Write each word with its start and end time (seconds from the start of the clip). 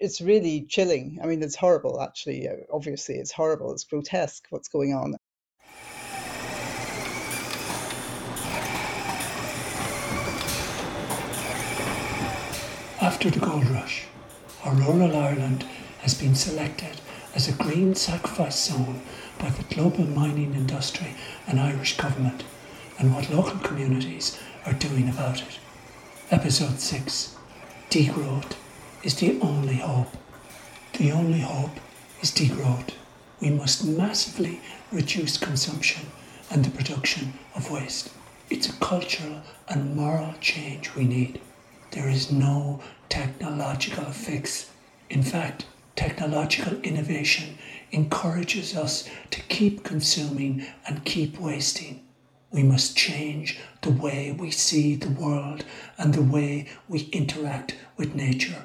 It's 0.00 0.20
really 0.20 0.64
chilling. 0.68 1.18
I 1.20 1.26
mean, 1.26 1.42
it's 1.42 1.56
horrible, 1.56 2.00
actually. 2.00 2.48
Uh, 2.48 2.52
obviously, 2.72 3.16
it's 3.16 3.32
horrible. 3.32 3.72
It's 3.72 3.82
grotesque 3.82 4.46
what's 4.50 4.68
going 4.68 4.94
on. 4.94 5.16
After 13.00 13.28
the 13.28 13.40
gold 13.40 13.66
rush, 13.70 14.04
rural 14.64 15.16
Ireland 15.16 15.64
has 16.02 16.14
been 16.14 16.36
selected 16.36 17.00
as 17.34 17.48
a 17.48 17.52
green 17.52 17.96
sacrifice 17.96 18.68
zone 18.68 19.02
by 19.40 19.50
the 19.50 19.64
global 19.74 20.04
mining 20.04 20.54
industry 20.54 21.14
and 21.48 21.58
Irish 21.58 21.96
government 21.96 22.44
and 23.00 23.12
what 23.12 23.30
local 23.30 23.58
communities 23.58 24.38
are 24.64 24.74
doing 24.74 25.08
about 25.08 25.42
it. 25.42 25.58
Episode 26.30 26.78
6 26.78 27.36
Degrowth 27.90 28.54
is 29.02 29.14
the 29.16 29.40
only 29.40 29.76
hope. 29.76 30.16
The 30.98 31.12
only 31.12 31.40
hope 31.40 31.78
is 32.20 32.32
degrowth. 32.32 32.90
We 33.40 33.50
must 33.50 33.84
massively 33.84 34.60
reduce 34.90 35.38
consumption 35.38 36.06
and 36.50 36.64
the 36.64 36.70
production 36.70 37.34
of 37.54 37.70
waste. 37.70 38.10
It's 38.50 38.68
a 38.68 38.72
cultural 38.80 39.42
and 39.68 39.94
moral 39.94 40.34
change 40.40 40.94
we 40.94 41.04
need. 41.04 41.40
There 41.92 42.08
is 42.08 42.32
no 42.32 42.80
technological 43.08 44.06
fix. 44.06 44.70
In 45.08 45.22
fact, 45.22 45.66
technological 45.94 46.80
innovation 46.80 47.58
encourages 47.92 48.76
us 48.76 49.08
to 49.30 49.40
keep 49.42 49.84
consuming 49.84 50.66
and 50.86 51.04
keep 51.04 51.38
wasting. 51.38 52.04
We 52.50 52.62
must 52.62 52.96
change 52.96 53.58
the 53.82 53.90
way 53.90 54.32
we 54.32 54.50
see 54.50 54.96
the 54.96 55.10
world 55.10 55.64
and 55.98 56.14
the 56.14 56.22
way 56.22 56.66
we 56.88 57.10
interact 57.12 57.76
with 57.96 58.14
nature. 58.14 58.64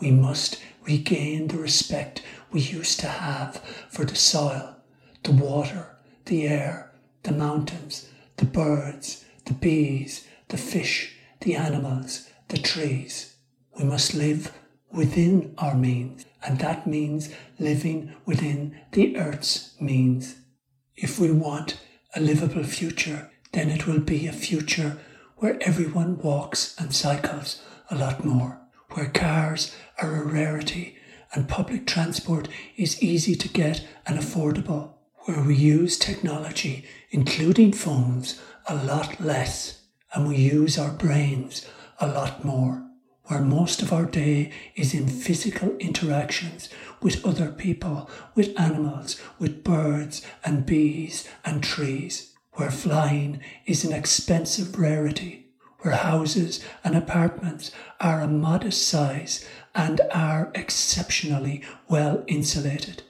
We 0.00 0.10
must 0.10 0.60
regain 0.86 1.48
the 1.48 1.58
respect 1.58 2.22
we 2.50 2.60
used 2.60 3.00
to 3.00 3.08
have 3.08 3.56
for 3.90 4.04
the 4.04 4.16
soil, 4.16 4.76
the 5.22 5.32
water, 5.32 5.96
the 6.26 6.46
air, 6.46 6.92
the 7.24 7.32
mountains, 7.32 8.08
the 8.36 8.46
birds, 8.46 9.24
the 9.44 9.54
bees, 9.54 10.26
the 10.48 10.56
fish, 10.56 11.16
the 11.40 11.54
animals, 11.56 12.28
the 12.48 12.58
trees. 12.58 13.34
We 13.78 13.84
must 13.84 14.14
live 14.14 14.52
within 14.92 15.54
our 15.58 15.74
means, 15.74 16.24
and 16.42 16.58
that 16.60 16.86
means 16.86 17.30
living 17.58 18.14
within 18.24 18.80
the 18.92 19.16
earth's 19.16 19.74
means. 19.80 20.36
If 20.96 21.18
we 21.18 21.30
want 21.30 21.78
a 22.14 22.20
livable 22.20 22.64
future, 22.64 23.30
then 23.52 23.70
it 23.70 23.86
will 23.86 24.00
be 24.00 24.26
a 24.26 24.32
future 24.32 24.98
where 25.36 25.58
everyone 25.62 26.18
walks 26.18 26.74
and 26.78 26.94
cycles 26.94 27.62
a 27.90 27.94
lot 27.94 28.24
more, 28.24 28.60
where 28.90 29.10
cars 29.10 29.74
are 30.00 30.22
a 30.22 30.26
rarity 30.26 30.96
and 31.34 31.48
public 31.48 31.86
transport 31.86 32.48
is 32.76 33.02
easy 33.02 33.34
to 33.34 33.48
get 33.48 33.86
and 34.06 34.18
affordable, 34.18 34.94
where 35.24 35.42
we 35.42 35.54
use 35.54 35.98
technology, 35.98 36.84
including 37.10 37.72
phones, 37.72 38.40
a 38.66 38.74
lot 38.74 39.20
less, 39.20 39.82
and 40.14 40.26
we 40.26 40.36
use 40.36 40.78
our 40.78 40.90
brains 40.90 41.66
a 42.00 42.06
lot 42.06 42.44
more, 42.44 42.82
where 43.24 43.40
most 43.40 43.82
of 43.82 43.92
our 43.92 44.06
day 44.06 44.50
is 44.74 44.94
in 44.94 45.06
physical 45.06 45.76
interactions 45.76 46.70
with 47.02 47.24
other 47.26 47.50
people, 47.50 48.08
with 48.34 48.58
animals, 48.58 49.20
with 49.38 49.62
birds 49.64 50.24
and 50.44 50.64
bees 50.64 51.28
and 51.44 51.62
trees, 51.62 52.34
where 52.52 52.70
flying 52.70 53.40
is 53.66 53.84
an 53.84 53.92
expensive 53.92 54.78
rarity, 54.78 55.46
where 55.80 55.94
houses 55.94 56.64
and 56.82 56.96
apartments 56.96 57.70
are 58.00 58.20
a 58.22 58.26
modest 58.26 58.88
size 58.88 59.46
and 59.78 60.00
are 60.10 60.50
exceptionally 60.56 61.62
well 61.88 62.24
insulated, 62.26 63.00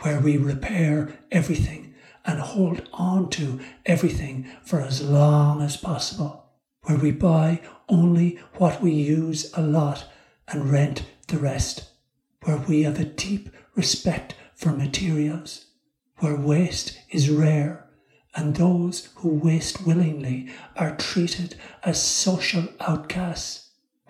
where 0.00 0.18
we 0.18 0.38
repair 0.38 1.18
everything 1.30 1.94
and 2.24 2.40
hold 2.40 2.88
on 2.94 3.28
to 3.28 3.60
everything 3.84 4.50
for 4.62 4.80
as 4.80 5.02
long 5.02 5.60
as 5.60 5.76
possible, 5.76 6.46
where 6.84 6.96
we 6.96 7.10
buy 7.10 7.60
only 7.90 8.40
what 8.54 8.80
we 8.80 8.90
use 8.90 9.52
a 9.52 9.60
lot 9.60 10.06
and 10.48 10.70
rent 10.70 11.04
the 11.28 11.36
rest, 11.36 11.90
where 12.44 12.56
we 12.56 12.84
have 12.84 12.98
a 12.98 13.04
deep 13.04 13.50
respect 13.74 14.34
for 14.54 14.70
materials, 14.70 15.66
where 16.20 16.36
waste 16.36 16.98
is 17.10 17.28
rare 17.28 17.86
and 18.34 18.56
those 18.56 19.10
who 19.16 19.28
waste 19.28 19.86
willingly 19.86 20.50
are 20.76 20.96
treated 20.96 21.54
as 21.82 22.02
social 22.02 22.66
outcasts, 22.80 23.63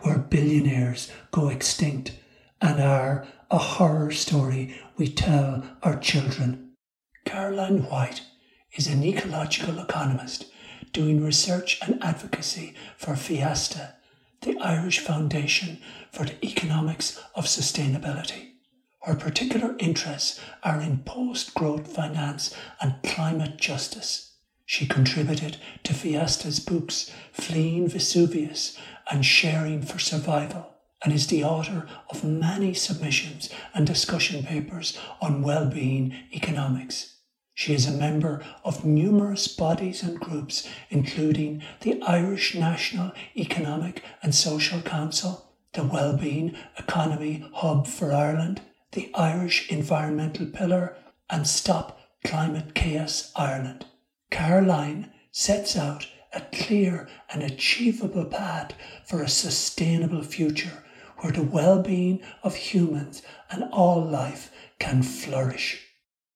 where 0.04 0.18
billionaires 0.18 1.10
go 1.30 1.48
extinct 1.48 2.12
and 2.60 2.80
are 2.80 3.26
a 3.50 3.56
horror 3.56 4.10
story 4.10 4.78
we 4.98 5.08
tell 5.08 5.64
our 5.82 5.98
children. 5.98 6.72
Caroline 7.24 7.84
Whyte 7.84 8.20
is 8.74 8.86
an 8.86 9.02
ecological 9.02 9.78
economist 9.78 10.46
doing 10.92 11.24
research 11.24 11.78
and 11.82 12.02
advocacy 12.04 12.74
for 12.98 13.14
Feasta, 13.14 13.94
the 14.42 14.58
Irish 14.58 14.98
Foundation 14.98 15.78
for 16.12 16.24
the 16.26 16.44
Economics 16.44 17.18
of 17.34 17.46
Sustainability. 17.46 18.50
Her 19.02 19.14
particular 19.14 19.74
interests 19.78 20.38
are 20.62 20.80
in 20.80 20.98
post 20.98 21.54
growth 21.54 21.88
finance 21.88 22.54
and 22.80 22.94
climate 23.02 23.56
justice. 23.56 24.33
She 24.66 24.86
contributed 24.86 25.58
to 25.82 25.92
Feasta's 25.92 26.58
books 26.58 27.12
Fleeing 27.32 27.88
Vesuvius 27.88 28.78
and 29.10 29.24
Sharing 29.24 29.82
for 29.82 29.98
Survival, 29.98 30.74
and 31.04 31.12
is 31.12 31.26
the 31.26 31.44
author 31.44 31.86
of 32.08 32.24
many 32.24 32.72
submissions 32.72 33.50
and 33.74 33.86
discussion 33.86 34.42
papers 34.42 34.98
on 35.20 35.42
well-being 35.42 36.14
economics. 36.32 37.16
She 37.52 37.74
is 37.74 37.86
a 37.86 37.92
member 37.92 38.42
of 38.64 38.84
numerous 38.84 39.46
bodies 39.46 40.02
and 40.02 40.18
groups, 40.18 40.68
including 40.90 41.62
the 41.82 42.02
Irish 42.02 42.54
National 42.54 43.12
Economic 43.36 44.02
and 44.22 44.34
Social 44.34 44.80
Council, 44.80 45.52
the 45.74 45.84
Wellbeing 45.84 46.56
Economy 46.78 47.48
Hub 47.54 47.86
for 47.86 48.12
Ireland, 48.12 48.62
the 48.92 49.12
Irish 49.14 49.70
Environmental 49.70 50.46
Pillar, 50.46 50.96
and 51.28 51.46
Stop 51.46 52.00
Climate 52.24 52.74
Chaos 52.74 53.30
Ireland. 53.36 53.86
Caroline 54.34 55.12
sets 55.30 55.76
out 55.76 56.08
a 56.32 56.40
clear 56.52 57.08
and 57.30 57.40
achievable 57.40 58.24
path 58.24 58.72
for 59.06 59.22
a 59.22 59.28
sustainable 59.28 60.24
future 60.24 60.82
where 61.18 61.30
the 61.30 61.44
well 61.44 61.80
being 61.80 62.20
of 62.42 62.56
humans 62.56 63.22
and 63.48 63.62
all 63.70 64.04
life 64.04 64.50
can 64.80 65.04
flourish 65.04 65.86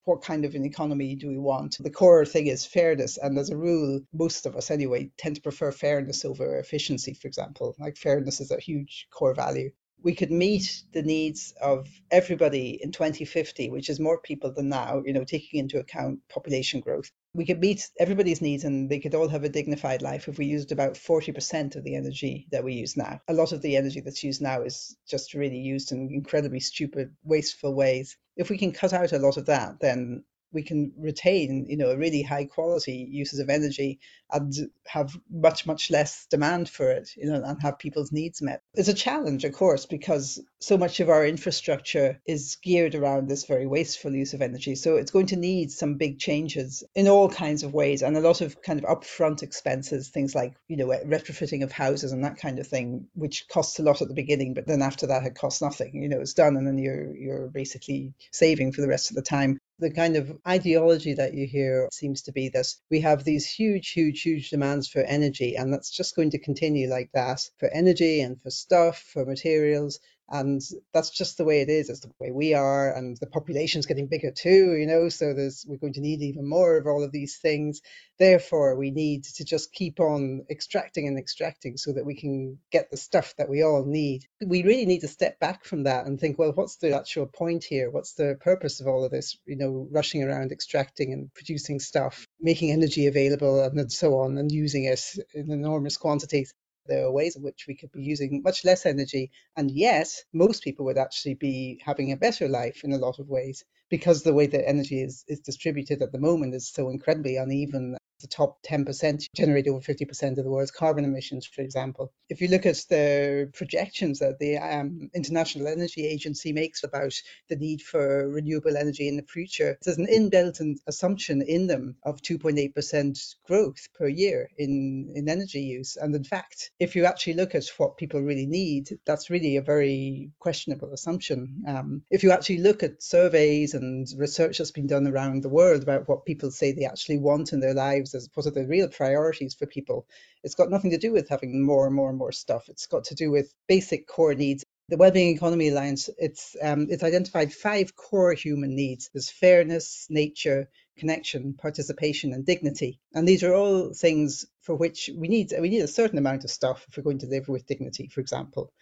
what 0.05 0.23
kind 0.23 0.45
of 0.45 0.55
an 0.55 0.65
economy 0.65 1.17
do 1.17 1.27
we 1.27 1.39
want? 1.39 1.77
The 1.81 1.91
core 1.91 2.25
thing 2.25 2.47
is 2.47 2.65
fairness. 2.65 3.19
And 3.19 3.37
as 3.37 3.51
a 3.51 3.57
rule, 3.57 4.01
most 4.13 4.47
of 4.47 4.55
us 4.55 4.71
anyway 4.71 5.11
tend 5.19 5.35
to 5.35 5.43
prefer 5.43 5.73
fairness 5.73 6.25
over 6.25 6.57
efficiency, 6.57 7.15
for 7.15 7.27
example. 7.27 7.75
Like 7.81 7.97
fairness 7.97 8.41
is 8.41 8.53
a 8.53 8.61
huge 8.61 9.09
core 9.11 9.35
value 9.35 9.73
we 10.03 10.15
could 10.15 10.31
meet 10.31 10.85
the 10.93 11.03
needs 11.03 11.53
of 11.61 11.89
everybody 12.11 12.79
in 12.83 12.93
2050, 12.93 13.71
which 13.71 13.91
is 13.91 13.99
more 13.99 14.21
people 14.21 14.53
than 14.53 14.69
now, 14.69 15.03
you 15.05 15.13
know, 15.13 15.25
taking 15.25 15.59
into 15.59 15.81
account 15.81 16.21
population 16.29 16.81
growth. 16.81 17.11
We 17.35 17.45
could 17.45 17.61
meet 17.61 17.89
everybody's 17.99 18.41
needs 18.41 18.65
and 18.65 18.91
they 18.91 19.01
could 19.01 19.15
all 19.15 19.29
have 19.29 19.45
a 19.45 19.49
dignified 19.49 20.03
life 20.03 20.29
if 20.29 20.39
we 20.39 20.47
used 20.47 20.73
about 20.73 20.95
40% 20.95 21.77
of 21.77 21.85
the 21.85 21.95
energy 21.95 22.49
that 22.51 22.65
we 22.65 22.75
use 22.75 22.97
now. 22.97 23.21
A 23.29 23.35
lot 23.35 23.53
of 23.53 23.63
the 23.63 23.77
energy 23.77 24.01
that's 24.01 24.25
used 24.25 24.41
now 24.41 24.63
is 24.63 24.97
just 25.09 25.35
really 25.35 25.59
used 25.59 25.93
in 25.93 26.11
incredibly 26.13 26.61
stupid, 26.61 27.15
wasteful 27.23 27.75
ways. 27.75 28.17
If 28.37 28.51
we 28.51 28.59
can 28.59 28.73
cut 28.73 28.93
out 28.93 29.13
a 29.13 29.19
lot 29.19 29.37
of 29.37 29.47
that, 29.47 29.79
then 29.81 30.25
we 30.53 30.63
can 30.63 30.93
retain, 30.99 31.67
you 31.69 31.77
know, 31.77 31.95
really 31.95 32.23
high 32.23 32.47
quality 32.47 33.07
uses 33.11 33.39
of 33.39 33.51
energy 33.51 34.01
and 34.31 34.53
have 34.87 35.17
much, 35.31 35.67
much 35.67 35.91
less 35.91 36.27
demand 36.31 36.69
for 36.69 36.91
it, 36.91 37.11
you 37.17 37.31
know, 37.31 37.43
and 37.43 37.63
have 37.63 37.79
people's 37.79 38.13
needs 38.13 38.43
met. 38.43 38.63
It's 38.75 38.89
a 38.89 38.95
challenge, 38.95 39.45
of 39.45 39.53
course, 39.53 39.87
because 39.87 40.41
so 40.59 40.77
much 40.77 41.01
of 41.01 41.09
our 41.09 41.25
infrastructure 41.25 42.21
is 42.27 42.57
geared 42.63 42.95
around 42.95 43.29
this 43.29 43.47
very 43.47 43.67
wasteful 43.67 44.15
use 44.15 44.35
of 44.35 44.43
energy. 44.43 44.75
So 44.75 44.97
it's 44.97 45.11
going 45.11 45.27
to 45.27 45.37
need 45.37 45.71
some 45.71 45.95
big 45.95 46.19
changes 46.19 46.85
in 46.95 47.09
all 47.09 47.29
kinds 47.29 47.63
of 47.63 47.73
ways 47.73 48.03
and 48.03 48.17
a 48.17 48.21
lot 48.21 48.41
of 48.41 48.61
kind 48.63 48.83
of 48.83 48.85
upfront 48.85 49.43
expenses, 49.43 50.09
things 50.09 50.35
like, 50.35 50.55
you 50.69 50.77
know, 50.77 50.87
retrofitting 50.87 51.63
of 51.63 51.73
houses 51.73 52.13
and 52.13 52.25
that 52.25 52.39
kind 52.39 52.59
of 52.59 52.67
thing, 52.67 53.09
which 53.15 53.49
costs 53.49 53.79
a 53.79 53.83
lot 53.83 54.03
at 54.03 54.09
the 54.09 54.15
beginning, 54.15 54.55
but 54.55 54.67
then 54.67 54.83
after 54.83 55.07
that 55.07 55.25
it 55.25 55.35
costs 55.35 55.63
nothing. 55.63 56.03
You 56.03 56.09
know, 56.09 56.21
it's 56.21 56.35
done 56.35 56.57
and 56.57 56.67
then 56.67 56.79
you're 56.79 57.17
you're 57.17 57.49
basically 57.49 58.15
saving 58.33 58.73
for 58.73 58.81
the 58.81 58.89
rest 58.89 59.11
of 59.11 59.17
the 59.17 59.23
time 59.23 59.59
the 59.79 59.91
kind 59.91 60.17
of 60.17 60.37
ideology 60.47 61.15
that 61.15 61.35
you 61.35 61.47
hear 61.47 61.89
seems 61.93 62.23
to 62.23 62.33
be 62.33 62.49
this 62.49 62.81
we 62.91 63.01
have 63.01 63.25
these 63.25 63.49
huge, 63.49 63.91
huge, 63.91 64.23
huge 64.23 64.51
demands 64.51 64.89
for 64.89 65.01
energy, 65.03 65.57
and 65.57 65.73
that's 65.73 65.91
just 65.91 66.17
going 66.17 66.31
to 66.31 66.39
continue 66.39 66.89
like 66.89 67.11
that 67.15 67.49
for 67.59 67.69
energy 67.69 68.21
and 68.21 68.41
for 68.43 68.51
stuff, 68.51 68.99
for 68.99 69.25
materials. 69.25 70.01
And 70.31 70.61
that's 70.93 71.11
just 71.11 71.39
the 71.39 71.45
way 71.45 71.63
it 71.63 71.71
is. 71.71 71.89
It's 71.89 72.01
the 72.01 72.11
way 72.21 72.31
we 72.31 72.53
are, 72.53 72.93
and 72.93 73.17
the 73.19 73.27
population's 73.27 73.87
getting 73.87 74.09
bigger 74.09 74.31
too, 74.31 74.77
you 74.77 74.87
know. 74.87 75.09
So 75.09 75.33
there's 75.33 75.65
we're 75.67 75.79
going 75.79 75.95
to 75.95 76.03
need 76.03 76.21
even 76.21 76.47
more 76.49 76.77
of 76.77 76.87
all 76.87 77.03
of 77.03 77.13
these 77.13 77.39
things. 77.39 77.81
Therefore, 78.19 78.77
we 78.77 78.91
need 78.91 79.25
to 79.25 79.45
just 79.45 79.73
keep 79.73 80.01
on 80.01 80.45
extracting 80.51 81.09
and 81.09 81.19
extracting 81.19 81.79
so 81.79 81.95
that 81.95 82.05
we 82.05 82.15
can 82.15 82.59
get 82.71 82.91
the 82.91 82.99
stuff 82.99 83.35
that 83.39 83.49
we 83.49 83.63
all 83.63 83.85
need. 83.87 84.27
We 84.45 84.65
really 84.65 84.87
need 84.87 85.01
to 85.01 85.09
step 85.09 85.41
back 85.41 85.65
from 85.65 85.85
that 85.85 86.07
and 86.07 86.21
think, 86.21 86.39
well, 86.39 86.53
what's 86.55 86.77
the 86.77 86.95
actual 86.95 87.27
point 87.27 87.65
here? 87.65 87.91
What's 87.91 88.13
the 88.13 88.37
purpose 88.41 88.81
of 88.81 88.87
all 88.87 89.05
of 89.05 89.11
this? 89.11 89.39
You 89.47 89.57
know, 89.57 89.89
rushing 89.91 90.23
around 90.23 90.53
extracting 90.53 91.13
and 91.15 91.33
producing 91.33 91.81
stuff, 91.81 92.27
making 92.41 92.71
energy 92.71 93.07
available, 93.07 93.63
and 93.63 93.91
so 93.91 94.19
on, 94.21 94.37
and 94.37 94.53
using 94.53 94.85
it 94.85 95.03
in 95.33 95.51
enormous 95.51 95.97
quantities 95.97 96.53
there 96.89 97.05
are 97.05 97.13
ways 97.13 97.37
in 97.37 97.43
which 97.43 97.67
we 97.69 97.75
could 97.75 97.93
be 97.93 98.03
using 98.03 98.43
much 98.43 98.65
less 98.65 98.87
energy. 98.87 99.31
And 99.57 99.71
yes, 99.71 100.25
most 100.33 100.63
people 100.65 100.87
would 100.87 100.99
actually 100.99 101.35
be 101.35 101.81
having 101.85 102.11
a 102.13 102.17
better 102.17 102.49
life 102.49 102.83
in 102.83 102.93
a 102.93 102.99
lot 102.99 103.19
of 103.19 103.29
ways 103.29 103.65
because 103.91 104.23
the 104.23 104.35
way 104.35 104.47
that 104.47 104.69
energy 104.69 105.03
is, 105.03 105.25
is 105.29 105.41
distributed 105.41 106.03
at 106.03 106.13
the 106.13 106.19
moment 106.19 106.55
is 106.55 106.69
so 106.69 106.89
incredibly 106.89 107.37
uneven 107.37 107.97
the 108.21 108.27
top 108.27 108.63
10% 108.63 109.27
generate 109.35 109.69
over 109.69 109.81
50% 109.81 110.39
of 110.39 110.45
the 110.45 110.51
world's 110.51 110.71
carbon 110.71 111.05
emissions, 111.05 111.47
for 111.47 111.63
example. 111.63 112.13
If 112.29 112.41
you 112.41 112.49
look 112.49 112.67
at 112.67 112.85
the 112.89 113.51
projections 113.55 114.19
that 114.19 114.39
the 114.39 114.59
um, 114.59 115.11
International 115.15 115.69
Energy 115.69 116.07
Agency 116.07 116.53
makes 116.53 116.85
about 116.85 117.15
the 117.49 117.57
need 117.57 117.83
for 117.83 118.29
renewable 118.29 118.77
energy 118.77 119.09
in 119.09 119.17
the 119.17 119.23
future, 119.23 119.79
there's 119.83 119.99
an 119.99 120.07
inbuilt 120.07 120.61
assumption 120.87 121.43
in 121.43 121.67
them 121.67 121.97
of 122.03 122.23
2.8% 122.23 123.35
growth 123.47 123.89
per 123.95 124.09
year 124.09 124.51
in, 124.59 125.13
in 125.15 125.29
energy 125.29 125.61
use. 125.61 125.97
And 125.97 126.15
in 126.15 126.25
fact, 126.25 126.71
if 126.79 126.97
you 126.97 127.05
actually 127.05 127.35
look 127.35 127.55
at 127.55 127.67
what 127.77 127.97
people 127.97 128.21
really 128.21 128.47
need, 128.47 128.99
that's 129.07 129.31
really 129.31 129.57
a 129.57 129.63
very 129.63 130.31
questionable 130.39 130.93
assumption. 130.93 131.65
Um, 131.67 132.03
if 132.11 132.23
you 132.23 132.33
actually 132.33 132.59
look 132.59 132.83
at 132.83 133.03
surveys 133.03 133.75
and 133.75 134.07
research 134.17 134.59
that's 134.59 134.71
been 134.71 134.87
done 134.87 135.07
around 135.07 135.43
the 135.43 135.49
world 135.49 135.83
about 135.83 136.09
what 136.09 136.25
people 136.25 136.51
say 136.51 136.73
they 136.73 136.85
actually 136.85 137.19
want 137.19 137.53
in 137.53 137.61
their 137.61 137.75
lives, 137.75 138.08
as 138.15 138.29
what 138.35 138.47
are 138.47 138.51
the 138.51 138.67
real 138.67 138.89
priorities 138.89 139.55
for 139.55 139.67
people. 139.67 140.07
It's 140.45 140.55
got 140.55 140.71
nothing 140.71 140.91
to 140.91 140.99
do 140.99 141.13
with 141.13 141.29
having 141.29 141.65
more 141.65 141.87
and 141.87 141.95
more 141.95 142.09
and 142.09 142.19
more 142.19 142.33
stuff. 142.33 142.69
It's 142.69 142.87
got 142.87 143.05
to 143.05 143.15
do 143.15 143.31
with 143.31 143.53
basic 143.67 144.07
core 144.07 144.35
needs. 144.35 144.65
The 144.89 144.97
Wellbeing 144.97 145.37
Economy 145.37 145.69
Alliance, 145.69 146.09
it's 146.17 146.57
um, 146.63 146.87
it's 146.89 147.03
identified 147.03 147.53
five 147.53 147.95
core 147.95 148.33
human 148.33 148.75
needs. 148.75 149.11
There's 149.13 149.31
fairness, 149.31 150.07
nature, 150.09 150.71
connection, 150.99 151.55
participation, 151.55 152.33
and 152.33 152.45
dignity. 152.45 153.01
And 153.15 153.27
these 153.27 153.43
are 153.43 153.55
all 153.55 153.95
things 153.95 154.47
for 154.63 154.75
which 154.75 155.09
we 155.17 155.29
need 155.29 155.53
we 155.59 155.71
need 155.71 155.81
a 155.81 155.89
certain 155.89 156.19
amount 156.19 156.45
of 156.45 156.51
stuff 156.51 156.85
if 156.89 156.97
we're 156.97 157.03
going 157.03 157.21
to 157.21 157.27
live 157.27 157.49
with 157.49 157.67
dignity, 157.67 158.09
for 158.09 158.21
example 158.21 158.73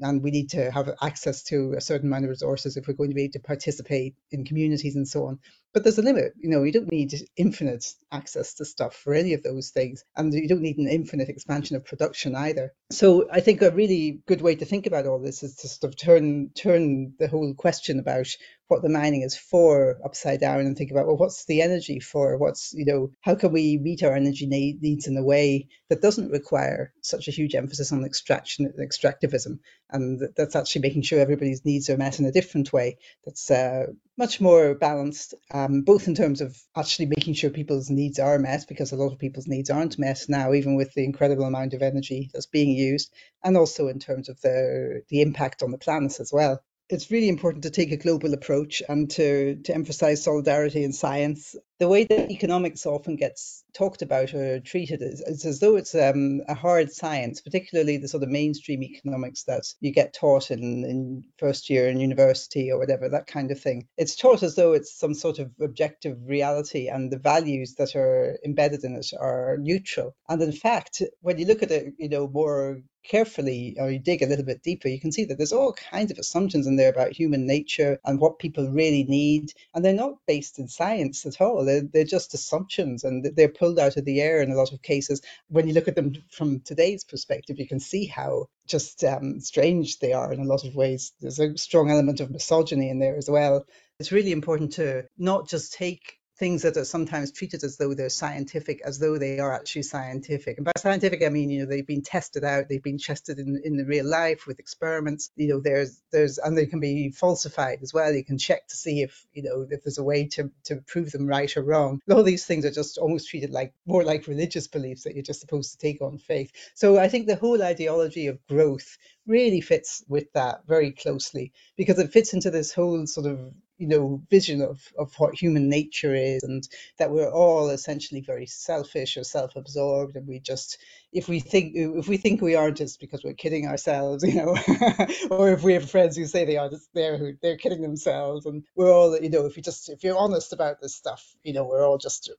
and 0.00 0.22
we 0.22 0.30
need 0.30 0.50
to 0.50 0.70
have 0.70 0.90
access 1.00 1.42
to 1.44 1.74
a 1.76 1.80
certain 1.80 2.08
amount 2.08 2.24
of 2.24 2.30
resources 2.30 2.76
if 2.76 2.86
we're 2.86 2.94
going 2.94 3.10
to 3.10 3.14
be 3.14 3.24
able 3.24 3.32
to 3.32 3.40
participate 3.40 4.14
in 4.30 4.44
communities 4.44 4.96
and 4.96 5.06
so 5.06 5.26
on. 5.26 5.38
But 5.74 5.84
there's 5.84 5.98
a 5.98 6.02
limit. 6.02 6.32
You 6.38 6.50
know, 6.50 6.62
you 6.62 6.72
don't 6.72 6.90
need 6.90 7.14
infinite 7.36 7.84
access 8.10 8.54
to 8.54 8.64
stuff 8.64 8.96
for 8.96 9.12
any 9.12 9.34
of 9.34 9.42
those 9.42 9.70
things, 9.70 10.02
and 10.16 10.32
you 10.32 10.48
don't 10.48 10.62
need 10.62 10.78
an 10.78 10.88
infinite 10.88 11.28
expansion 11.28 11.76
of 11.76 11.84
production 11.84 12.34
either. 12.34 12.72
So 12.90 13.28
I 13.30 13.40
think 13.40 13.60
a 13.62 13.70
really 13.70 14.20
good 14.26 14.40
way 14.40 14.56
to 14.56 14.64
think 14.64 14.86
about 14.86 15.06
all 15.06 15.18
this 15.18 15.42
is 15.42 15.56
to 15.56 15.68
sort 15.68 15.92
of 15.92 15.96
turn 15.96 16.50
turn 16.54 17.14
the 17.18 17.28
whole 17.28 17.54
question 17.54 17.98
about 17.98 18.28
what 18.68 18.82
the 18.82 18.88
mining 18.88 19.22
is 19.22 19.36
for 19.36 19.98
upside 20.04 20.40
down 20.40 20.60
and 20.60 20.76
think 20.76 20.90
about 20.90 21.06
well 21.06 21.16
what's 21.16 21.46
the 21.46 21.62
energy 21.62 22.00
for? 22.00 22.36
What's 22.36 22.72
you 22.74 22.84
know 22.84 23.10
how 23.20 23.34
can 23.34 23.52
we 23.52 23.78
meet 23.78 24.02
our 24.02 24.14
energy 24.14 24.46
needs 24.46 25.06
in 25.06 25.16
a 25.16 25.24
way 25.24 25.68
that 25.88 26.02
doesn't 26.02 26.30
require 26.30 26.92
such 27.02 27.28
a 27.28 27.32
huge 27.32 27.54
emphasis 27.54 27.92
on 27.92 28.04
extraction 28.04 28.66
and 28.66 28.90
extractivism? 28.90 29.58
And 29.90 30.20
that's 30.36 30.54
actually 30.54 30.82
making 30.82 31.02
sure 31.02 31.18
everybody's 31.18 31.64
needs 31.64 31.88
are 31.88 31.96
met 31.96 32.20
in 32.20 32.26
a 32.26 32.32
different 32.32 32.72
way 32.72 32.98
that's 33.24 33.50
uh, 33.50 33.86
much 34.18 34.40
more 34.40 34.74
balanced 34.74 35.34
um, 35.54 35.82
both 35.82 36.08
in 36.08 36.14
terms 36.14 36.40
of 36.40 36.60
actually 36.76 37.06
making 37.06 37.34
sure 37.34 37.50
people's 37.50 37.88
needs 37.88 38.18
are 38.18 38.38
met 38.38 38.66
because 38.68 38.92
a 38.92 38.96
lot 38.96 39.12
of 39.12 39.18
people's 39.18 39.46
needs 39.46 39.70
aren't 39.70 39.98
met 39.98 40.24
now 40.28 40.52
even 40.52 40.74
with 40.74 40.92
the 40.94 41.04
incredible 41.04 41.44
amount 41.44 41.72
of 41.72 41.82
energy 41.82 42.28
that's 42.32 42.46
being 42.46 42.70
used 42.70 43.12
and 43.44 43.56
also 43.56 43.88
in 43.88 43.98
terms 43.98 44.28
of 44.28 44.38
the 44.40 45.02
the 45.08 45.22
impact 45.22 45.62
on 45.62 45.70
the 45.70 45.78
planet 45.78 46.20
as 46.20 46.32
well 46.32 46.60
it's 46.88 47.10
really 47.10 47.28
important 47.28 47.64
to 47.64 47.70
take 47.70 47.92
a 47.92 47.96
global 47.96 48.34
approach 48.34 48.82
and 48.88 49.10
to, 49.10 49.56
to 49.64 49.74
emphasize 49.74 50.22
solidarity 50.22 50.84
in 50.84 50.92
science. 50.92 51.54
The 51.78 51.88
way 51.88 52.04
that 52.04 52.30
economics 52.30 52.86
often 52.86 53.14
gets 53.14 53.62
talked 53.72 54.02
about 54.02 54.34
or 54.34 54.58
treated 54.58 55.00
is, 55.00 55.22
as 55.44 55.60
though 55.60 55.76
it's 55.76 55.94
um, 55.94 56.40
a 56.48 56.54
hard 56.54 56.90
science, 56.90 57.40
particularly 57.40 57.98
the 57.98 58.08
sort 58.08 58.24
of 58.24 58.28
mainstream 58.28 58.82
economics 58.82 59.44
that 59.44 59.62
you 59.80 59.92
get 59.92 60.12
taught 60.12 60.50
in, 60.50 60.84
in 60.84 61.24
first 61.38 61.70
year 61.70 61.88
in 61.88 62.00
university 62.00 62.72
or 62.72 62.78
whatever, 62.78 63.08
that 63.08 63.28
kind 63.28 63.52
of 63.52 63.60
thing. 63.60 63.86
It's 63.96 64.16
taught 64.16 64.42
as 64.42 64.56
though 64.56 64.72
it's 64.72 64.92
some 64.92 65.14
sort 65.14 65.38
of 65.38 65.52
objective 65.60 66.18
reality 66.26 66.88
and 66.88 67.12
the 67.12 67.18
values 67.18 67.76
that 67.76 67.94
are 67.94 68.36
embedded 68.44 68.82
in 68.82 68.96
it 68.96 69.12
are 69.18 69.56
neutral. 69.60 70.16
And 70.28 70.42
in 70.42 70.52
fact, 70.52 71.02
when 71.20 71.38
you 71.38 71.46
look 71.46 71.62
at 71.62 71.70
it, 71.70 71.94
you 71.98 72.08
know, 72.08 72.26
more 72.26 72.82
carefully 73.08 73.76
or 73.78 73.90
you 73.90 73.98
dig 73.98 74.22
a 74.22 74.26
little 74.26 74.44
bit 74.44 74.62
deeper, 74.62 74.88
you 74.88 75.00
can 75.00 75.12
see 75.12 75.24
that 75.24 75.38
there's 75.38 75.52
all 75.52 75.72
kinds 75.72 76.10
of 76.10 76.18
assumptions 76.18 76.66
in 76.66 76.76
there 76.76 76.90
about 76.90 77.12
human 77.12 77.46
nature 77.46 77.98
and 78.04 78.20
what 78.20 78.38
people 78.38 78.68
really 78.70 79.04
need. 79.04 79.52
And 79.74 79.84
they're 79.84 79.94
not 79.94 80.14
based 80.26 80.58
in 80.58 80.68
science 80.68 81.24
at 81.24 81.40
all. 81.40 81.64
They're, 81.68 81.82
they're 81.92 82.04
just 82.04 82.34
assumptions 82.34 83.04
and 83.04 83.24
they're 83.36 83.48
pulled 83.48 83.78
out 83.78 83.96
of 83.96 84.04
the 84.04 84.20
air 84.20 84.42
in 84.42 84.50
a 84.50 84.56
lot 84.56 84.72
of 84.72 84.82
cases. 84.82 85.22
When 85.48 85.68
you 85.68 85.74
look 85.74 85.88
at 85.88 85.94
them 85.94 86.14
from 86.30 86.60
today's 86.60 87.04
perspective, 87.04 87.58
you 87.58 87.68
can 87.68 87.80
see 87.80 88.06
how 88.06 88.46
just 88.66 89.04
um, 89.04 89.40
strange 89.40 89.98
they 89.98 90.12
are 90.12 90.32
in 90.32 90.40
a 90.40 90.44
lot 90.44 90.64
of 90.64 90.74
ways. 90.74 91.12
There's 91.20 91.38
a 91.38 91.56
strong 91.56 91.90
element 91.90 92.20
of 92.20 92.30
misogyny 92.30 92.90
in 92.90 92.98
there 92.98 93.16
as 93.16 93.30
well. 93.30 93.66
It's 94.00 94.12
really 94.12 94.32
important 94.32 94.72
to 94.74 95.04
not 95.16 95.48
just 95.48 95.72
take 95.72 96.17
things 96.38 96.62
that 96.62 96.76
are 96.76 96.84
sometimes 96.84 97.32
treated 97.32 97.64
as 97.64 97.76
though 97.76 97.94
they're 97.94 98.08
scientific, 98.08 98.80
as 98.84 98.98
though 98.98 99.18
they 99.18 99.40
are 99.40 99.52
actually 99.52 99.82
scientific. 99.82 100.56
And 100.56 100.64
by 100.64 100.72
scientific, 100.76 101.22
I 101.24 101.28
mean, 101.28 101.50
you 101.50 101.60
know, 101.60 101.66
they've 101.66 101.86
been 101.86 102.02
tested 102.02 102.44
out, 102.44 102.68
they've 102.68 102.82
been 102.82 102.98
tested 102.98 103.38
in, 103.38 103.60
in 103.64 103.76
the 103.76 103.84
real 103.84 104.06
life 104.06 104.46
with 104.46 104.60
experiments. 104.60 105.30
You 105.36 105.48
know, 105.48 105.60
there's 105.60 106.00
there's 106.12 106.38
and 106.38 106.56
they 106.56 106.66
can 106.66 106.80
be 106.80 107.10
falsified 107.10 107.80
as 107.82 107.92
well. 107.92 108.12
You 108.12 108.24
can 108.24 108.38
check 108.38 108.68
to 108.68 108.76
see 108.76 109.02
if, 109.02 109.26
you 109.32 109.42
know, 109.42 109.66
if 109.68 109.82
there's 109.82 109.98
a 109.98 110.04
way 110.04 110.26
to, 110.28 110.50
to 110.64 110.76
prove 110.86 111.10
them 111.10 111.26
right 111.26 111.54
or 111.56 111.62
wrong. 111.62 112.00
All 112.10 112.22
these 112.22 112.46
things 112.46 112.64
are 112.64 112.70
just 112.70 112.98
almost 112.98 113.28
treated 113.28 113.50
like 113.50 113.74
more 113.86 114.04
like 114.04 114.28
religious 114.28 114.68
beliefs 114.68 115.04
that 115.04 115.14
you're 115.14 115.22
just 115.22 115.40
supposed 115.40 115.72
to 115.72 115.78
take 115.78 116.00
on 116.00 116.18
faith. 116.18 116.52
So 116.74 116.98
I 116.98 117.08
think 117.08 117.26
the 117.26 117.36
whole 117.36 117.62
ideology 117.62 118.28
of 118.28 118.46
growth 118.46 118.96
really 119.26 119.60
fits 119.60 120.04
with 120.08 120.32
that 120.32 120.66
very 120.66 120.92
closely 120.92 121.52
because 121.76 121.98
it 121.98 122.12
fits 122.12 122.32
into 122.32 122.50
this 122.50 122.72
whole 122.72 123.06
sort 123.06 123.26
of 123.26 123.52
you 123.78 123.86
know 123.86 124.20
vision 124.30 124.60
of 124.60 124.92
of 124.98 125.14
what 125.18 125.34
human 125.34 125.68
nature 125.68 126.14
is 126.14 126.42
and 126.42 126.68
that 126.98 127.10
we're 127.10 127.30
all 127.30 127.70
essentially 127.70 128.20
very 128.20 128.46
selfish 128.46 129.16
or 129.16 129.24
self-absorbed 129.24 130.16
and 130.16 130.26
we 130.26 130.40
just 130.40 130.78
if 131.12 131.28
we 131.28 131.40
think 131.40 131.72
if 131.74 132.08
we 132.08 132.16
think 132.16 132.42
we 132.42 132.54
aren't 132.54 132.76
just 132.76 133.00
because 133.00 133.22
we're 133.24 133.32
kidding 133.32 133.66
ourselves 133.66 134.24
you 134.28 134.34
know? 134.34 134.56
Or 135.30 135.50
if 135.50 135.62
we 135.62 135.74
have 135.74 135.90
friends 135.90 136.16
who 136.16 136.26
say 136.26 136.44
they 136.44 136.56
are 136.56 136.68
just 136.68 136.88
there 136.94 137.16
who 137.16 137.34
they're 137.40 137.56
kidding 137.56 137.82
themselves 137.82 138.46
and 138.46 138.64
we're 138.76 138.92
all 138.92 139.16
you 139.18 139.30
know 139.30 139.46
if 139.46 139.56
you 139.56 139.62
just 139.62 139.88
if 139.88 140.04
you're 140.04 140.18
honest 140.18 140.52
about 140.52 140.80
this 140.80 140.94
stuff 140.94 141.24
you 141.42 141.52
know 141.52 141.64
we're 141.64 141.86
all 141.86 141.98
just 141.98 142.30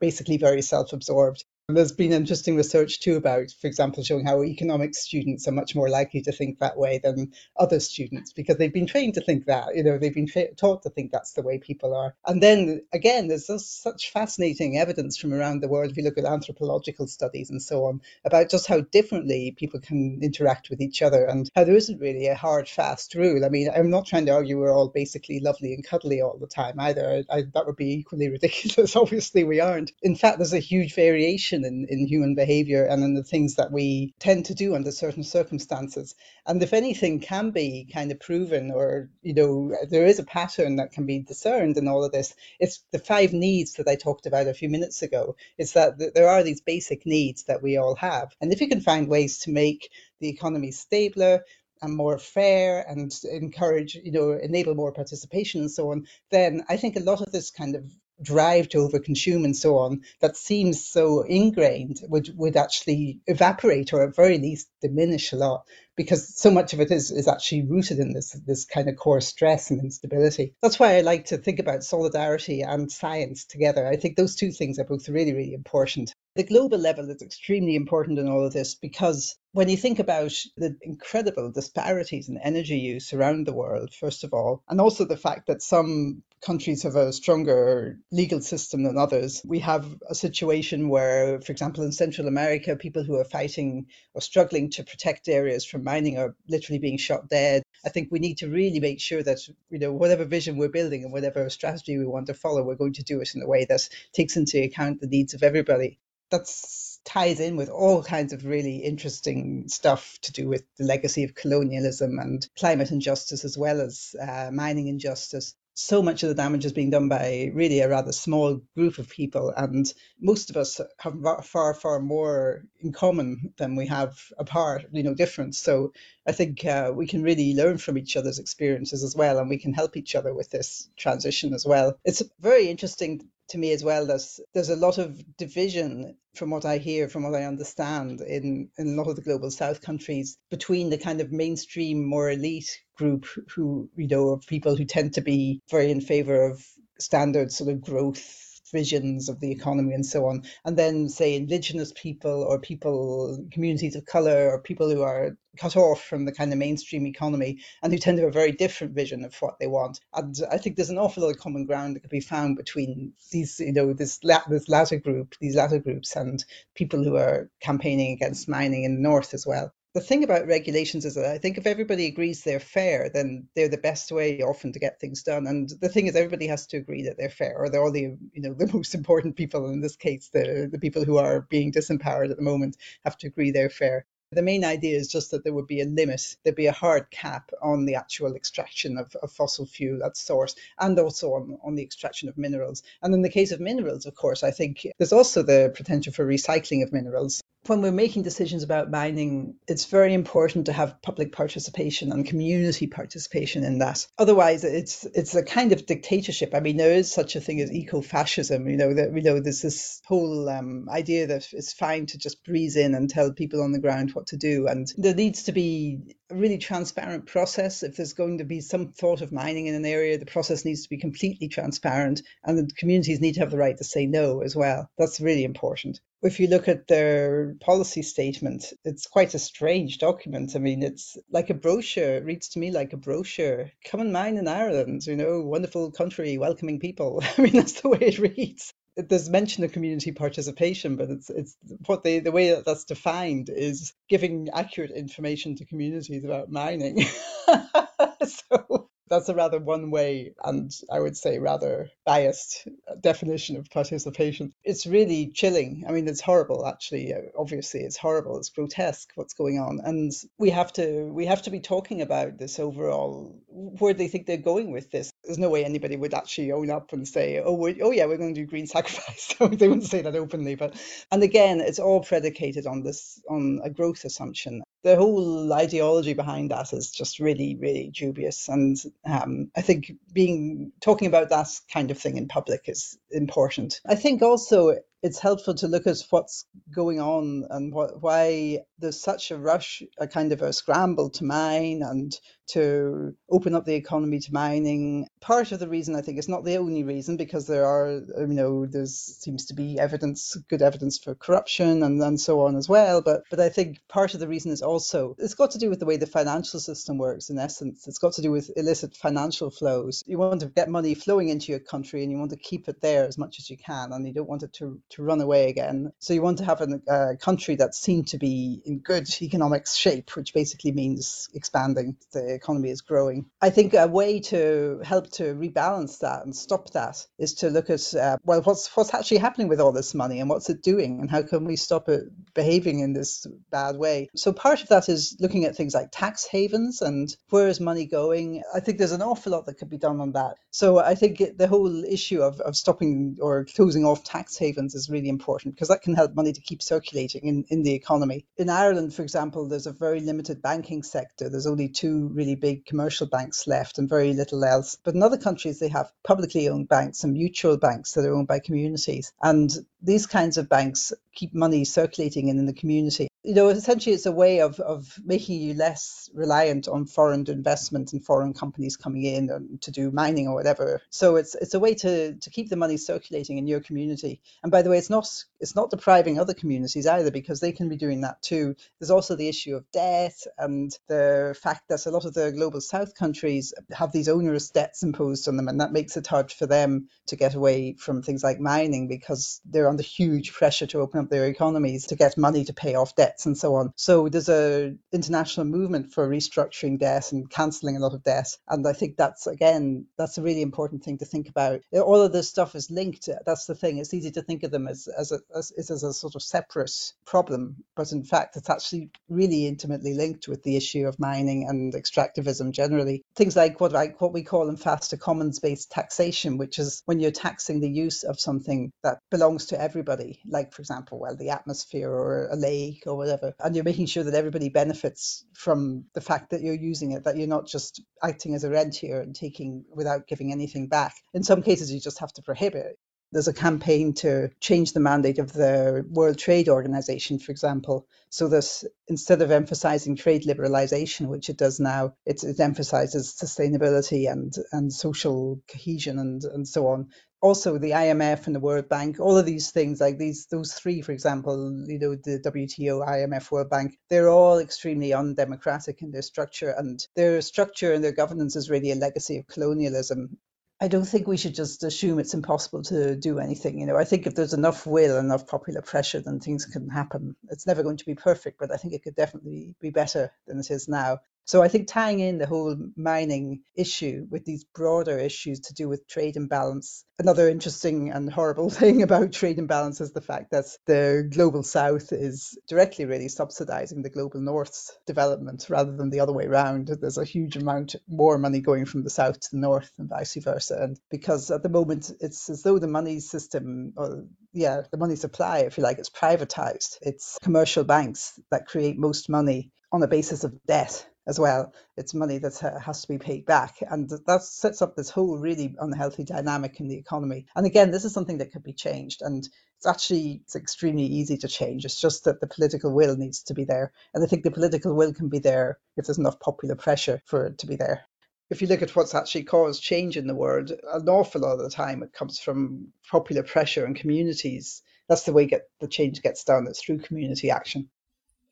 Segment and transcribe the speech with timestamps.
[0.00, 5.48] basically very self-absorbed there's been interesting research too about, for example, showing how economics students
[5.48, 9.14] are much more likely to think that way than other students because they've been trained
[9.14, 9.74] to think that.
[9.74, 12.14] You know, they've been taught to think that's the way people are.
[12.24, 15.90] And then again, there's such fascinating evidence from around the world.
[15.90, 20.20] If you look at anthropological studies and so on, about just how differently people can
[20.22, 23.44] interact with each other and how there isn't really a hard, fast rule.
[23.44, 26.46] I mean, I'm not trying to argue we're all basically lovely and cuddly all the
[26.46, 27.24] time either.
[27.28, 28.94] I, that would be equally ridiculous.
[28.94, 29.90] Obviously, we aren't.
[30.00, 33.72] In fact, there's a huge variation in, in human behavior and in the things that
[33.72, 36.14] we tend to do under certain circumstances.
[36.46, 40.76] And if anything can be kind of proven, or, you know, there is a pattern
[40.76, 44.26] that can be discerned in all of this, it's the five needs that I talked
[44.26, 45.36] about a few minutes ago.
[45.58, 48.34] It's that there are these basic needs that we all have.
[48.40, 51.42] And if you can find ways to make the economy stabler,
[51.82, 56.76] and more fair and encourage, you know, enable more participation and so on, then I
[56.76, 57.84] think a lot of this kind of
[58.22, 64.02] drive to overconsume and so on that seems so ingrained would, would actually evaporate or
[64.02, 65.64] at very least diminish a lot
[65.96, 69.20] because so much of it is, is actually rooted in this this kind of core
[69.20, 70.54] stress and instability.
[70.62, 73.86] That's why I like to think about solidarity and science together.
[73.86, 76.14] I think those two things are both really, really important.
[76.36, 80.34] The global level is extremely important in all of this because when you think about
[80.58, 85.16] the incredible disparities in energy use around the world, first of all, and also the
[85.16, 90.90] fact that some countries have a stronger legal system than others, we have a situation
[90.90, 95.64] where, for example, in Central America, people who are fighting or struggling to protect areas
[95.64, 97.62] from mining are literally being shot dead.
[97.82, 99.38] I think we need to really make sure that,
[99.70, 102.92] you know, whatever vision we're building and whatever strategy we want to follow, we're going
[102.92, 105.98] to do it in a way that takes into account the needs of everybody
[106.30, 111.24] that's ties in with all kinds of really interesting stuff to do with the legacy
[111.24, 116.34] of colonialism and climate injustice as well as uh, mining injustice so much of the
[116.34, 120.56] damage is being done by really a rather small group of people, and most of
[120.56, 121.14] us have
[121.44, 125.58] far, far more in common than we have apart, you know, difference.
[125.58, 125.92] So
[126.26, 129.58] I think uh, we can really learn from each other's experiences as well, and we
[129.58, 131.98] can help each other with this transition as well.
[132.06, 134.20] It's very interesting to me as well that
[134.54, 138.88] there's a lot of division from what I hear, from what I understand in, in
[138.88, 143.26] a lot of the global south countries between the kind of mainstream, more elite group
[143.54, 146.64] who, you know, of people who tend to be very in favor of
[146.98, 150.42] standard sort of growth visions of the economy and so on.
[150.64, 155.76] And then, say, indigenous people or people, communities of color, or people who are cut
[155.76, 158.94] off from the kind of mainstream economy and who tend to have a very different
[158.94, 160.00] vision of what they want.
[160.14, 163.12] And I think there's an awful lot of common ground that could be found between
[163.30, 166.44] these, you know, this this latter group, these latter groups, and
[166.74, 171.06] people who are campaigning against mining in the north as well the thing about regulations
[171.06, 174.70] is that I think if everybody agrees they're fair, then they're the best way often
[174.74, 175.46] to get things done.
[175.46, 178.18] And the thing is, everybody has to agree that they're fair, or they're all the
[178.34, 181.72] you know the most important people in this case, the the people who are being
[181.72, 182.76] disempowered at the moment,
[183.06, 184.04] have to agree they're fair.
[184.32, 187.10] The main idea is just that there would be a limit, there'd be a hard
[187.10, 191.76] cap on the actual extraction of, of fossil fuel at source and also on, on
[191.76, 192.82] the extraction of minerals.
[193.00, 196.26] And in the case of minerals, of course, I think there's also the potential for
[196.26, 201.32] recycling of minerals when we're making decisions about mining, it's very important to have public
[201.32, 204.06] participation and community participation in that.
[204.18, 206.54] Otherwise, it's it's a kind of dictatorship.
[206.54, 208.68] I mean, there is such a thing as eco-fascism.
[208.68, 212.44] You know that you know there's this whole um, idea that it's fine to just
[212.44, 215.52] breeze in and tell people on the ground what to do, and there needs to
[215.52, 217.82] be really transparent process.
[217.82, 220.82] If there's going to be some thought of mining in an area, the process needs
[220.82, 224.40] to be completely transparent, and the communities need to have the right to say no
[224.40, 224.90] as well.
[224.98, 230.56] That's really important if you look at their policy statement, it's quite a strange document.
[230.56, 232.16] I mean, it's like a brochure.
[232.16, 233.70] It reads to me like a brochure.
[233.84, 237.22] Come and mine in Ireland, you know, wonderful country, welcoming people.
[237.38, 238.72] I mean, that's the way it reads.
[238.96, 243.50] There's mention of community participation, but it's it's what they the way that that's defined
[243.50, 247.04] is giving accurate information to communities about mining.
[248.26, 252.68] so that's a rather one way and I would say rather biased
[253.00, 254.52] definition of participation.
[254.64, 255.84] It's really chilling.
[255.88, 257.12] I mean, it's horrible actually.
[257.12, 258.38] Uh, obviously, it's horrible.
[258.38, 259.80] It's grotesque what's going on.
[259.84, 264.26] And we have to we have to be talking about this overall where they think
[264.26, 265.10] they're going with this.
[265.24, 268.34] There's no way anybody would actually own up and say, "Oh, oh yeah, we're going
[268.34, 270.74] to do green sacrifice." they wouldn't say that openly, but
[271.10, 276.52] and again, it's all predicated on this on a growth assumption the whole ideology behind
[276.52, 278.48] that is just really, really dubious.
[278.48, 283.80] And um, I think being talking about that kind of thing in public is important.
[283.84, 289.00] I think also it's helpful to look at what's going on and what, why there's
[289.00, 292.16] such a rush, a kind of a scramble to mine and
[292.48, 295.06] to open up the economy to mining.
[295.20, 298.26] Part of the reason, I think, is not the only reason, because there are, you
[298.28, 302.68] know, there seems to be evidence, good evidence for corruption and, and so on as
[302.68, 303.02] well.
[303.02, 305.80] But but I think part of the reason is also it's got to do with
[305.80, 307.30] the way the financial system works.
[307.30, 310.02] In essence, it's got to do with illicit financial flows.
[310.06, 312.80] You want to get money flowing into your country, and you want to keep it
[312.80, 315.48] there as much as you can, and you don't want it to to run away
[315.48, 315.92] again.
[315.98, 320.14] So you want to have a, country that seemed to be in good economic shape,
[320.16, 321.96] which basically means expanding.
[322.12, 323.26] The economy is growing.
[323.40, 327.70] I think a way to help to rebalance that and stop that is to look
[327.70, 331.00] at uh, well, what's what's actually happening with all this money and what's it doing,
[331.00, 334.08] and how can we stop it behaving in this bad way.
[334.14, 337.86] So part of that is looking at things like tax havens and where is money
[337.86, 338.42] going.
[338.54, 340.36] I think there's an awful lot that could be done on that.
[340.50, 344.90] So I think the whole issue of, of stopping or closing off tax havens is
[344.90, 348.26] really important because that can help money to keep circulating in, in the economy.
[348.36, 351.28] In Ireland, for example, there's a very limited banking sector.
[351.28, 354.76] There's only two really really big commercial banks left and very little else.
[354.82, 358.26] But in other countries, they have publicly owned banks and mutual banks that are owned
[358.26, 359.12] by communities.
[359.22, 363.92] And these kinds of banks keep money circulating in, in the community you know, essentially
[363.92, 368.76] it's a way of, of making you less reliant on foreign investment and foreign companies
[368.76, 370.80] coming in to do mining or whatever.
[370.90, 374.20] So it's it's a way to, to keep the money circulating in your community.
[374.44, 375.08] And by the way, it's not
[375.40, 378.54] it's not depriving other communities either because they can be doing that too.
[378.78, 382.60] There's also the issue of debt and the fact that a lot of the global
[382.60, 386.46] south countries have these onerous debts imposed on them and that makes it hard for
[386.46, 391.00] them to get away from things like mining because they're under huge pressure to open
[391.00, 393.72] up their economies to get money to pay off debt debts and so on.
[393.76, 398.28] So there's a international movement for restructuring debt and cancelling a lot of debt.
[398.48, 401.60] And I think that's again, that's a really important thing to think about.
[401.72, 403.08] All of this stuff is linked.
[403.24, 403.78] That's the thing.
[403.78, 406.92] It's easy to think of them as as a, as, as a sort of separate
[407.06, 411.74] problem, but in fact, it's actually really intimately linked with the issue of mining and
[411.74, 413.02] extractivism generally.
[413.14, 417.10] Things like what like what we call in Feasta commons-based taxation, which is when you're
[417.10, 421.90] taxing the use of something that belongs to everybody, like for example, well, the atmosphere
[421.90, 423.34] or a lake or whatever.
[423.40, 427.16] And you're making sure that everybody benefits from the fact that you're using it, that
[427.16, 430.94] you're not just acting as a rentier and taking without giving anything back.
[431.14, 432.78] In some cases, you just have to prohibit it.
[433.16, 438.28] There's a campaign to change the mandate of the World Trade Organization, for example, so
[438.28, 444.34] that instead of emphasizing trade liberalization, which it does now, it, it emphasizes sustainability and,
[444.52, 446.90] and social cohesion and, and so on.
[447.22, 450.82] Also the IMF and the World Bank, all of these things, like these, those three,
[450.82, 456.02] for example, you know, the WTO, IMF, World Bank, they're all extremely undemocratic in their
[456.02, 460.18] structure, and their structure and their governance is really a legacy of colonialism.
[460.58, 463.58] I don't think we should just assume it's impossible to do anything.
[463.58, 467.14] You know, I think if there's enough will, enough popular pressure, then things can happen.
[467.28, 470.38] It's never going to be perfect, but I think it could definitely be better than
[470.38, 471.00] it is now.
[471.26, 475.68] So I think tying in the whole mining issue with these broader issues to do
[475.68, 476.84] with trade imbalance.
[477.00, 481.92] Another interesting and horrible thing about trade imbalance is the fact that the global south
[481.92, 486.68] is directly really subsidizing the global north's development rather than the other way around.
[486.68, 490.14] There's a huge amount more money going from the south to the north and vice
[490.14, 490.56] versa.
[490.60, 494.94] And because at the moment it's as though the money system or yeah, the money
[494.94, 496.78] supply, if you like, is privatized.
[496.82, 501.52] It's commercial banks that create most money on the basis of debt as well.
[501.76, 503.56] It's money that uh, has to be paid back.
[503.68, 507.26] And that sets up this whole really unhealthy dynamic in the economy.
[507.34, 509.02] And again, this is something that could be changed.
[509.02, 511.64] And it's actually it's extremely easy to change.
[511.64, 513.72] It's just that the political will needs to be there.
[513.94, 517.26] And I think the political will can be there if there's enough popular pressure for
[517.26, 517.82] it to be there.
[518.28, 521.38] If you look at what's actually caused change in the world, an awful lot of
[521.38, 524.62] the time it comes from popular pressure and communities.
[524.88, 526.46] That's the way get, the change gets done.
[526.48, 527.68] It's through community action.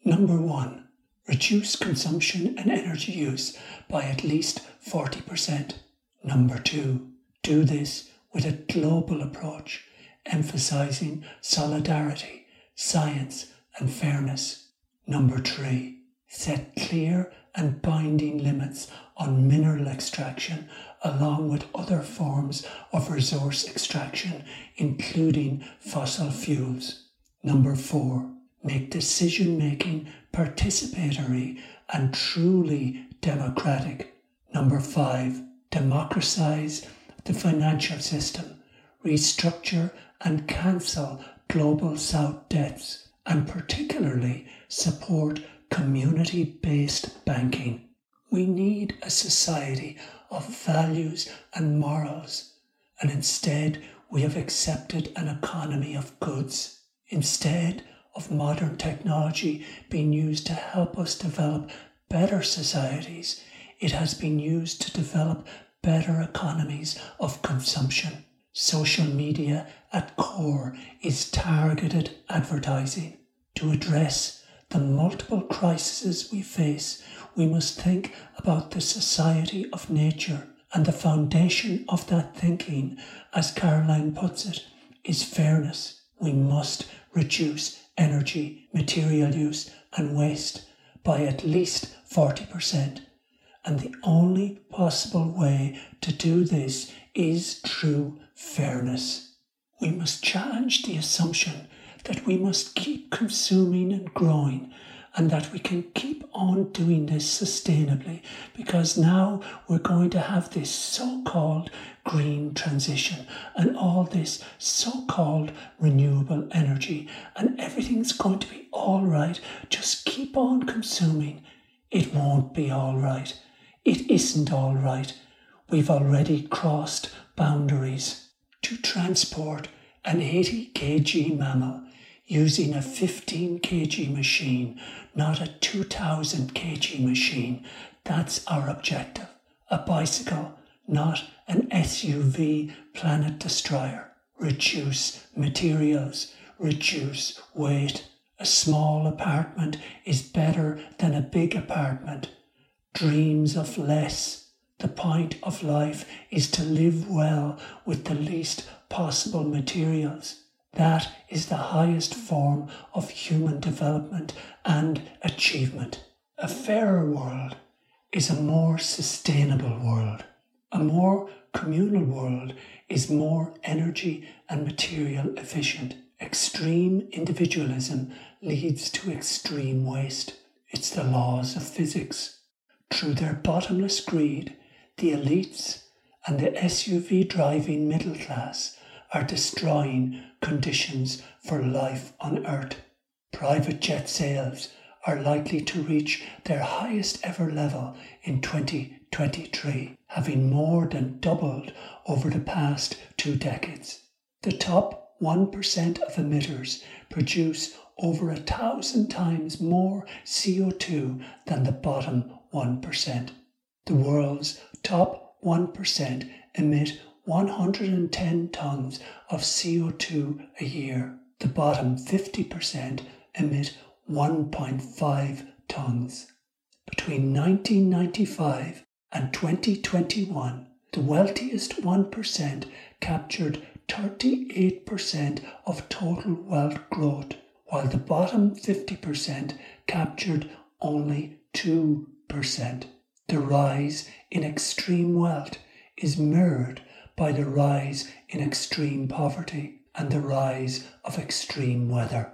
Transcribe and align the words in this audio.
Number 0.04 0.36
one, 0.36 0.88
Reduce 1.26 1.76
consumption 1.76 2.58
and 2.58 2.70
energy 2.70 3.12
use 3.12 3.56
by 3.88 4.02
at 4.04 4.24
least 4.24 4.60
40%. 4.86 5.74
Number 6.22 6.58
two, 6.58 7.10
do 7.42 7.64
this 7.64 8.10
with 8.32 8.44
a 8.44 8.52
global 8.52 9.22
approach, 9.22 9.84
emphasizing 10.26 11.24
solidarity, 11.40 12.46
science, 12.74 13.52
and 13.78 13.90
fairness. 13.90 14.68
Number 15.06 15.38
three, 15.38 16.00
set 16.28 16.74
clear 16.76 17.32
and 17.54 17.80
binding 17.80 18.42
limits 18.42 18.90
on 19.16 19.46
mineral 19.46 19.86
extraction 19.86 20.68
along 21.02 21.50
with 21.50 21.66
other 21.74 22.00
forms 22.00 22.66
of 22.92 23.10
resource 23.10 23.68
extraction, 23.68 24.44
including 24.76 25.64
fossil 25.78 26.30
fuels. 26.30 27.08
Number 27.42 27.76
four, 27.76 28.30
make 28.62 28.90
decision 28.90 29.58
making 29.58 30.08
participatory 30.34 31.60
and 31.92 32.12
truly 32.12 33.06
democratic. 33.20 34.14
Number 34.52 34.80
five, 34.80 35.40
democratize 35.70 36.86
the 37.24 37.32
financial 37.32 38.00
system, 38.00 38.60
restructure 39.04 39.92
and 40.20 40.48
cancel 40.48 41.24
global 41.48 41.96
South 41.96 42.48
debts, 42.48 43.08
and 43.26 43.46
particularly 43.46 44.46
support 44.68 45.40
community 45.70 46.44
based 46.44 47.24
banking. 47.24 47.88
We 48.30 48.46
need 48.46 48.96
a 49.02 49.10
society 49.10 49.98
of 50.30 50.46
values 50.48 51.28
and 51.54 51.78
morals, 51.78 52.54
and 53.00 53.10
instead 53.10 53.82
we 54.10 54.22
have 54.22 54.36
accepted 54.36 55.12
an 55.14 55.28
economy 55.28 55.94
of 55.94 56.18
goods. 56.18 56.80
Instead, 57.08 57.84
of 58.14 58.30
modern 58.30 58.76
technology 58.76 59.66
being 59.90 60.12
used 60.12 60.46
to 60.46 60.54
help 60.54 60.98
us 60.98 61.18
develop 61.18 61.70
better 62.08 62.42
societies, 62.42 63.42
it 63.80 63.92
has 63.92 64.14
been 64.14 64.38
used 64.38 64.82
to 64.82 64.92
develop 64.92 65.46
better 65.82 66.22
economies 66.22 66.98
of 67.20 67.42
consumption. 67.42 68.24
Social 68.52 69.04
media 69.04 69.66
at 69.92 70.16
core 70.16 70.76
is 71.02 71.30
targeted 71.30 72.10
advertising. 72.28 73.18
To 73.56 73.70
address 73.70 74.44
the 74.70 74.78
multiple 74.78 75.42
crises 75.42 76.30
we 76.32 76.42
face, 76.42 77.02
we 77.36 77.46
must 77.46 77.80
think 77.80 78.14
about 78.36 78.70
the 78.70 78.80
society 78.80 79.68
of 79.72 79.90
nature. 79.90 80.48
And 80.72 80.86
the 80.86 80.92
foundation 80.92 81.84
of 81.88 82.06
that 82.08 82.36
thinking, 82.36 82.98
as 83.32 83.52
Caroline 83.52 84.14
puts 84.14 84.46
it, 84.46 84.64
is 85.04 85.22
fairness. 85.22 86.02
We 86.18 86.32
must 86.32 86.86
reduce 87.12 87.83
energy, 87.96 88.68
material 88.72 89.34
use, 89.34 89.70
and 89.96 90.16
waste 90.16 90.66
by 91.02 91.22
at 91.22 91.44
least 91.44 91.94
40%. 92.10 93.00
And 93.64 93.80
the 93.80 93.94
only 94.02 94.60
possible 94.70 95.32
way 95.36 95.80
to 96.00 96.12
do 96.12 96.44
this 96.44 96.92
is 97.14 97.60
through 97.60 98.18
fairness. 98.34 99.36
We 99.80 99.90
must 99.90 100.22
challenge 100.22 100.82
the 100.82 100.96
assumption 100.96 101.68
that 102.04 102.26
we 102.26 102.36
must 102.36 102.74
keep 102.74 103.10
consuming 103.10 103.92
and 103.92 104.12
growing 104.12 104.72
and 105.16 105.30
that 105.30 105.52
we 105.52 105.58
can 105.58 105.82
keep 105.94 106.24
on 106.32 106.70
doing 106.72 107.06
this 107.06 107.40
sustainably 107.40 108.20
because 108.56 108.98
now 108.98 109.40
we're 109.68 109.78
going 109.78 110.10
to 110.10 110.18
have 110.18 110.50
this 110.50 110.70
so 110.70 111.22
called 111.24 111.70
green 112.02 112.52
transition 112.52 113.26
and 113.56 113.76
all 113.76 114.04
this 114.04 114.42
so 114.58 115.04
called 115.06 115.52
renewable 115.78 116.48
energy, 116.52 117.08
and 117.36 117.58
everything's 117.60 118.12
going 118.12 118.38
to 118.38 118.48
be 118.48 118.68
all 118.72 119.06
right. 119.06 119.40
Just 119.68 120.04
keep 120.04 120.36
on 120.36 120.64
consuming. 120.64 121.42
It 121.90 122.12
won't 122.12 122.52
be 122.54 122.70
all 122.70 122.96
right. 122.96 123.38
It 123.84 124.10
isn't 124.10 124.52
all 124.52 124.74
right. 124.74 125.14
We've 125.70 125.90
already 125.90 126.42
crossed 126.42 127.10
boundaries. 127.36 128.28
To 128.62 128.78
transport 128.78 129.68
an 130.06 130.22
80 130.22 130.70
kg 130.74 131.38
mammal 131.38 131.83
using 132.26 132.74
a 132.74 132.82
15 132.82 133.60
kg 133.60 134.14
machine, 134.14 134.80
not 135.14 135.40
a 135.40 135.46
2000 135.46 136.54
kg 136.54 137.04
machine, 137.04 137.64
that's 138.04 138.46
our 138.46 138.68
objective. 138.68 139.28
A 139.70 139.78
bicycle, 139.78 140.58
not 140.86 141.24
an 141.48 141.68
SUV 141.70 142.74
planet 142.92 143.38
destroyer. 143.38 144.12
Reduce 144.38 145.26
materials, 145.36 146.34
reduce 146.58 147.40
weight. 147.54 148.08
A 148.38 148.46
small 148.46 149.06
apartment 149.06 149.76
is 150.04 150.22
better 150.22 150.80
than 150.98 151.14
a 151.14 151.20
big 151.20 151.54
apartment. 151.54 152.30
Dreams 152.92 153.56
of 153.56 153.78
less. 153.78 154.50
The 154.78 154.88
point 154.88 155.36
of 155.42 155.62
life 155.62 156.04
is 156.30 156.50
to 156.52 156.62
live 156.62 157.08
well 157.08 157.58
with 157.86 158.04
the 158.04 158.14
least 158.14 158.68
possible 158.88 159.44
materials. 159.44 160.43
That 160.74 161.12
is 161.28 161.46
the 161.46 161.56
highest 161.56 162.14
form 162.14 162.68
of 162.94 163.10
human 163.10 163.60
development 163.60 164.32
and 164.64 165.02
achievement. 165.22 166.04
A 166.36 166.48
fairer 166.48 167.08
world 167.08 167.56
is 168.10 168.28
a 168.28 168.42
more 168.42 168.78
sustainable 168.78 169.78
world. 169.78 170.24
A 170.72 170.80
more 170.80 171.30
communal 171.52 172.02
world 172.02 172.54
is 172.88 173.08
more 173.08 173.54
energy 173.62 174.28
and 174.48 174.64
material 174.64 175.32
efficient. 175.38 175.94
Extreme 176.20 177.08
individualism 177.12 178.12
leads 178.42 178.90
to 178.90 179.12
extreme 179.12 179.86
waste. 179.86 180.34
It's 180.70 180.90
the 180.90 181.04
laws 181.04 181.54
of 181.54 181.62
physics. 181.62 182.40
Through 182.90 183.14
their 183.14 183.34
bottomless 183.34 184.00
greed, 184.00 184.56
the 184.96 185.12
elites 185.12 185.84
and 186.26 186.40
the 186.40 186.50
SUV 186.50 187.28
driving 187.28 187.88
middle 187.88 188.16
class 188.16 188.76
are 189.14 189.22
destroying 189.22 190.20
conditions 190.42 191.22
for 191.46 191.62
life 191.62 192.12
on 192.20 192.44
Earth. 192.44 192.80
Private 193.32 193.80
jet 193.80 194.08
sales 194.08 194.70
are 195.06 195.22
likely 195.22 195.60
to 195.60 195.82
reach 195.82 196.24
their 196.44 196.62
highest 196.62 197.24
ever 197.24 197.50
level 197.50 197.96
in 198.24 198.40
2023, 198.40 199.96
having 200.08 200.50
more 200.50 200.86
than 200.88 201.20
doubled 201.20 201.72
over 202.06 202.28
the 202.28 202.40
past 202.40 202.96
two 203.16 203.36
decades. 203.36 204.00
The 204.42 204.52
top 204.52 205.12
1% 205.22 206.02
of 206.02 206.16
emitters 206.16 206.82
produce 207.08 207.76
over 207.98 208.30
a 208.30 208.36
thousand 208.36 209.08
times 209.08 209.60
more 209.60 210.04
CO2 210.24 211.24
than 211.46 211.62
the 211.62 211.72
bottom 211.72 212.32
1%. 212.52 213.30
The 213.86 213.94
world's 213.94 214.60
top 214.82 215.36
1% 215.44 216.30
emit 216.56 217.00
110 217.26 218.50
tons 218.50 219.00
of 219.30 219.40
CO2 219.40 220.46
a 220.60 220.64
year. 220.64 221.18
The 221.38 221.48
bottom 221.48 221.96
50% 221.96 223.00
emit 223.34 223.78
1.5 224.10 225.46
tons. 225.66 226.32
Between 226.84 227.32
1995 227.32 228.84
and 229.10 229.32
2021, 229.32 230.66
the 230.92 231.00
wealthiest 231.00 231.80
1% 231.80 232.70
captured 233.00 233.66
38% 233.88 235.44
of 235.64 235.88
total 235.88 236.34
wealth 236.34 236.78
growth, 236.90 237.36
while 237.66 237.86
the 237.86 237.96
bottom 237.96 238.54
50% 238.54 239.56
captured 239.86 240.50
only 240.82 241.40
2%. 241.54 242.84
The 243.28 243.38
rise 243.38 244.10
in 244.30 244.44
extreme 244.44 245.18
wealth 245.18 245.56
is 245.96 246.18
mirrored 246.18 246.82
by 247.16 247.32
the 247.32 247.44
rise 247.44 248.10
in 248.28 248.40
extreme 248.40 249.08
poverty 249.08 249.82
and 249.94 250.10
the 250.10 250.20
rise 250.20 250.88
of 251.04 251.18
extreme 251.18 251.88
weather. 251.88 252.32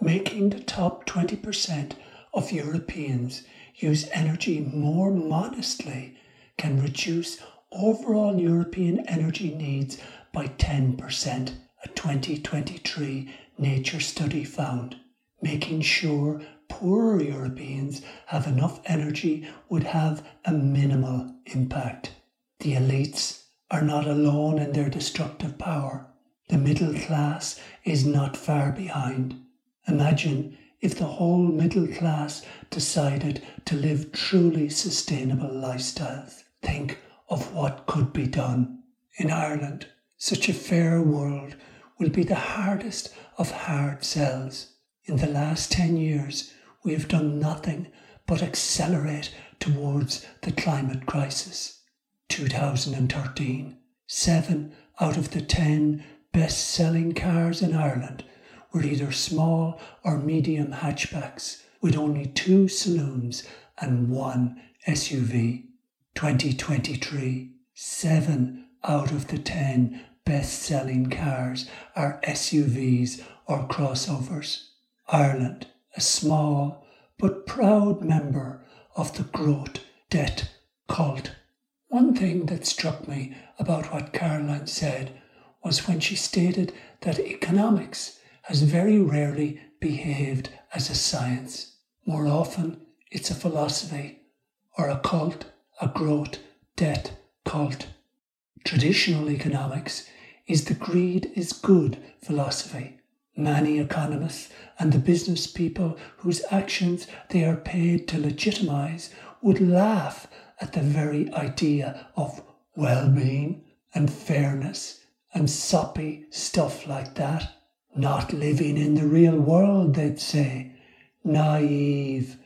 Making 0.00 0.50
the 0.50 0.60
top 0.60 1.06
20% 1.06 1.92
of 2.34 2.52
Europeans 2.52 3.42
use 3.76 4.08
energy 4.12 4.60
more 4.60 5.10
modestly 5.10 6.16
can 6.56 6.80
reduce 6.80 7.38
overall 7.72 8.38
European 8.38 9.00
energy 9.08 9.54
needs 9.54 9.98
by 10.32 10.46
10%, 10.46 11.54
a 11.84 11.88
2023 11.88 13.34
Nature 13.58 14.00
study 14.00 14.44
found. 14.44 14.96
Making 15.40 15.82
sure 15.82 16.40
poorer 16.68 17.22
Europeans 17.22 18.02
have 18.26 18.46
enough 18.46 18.80
energy 18.86 19.46
would 19.68 19.84
have 19.84 20.26
a 20.44 20.52
minimal 20.52 21.34
impact. 21.46 22.12
The 22.60 22.74
elites 22.74 23.41
are 23.72 23.80
not 23.82 24.06
alone 24.06 24.58
in 24.58 24.72
their 24.72 24.90
destructive 24.90 25.56
power. 25.56 26.06
The 26.50 26.58
middle 26.58 26.92
class 26.92 27.58
is 27.84 28.04
not 28.04 28.36
far 28.36 28.70
behind. 28.70 29.40
Imagine 29.88 30.58
if 30.82 30.98
the 30.98 31.06
whole 31.06 31.46
middle 31.46 31.86
class 31.86 32.44
decided 32.68 33.42
to 33.64 33.74
live 33.74 34.12
truly 34.12 34.68
sustainable 34.68 35.48
lifestyles. 35.48 36.42
Think 36.60 36.98
of 37.30 37.54
what 37.54 37.86
could 37.86 38.12
be 38.12 38.26
done. 38.26 38.80
In 39.16 39.30
Ireland, 39.30 39.86
such 40.18 40.50
a 40.50 40.54
fair 40.54 41.00
world 41.00 41.56
will 41.98 42.10
be 42.10 42.24
the 42.24 42.34
hardest 42.34 43.14
of 43.38 43.50
hard 43.50 44.04
sells. 44.04 44.74
In 45.04 45.16
the 45.16 45.28
last 45.28 45.72
10 45.72 45.96
years, 45.96 46.52
we 46.84 46.92
have 46.92 47.08
done 47.08 47.38
nothing 47.38 47.90
but 48.26 48.42
accelerate 48.42 49.34
towards 49.60 50.26
the 50.42 50.52
climate 50.52 51.06
crisis. 51.06 51.81
2013, 52.32 53.76
seven 54.06 54.72
out 54.98 55.18
of 55.18 55.32
the 55.32 55.42
ten 55.42 56.02
best 56.32 56.66
selling 56.70 57.12
cars 57.12 57.60
in 57.60 57.74
Ireland 57.74 58.24
were 58.72 58.82
either 58.82 59.12
small 59.12 59.78
or 60.02 60.16
medium 60.16 60.72
hatchbacks 60.72 61.62
with 61.82 61.94
only 61.94 62.24
two 62.24 62.68
saloons 62.68 63.46
and 63.76 64.08
one 64.08 64.58
SUV. 64.88 65.64
2023, 66.14 67.52
seven 67.74 68.64
out 68.82 69.10
of 69.10 69.28
the 69.28 69.38
ten 69.38 70.00
best 70.24 70.62
selling 70.62 71.10
cars 71.10 71.68
are 71.94 72.18
SUVs 72.26 73.22
or 73.44 73.68
crossovers. 73.68 74.68
Ireland, 75.06 75.66
a 75.94 76.00
small 76.00 76.86
but 77.18 77.44
proud 77.46 78.00
member 78.00 78.64
of 78.96 79.18
the 79.18 79.24
growth 79.24 79.80
debt 80.08 80.48
cult 80.88 81.32
one 81.92 82.14
thing 82.14 82.46
that 82.46 82.66
struck 82.66 83.06
me 83.06 83.36
about 83.58 83.92
what 83.92 84.14
Caroline 84.14 84.66
said 84.66 85.12
was 85.62 85.86
when 85.86 86.00
she 86.00 86.16
stated 86.16 86.72
that 87.02 87.20
economics 87.20 88.18
has 88.44 88.62
very 88.62 88.98
rarely 88.98 89.60
behaved 89.78 90.48
as 90.74 90.88
a 90.88 90.94
science. 90.94 91.76
More 92.06 92.26
often, 92.26 92.80
it's 93.10 93.30
a 93.30 93.34
philosophy 93.34 94.22
or 94.78 94.88
a 94.88 95.00
cult, 95.00 95.44
a 95.82 95.88
growth 95.88 96.38
debt 96.76 97.12
cult. 97.44 97.88
Traditional 98.64 99.28
economics 99.28 100.08
is 100.46 100.64
the 100.64 100.74
greed 100.74 101.30
is 101.34 101.52
good 101.52 101.98
philosophy. 102.24 103.00
Many 103.36 103.78
economists 103.78 104.50
and 104.78 104.92
the 104.92 104.98
business 104.98 105.46
people 105.46 105.98
whose 106.16 106.42
actions 106.50 107.06
they 107.28 107.44
are 107.44 107.56
paid 107.56 108.08
to 108.08 108.18
legitimize 108.18 109.10
would 109.42 109.60
laugh 109.60 110.26
at 110.62 110.72
the 110.72 110.80
very 110.80 111.28
idea 111.34 112.06
of 112.16 112.40
well 112.76 113.08
being 113.08 113.64
and 113.94 114.10
fairness 114.10 115.04
and 115.34 115.50
soppy 115.50 116.24
stuff 116.30 116.86
like 116.86 117.14
that. 117.16 117.52
Not 117.96 118.32
living 118.32 118.78
in 118.78 118.94
the 118.94 119.06
real 119.06 119.38
world, 119.38 119.96
they'd 119.96 120.20
say. 120.20 120.72
Naive. 121.24 122.38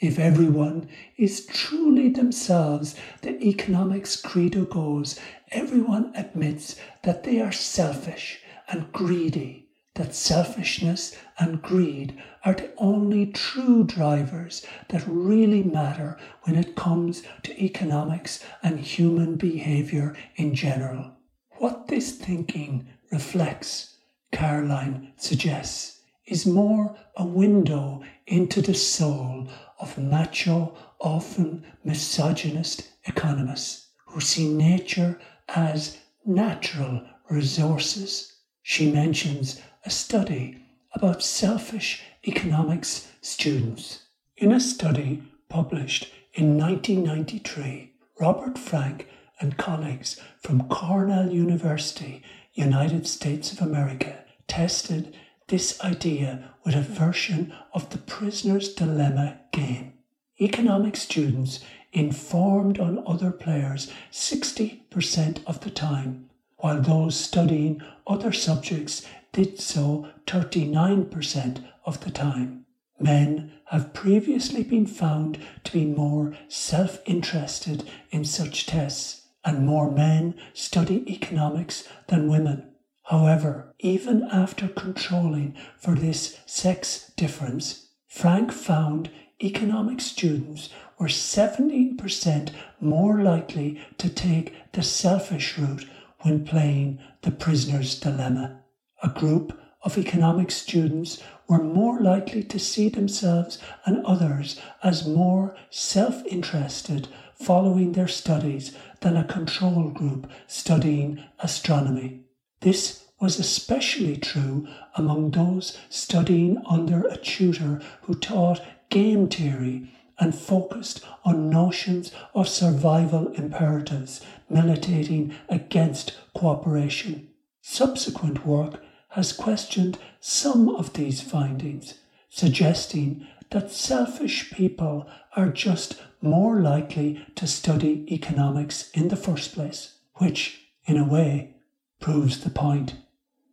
If 0.00 0.18
everyone 0.18 0.88
is 1.16 1.44
truly 1.46 2.08
themselves, 2.08 2.94
the 3.22 3.38
economics 3.44 4.16
credo 4.16 4.64
goes, 4.64 5.18
everyone 5.50 6.12
admits 6.14 6.76
that 7.02 7.24
they 7.24 7.40
are 7.40 7.52
selfish 7.52 8.40
and 8.68 8.92
greedy 8.92 9.67
that 9.94 10.14
selfishness 10.14 11.16
and 11.38 11.60
greed 11.60 12.16
are 12.44 12.54
the 12.54 12.70
only 12.78 13.26
true 13.26 13.84
drivers 13.84 14.64
that 14.88 15.04
really 15.06 15.62
matter 15.62 16.16
when 16.42 16.56
it 16.56 16.76
comes 16.76 17.22
to 17.42 17.62
economics 17.62 18.44
and 18.62 18.78
human 18.80 19.36
behaviour 19.36 20.16
in 20.36 20.54
general. 20.54 21.12
What 21.58 21.88
this 21.88 22.12
thinking 22.12 22.86
reflects, 23.10 23.96
Caroline 24.30 25.12
suggests, 25.16 26.00
is 26.26 26.46
more 26.46 26.96
a 27.16 27.24
window 27.24 28.02
into 28.26 28.60
the 28.60 28.74
soul 28.74 29.48
of 29.80 29.98
macho, 29.98 30.76
often 31.00 31.64
misogynist 31.82 32.88
economists 33.04 33.88
who 34.06 34.20
see 34.20 34.52
nature 34.52 35.18
as 35.48 35.98
natural 36.24 37.02
resources. 37.30 38.34
She 38.62 38.92
mentions 38.92 39.60
a 39.84 39.90
study 39.90 40.64
about 40.92 41.22
selfish 41.22 42.02
economics 42.26 43.12
students. 43.20 44.02
In 44.36 44.52
a 44.52 44.60
study 44.60 45.22
published 45.48 46.12
In 46.34 46.56
1993, 46.56 47.92
Robert 48.20 48.58
Frank 48.58 49.08
and 49.40 49.56
colleagues 49.56 50.20
from 50.40 50.68
Cornell 50.68 51.30
University, 51.30 52.22
United 52.54 53.06
States 53.06 53.52
of 53.52 53.60
America, 53.60 54.24
tested 54.46 55.16
this 55.48 55.80
idea 55.80 56.50
with 56.64 56.74
a 56.74 56.82
version 56.82 57.52
of 57.72 57.90
the 57.90 57.98
prisoner's 57.98 58.74
dilemma 58.74 59.40
game. 59.52 59.94
Economic 60.40 60.96
students 60.96 61.60
informed 61.92 62.78
on 62.78 63.02
other 63.06 63.30
players 63.30 63.90
60% 64.12 65.44
of 65.46 65.60
the 65.60 65.70
time, 65.70 66.28
while 66.58 66.80
those 66.80 67.18
studying 67.18 67.80
other 68.06 68.32
subjects 68.32 69.06
did 69.32 69.60
so 69.60 70.08
39% 70.26 71.64
of 71.84 72.00
the 72.00 72.10
time. 72.10 72.64
Men 73.00 73.52
have 73.66 73.92
previously 73.92 74.62
been 74.62 74.86
found 74.86 75.38
to 75.64 75.72
be 75.72 75.84
more 75.84 76.36
self 76.48 77.00
interested 77.06 77.88
in 78.10 78.24
such 78.24 78.66
tests, 78.66 79.28
and 79.44 79.64
more 79.64 79.90
men 79.90 80.34
study 80.52 81.04
economics 81.10 81.88
than 82.08 82.28
women. 82.28 82.70
However, 83.04 83.74
even 83.78 84.24
after 84.24 84.68
controlling 84.68 85.56
for 85.78 85.94
this 85.94 86.38
sex 86.44 87.12
difference, 87.16 87.88
Frank 88.06 88.52
found 88.52 89.10
economic 89.42 90.00
students 90.00 90.68
were 90.98 91.06
17% 91.06 92.50
more 92.80 93.22
likely 93.22 93.80
to 93.98 94.08
take 94.08 94.54
the 94.72 94.82
selfish 94.82 95.56
route 95.56 95.86
when 96.20 96.44
playing 96.44 96.98
the 97.22 97.30
prisoner's 97.30 97.98
dilemma. 97.98 98.62
A 99.02 99.08
group 99.08 99.58
of 99.82 99.96
economic 99.96 100.50
students 100.50 101.22
were 101.48 101.62
more 101.62 102.00
likely 102.00 102.42
to 102.42 102.58
see 102.58 102.88
themselves 102.88 103.58
and 103.84 104.04
others 104.04 104.60
as 104.82 105.06
more 105.06 105.56
self 105.70 106.24
interested 106.26 107.08
following 107.34 107.92
their 107.92 108.08
studies 108.08 108.76
than 109.00 109.16
a 109.16 109.24
control 109.24 109.90
group 109.90 110.28
studying 110.48 111.22
astronomy. 111.38 112.24
This 112.60 113.04
was 113.20 113.38
especially 113.38 114.16
true 114.16 114.66
among 114.96 115.30
those 115.30 115.78
studying 115.88 116.60
under 116.68 117.02
a 117.06 117.16
tutor 117.16 117.80
who 118.02 118.14
taught 118.14 118.60
game 118.90 119.28
theory 119.28 119.92
and 120.18 120.34
focused 120.34 121.04
on 121.24 121.50
notions 121.50 122.10
of 122.34 122.48
survival 122.48 123.28
imperatives 123.34 124.20
militating 124.48 125.34
against 125.48 126.16
cooperation. 126.34 127.28
Subsequent 127.60 128.44
work 128.46 128.80
has 129.10 129.32
questioned 129.32 129.98
some 130.20 130.68
of 130.68 130.92
these 130.92 131.20
findings, 131.20 131.94
suggesting 132.28 133.26
that 133.50 133.70
selfish 133.70 134.52
people 134.52 135.08
are 135.34 135.48
just 135.48 136.00
more 136.20 136.60
likely 136.60 137.24
to 137.34 137.46
study 137.46 138.04
economics 138.12 138.90
in 138.90 139.08
the 139.08 139.16
first 139.16 139.54
place, 139.54 139.94
which, 140.14 140.68
in 140.84 140.96
a 140.96 141.08
way, 141.08 141.54
proves 142.00 142.40
the 142.40 142.50
point. 142.50 142.94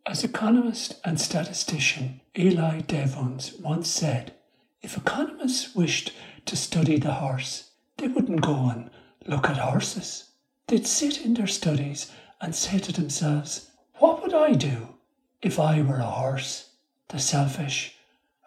As 0.04 0.22
economist 0.22 1.00
and 1.04 1.20
statistician 1.20 2.20
Eli 2.38 2.80
Devons 2.80 3.54
once 3.54 3.88
said, 3.88 4.34
if 4.82 4.96
economists 4.96 5.74
wished 5.74 6.12
to 6.44 6.56
study 6.56 6.98
the 6.98 7.14
horse, 7.14 7.70
they 7.96 8.08
wouldn't 8.08 8.42
go 8.42 8.68
and 8.68 8.90
look 9.26 9.48
at 9.48 9.56
horses. 9.56 10.30
They'd 10.68 10.86
sit 10.86 11.24
in 11.24 11.34
their 11.34 11.46
studies 11.46 12.12
and 12.40 12.54
say 12.54 12.78
to 12.78 12.92
themselves, 12.92 13.70
What 13.94 14.22
would 14.22 14.34
I 14.34 14.52
do 14.52 14.95
if 15.42 15.58
I 15.58 15.82
were 15.82 15.98
a 15.98 16.04
horse? 16.04 16.70
The 17.08 17.18
selfish 17.18 17.96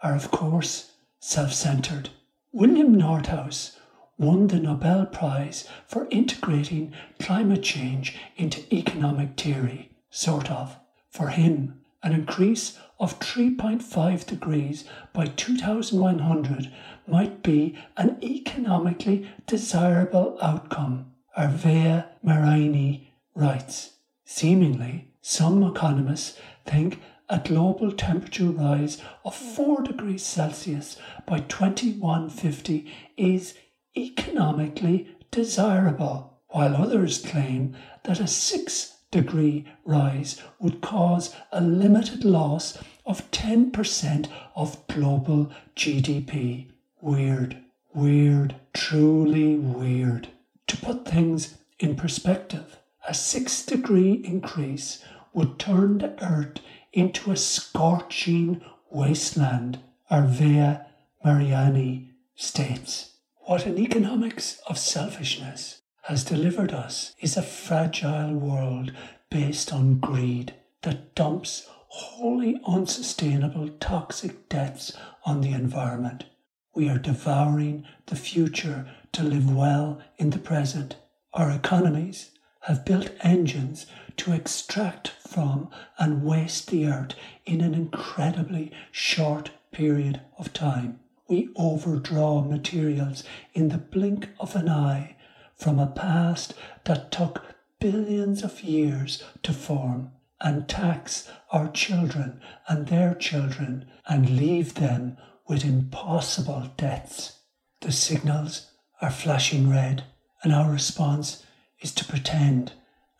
are, 0.02 0.16
of 0.16 0.32
course, 0.32 0.92
self 1.20 1.54
centered. 1.54 2.10
William 2.52 2.96
Nordhaus 2.96 3.78
won 4.18 4.48
the 4.48 4.60
Nobel 4.60 5.06
Prize 5.06 5.68
for 5.88 6.08
integrating 6.12 6.94
climate 7.20 7.64
change 7.64 8.18
into 8.36 8.62
economic 8.74 9.40
theory, 9.40 9.92
sort 10.10 10.52
of. 10.52 10.78
For 11.10 11.30
him, 11.30 11.82
an 12.04 12.14
increase 12.14 12.78
of 13.00 13.20
3.5 13.20 14.26
degrees 14.26 14.84
by 15.14 15.28
2100 15.28 16.72
might 17.08 17.44
be 17.44 17.78
an 17.98 18.18
economically 18.24 19.30
desirable 19.48 20.38
outcome. 20.42 21.12
Arvea 21.38 22.06
Marieni 22.26 23.08
writes 23.36 23.94
Seemingly, 24.32 25.08
some 25.22 25.64
economists 25.64 26.40
think 26.64 27.02
a 27.30 27.40
global 27.40 27.92
temperature 27.92 28.52
rise 28.52 29.02
of 29.26 29.36
4 29.36 29.82
degrees 29.82 30.22
Celsius 30.22 30.98
by 31.26 31.40
2150 31.40 32.94
is 33.18 33.56
economically 33.98 35.18
desirable, 35.32 36.42
while 36.50 36.76
others 36.76 37.26
claim 37.26 37.76
that 38.04 38.20
a 38.20 38.28
6 38.28 38.98
degree 39.10 39.66
rise 39.84 40.40
would 40.60 40.80
cause 40.80 41.36
a 41.52 41.60
limited 41.60 42.24
loss 42.24 42.78
of 43.08 43.30
10% 43.32 44.30
of 44.56 44.88
global 44.88 45.52
GDP. 45.76 46.70
Weird, 47.02 47.58
weird, 47.96 48.56
truly 48.74 49.56
weird. 49.56 50.28
To 50.68 50.78
put 50.78 51.08
things 51.08 51.58
in 51.80 51.96
perspective, 51.96 52.79
a 53.08 53.14
6 53.14 53.66
degree 53.66 54.14
increase 54.24 55.04
would 55.34 55.58
turn 55.58 56.00
the 56.00 56.24
earth 56.24 56.60
into 56.92 57.32
a 57.32 57.38
scorching 57.38 58.62
wasteland, 58.92 59.80
Arvea 60.12 60.86
Marieni 61.26 62.10
states. 62.36 63.12
What 63.42 63.66
an 63.66 63.78
economics 63.78 64.60
of 64.68 64.78
selfishness 64.78 65.82
has 66.04 66.24
delivered 66.24 66.72
us 66.72 67.14
is 67.20 67.38
a 67.38 67.42
fragile 67.42 68.34
world 68.34 68.92
based 69.30 69.72
on 69.72 70.00
greed 70.00 70.54
that 70.82 71.14
dumps 71.16 71.68
wholly 71.88 72.60
unsustainable 72.66 73.70
toxic 73.80 74.50
debts 74.50 74.96
on 75.26 75.42
the 75.42 75.52
environment. 75.52 76.26
We 76.74 76.90
are 76.90 76.98
devouring 76.98 77.86
the 78.08 78.16
future 78.16 78.90
to 79.12 79.24
live 79.24 79.54
well 79.54 80.02
in 80.18 80.30
the 80.30 80.40
present. 80.40 80.96
Our 81.34 81.52
economies 81.52 82.32
have 82.62 82.86
built 82.86 83.12
engines 83.22 83.86
to 84.18 84.34
extract 84.34 85.10
from 85.28 85.70
and 85.98 86.24
waste 86.24 86.70
the 86.70 86.86
earth 86.86 87.16
in 87.46 87.62
an 87.62 87.74
incredibly 87.74 88.72
short 88.92 89.52
period 89.72 90.22
of 90.38 90.52
time. 90.54 91.00
We 91.28 91.50
overdraw 91.56 92.42
materials 92.42 93.24
in 93.54 93.70
the 93.70 93.78
blink 93.78 94.30
of 94.40 94.56
an 94.56 94.68
eye 94.68 95.16
from 95.56 95.80
a 95.80 95.88
past 95.88 96.54
that 96.86 97.12
took 97.12 97.46
billions 97.80 98.44
of 98.44 98.62
years 98.64 99.24
to 99.44 99.54
form 99.54 100.12
and 100.42 100.68
tax 100.68 101.30
our 101.52 101.70
children 101.70 102.42
and 102.68 102.88
their 102.88 103.14
children 103.14 103.90
and 104.08 104.38
leave 104.38 104.76
them 104.76 105.18
with 105.48 105.66
impossible 105.66 106.72
debts. 106.78 107.40
The 107.82 107.92
signals 107.92 108.72
are 109.02 109.12
flashing 109.12 109.70
red, 109.70 110.04
and 110.44 110.54
our 110.54 110.72
response 110.72 111.44
is 111.82 111.92
to 111.94 112.06
pretend 112.06 112.74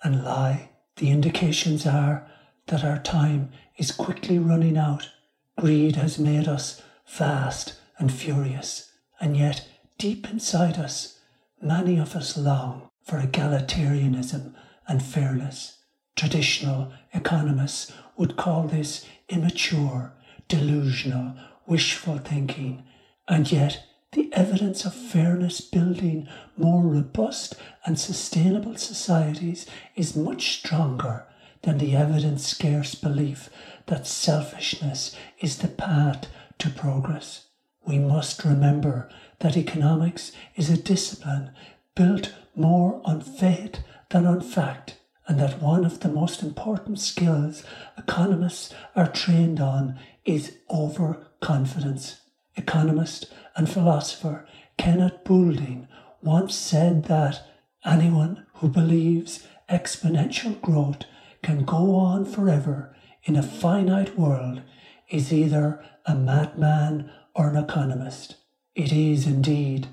and 0.04 0.24
lie. 0.24 0.70
The 0.98 1.10
indications 1.10 1.86
are 1.86 2.28
that 2.68 2.84
our 2.84 3.00
time 3.00 3.52
is 3.78 3.92
quickly 3.92 4.38
running 4.38 4.78
out. 4.78 5.10
Greed 5.58 5.96
has 5.96 6.20
made 6.20 6.48
us 6.48 6.82
fast 7.06 7.80
and 7.98 8.12
furious, 8.12 8.92
and 9.20 9.36
yet 9.36 9.68
deep 9.98 10.30
inside 10.30 10.78
us, 10.78 11.20
many 11.62 11.98
of 11.98 12.16
us 12.16 12.38
long 12.38 12.90
for 13.04 13.20
egalitarianism 13.20 14.54
and 14.88 15.04
fairness. 15.04 15.78
Traditional 16.16 16.92
economists 17.14 17.92
would 18.18 18.38
call 18.38 18.64
this 18.64 19.06
immature, 19.30 20.14
delusional, 20.48 21.36
wishful 21.66 22.18
thinking, 22.18 22.84
and 23.28 23.52
yet 23.52 23.86
the 24.12 24.34
evidence 24.34 24.86
of 24.86 24.94
fairness 24.94 25.62
building 25.62 26.28
more 26.58 26.82
robust 26.82 27.56
and 27.86 28.00
sustainable 28.00 28.76
societies 28.76 29.68
is 29.96 30.16
much 30.16 30.60
stronger 30.60 31.28
than 31.62 31.78
the 31.78 31.96
evidence 31.96 32.48
scarce 32.48 32.96
belief 32.96 33.50
that 33.86 34.08
selfishness 34.08 35.16
is 35.40 35.58
the 35.58 35.68
path 35.68 36.28
to 36.58 36.70
progress. 36.70 37.48
We 37.86 38.00
must 38.00 38.44
remember 38.44 39.10
that 39.40 39.58
economics 39.58 40.32
is 40.56 40.70
a 40.70 40.78
discipline 40.78 41.52
built 41.96 42.34
more 42.56 43.02
on 43.06 43.22
faith 43.22 43.80
than 44.10 44.26
on 44.26 44.42
fact, 44.42 44.98
and 45.28 45.40
that 45.40 45.62
one 45.62 45.86
of 45.86 46.00
the 46.00 46.10
most 46.10 46.42
important 46.42 47.00
skills 47.00 47.64
economists 47.98 48.74
are 48.96 49.08
trained 49.08 49.60
on 49.60 50.00
is 50.26 50.58
overconfidence. 50.70 52.19
Economist 52.60 53.32
and 53.56 53.70
philosopher 53.70 54.46
Kenneth 54.78 55.24
Boulding 55.24 55.88
once 56.22 56.54
said 56.54 57.06
that 57.06 57.42
anyone 57.86 58.46
who 58.56 58.68
believes 58.68 59.48
exponential 59.70 60.60
growth 60.60 61.06
can 61.42 61.64
go 61.64 61.96
on 61.96 62.26
forever 62.26 62.94
in 63.24 63.38
a 63.38 63.42
finite 63.42 64.20
world 64.20 64.62
is 65.10 65.32
either 65.32 65.82
a 66.06 66.14
madman 66.14 67.10
or 67.34 67.50
an 67.50 67.56
economist. 67.56 68.36
It 68.76 68.92
is 68.92 69.26
indeed 69.26 69.88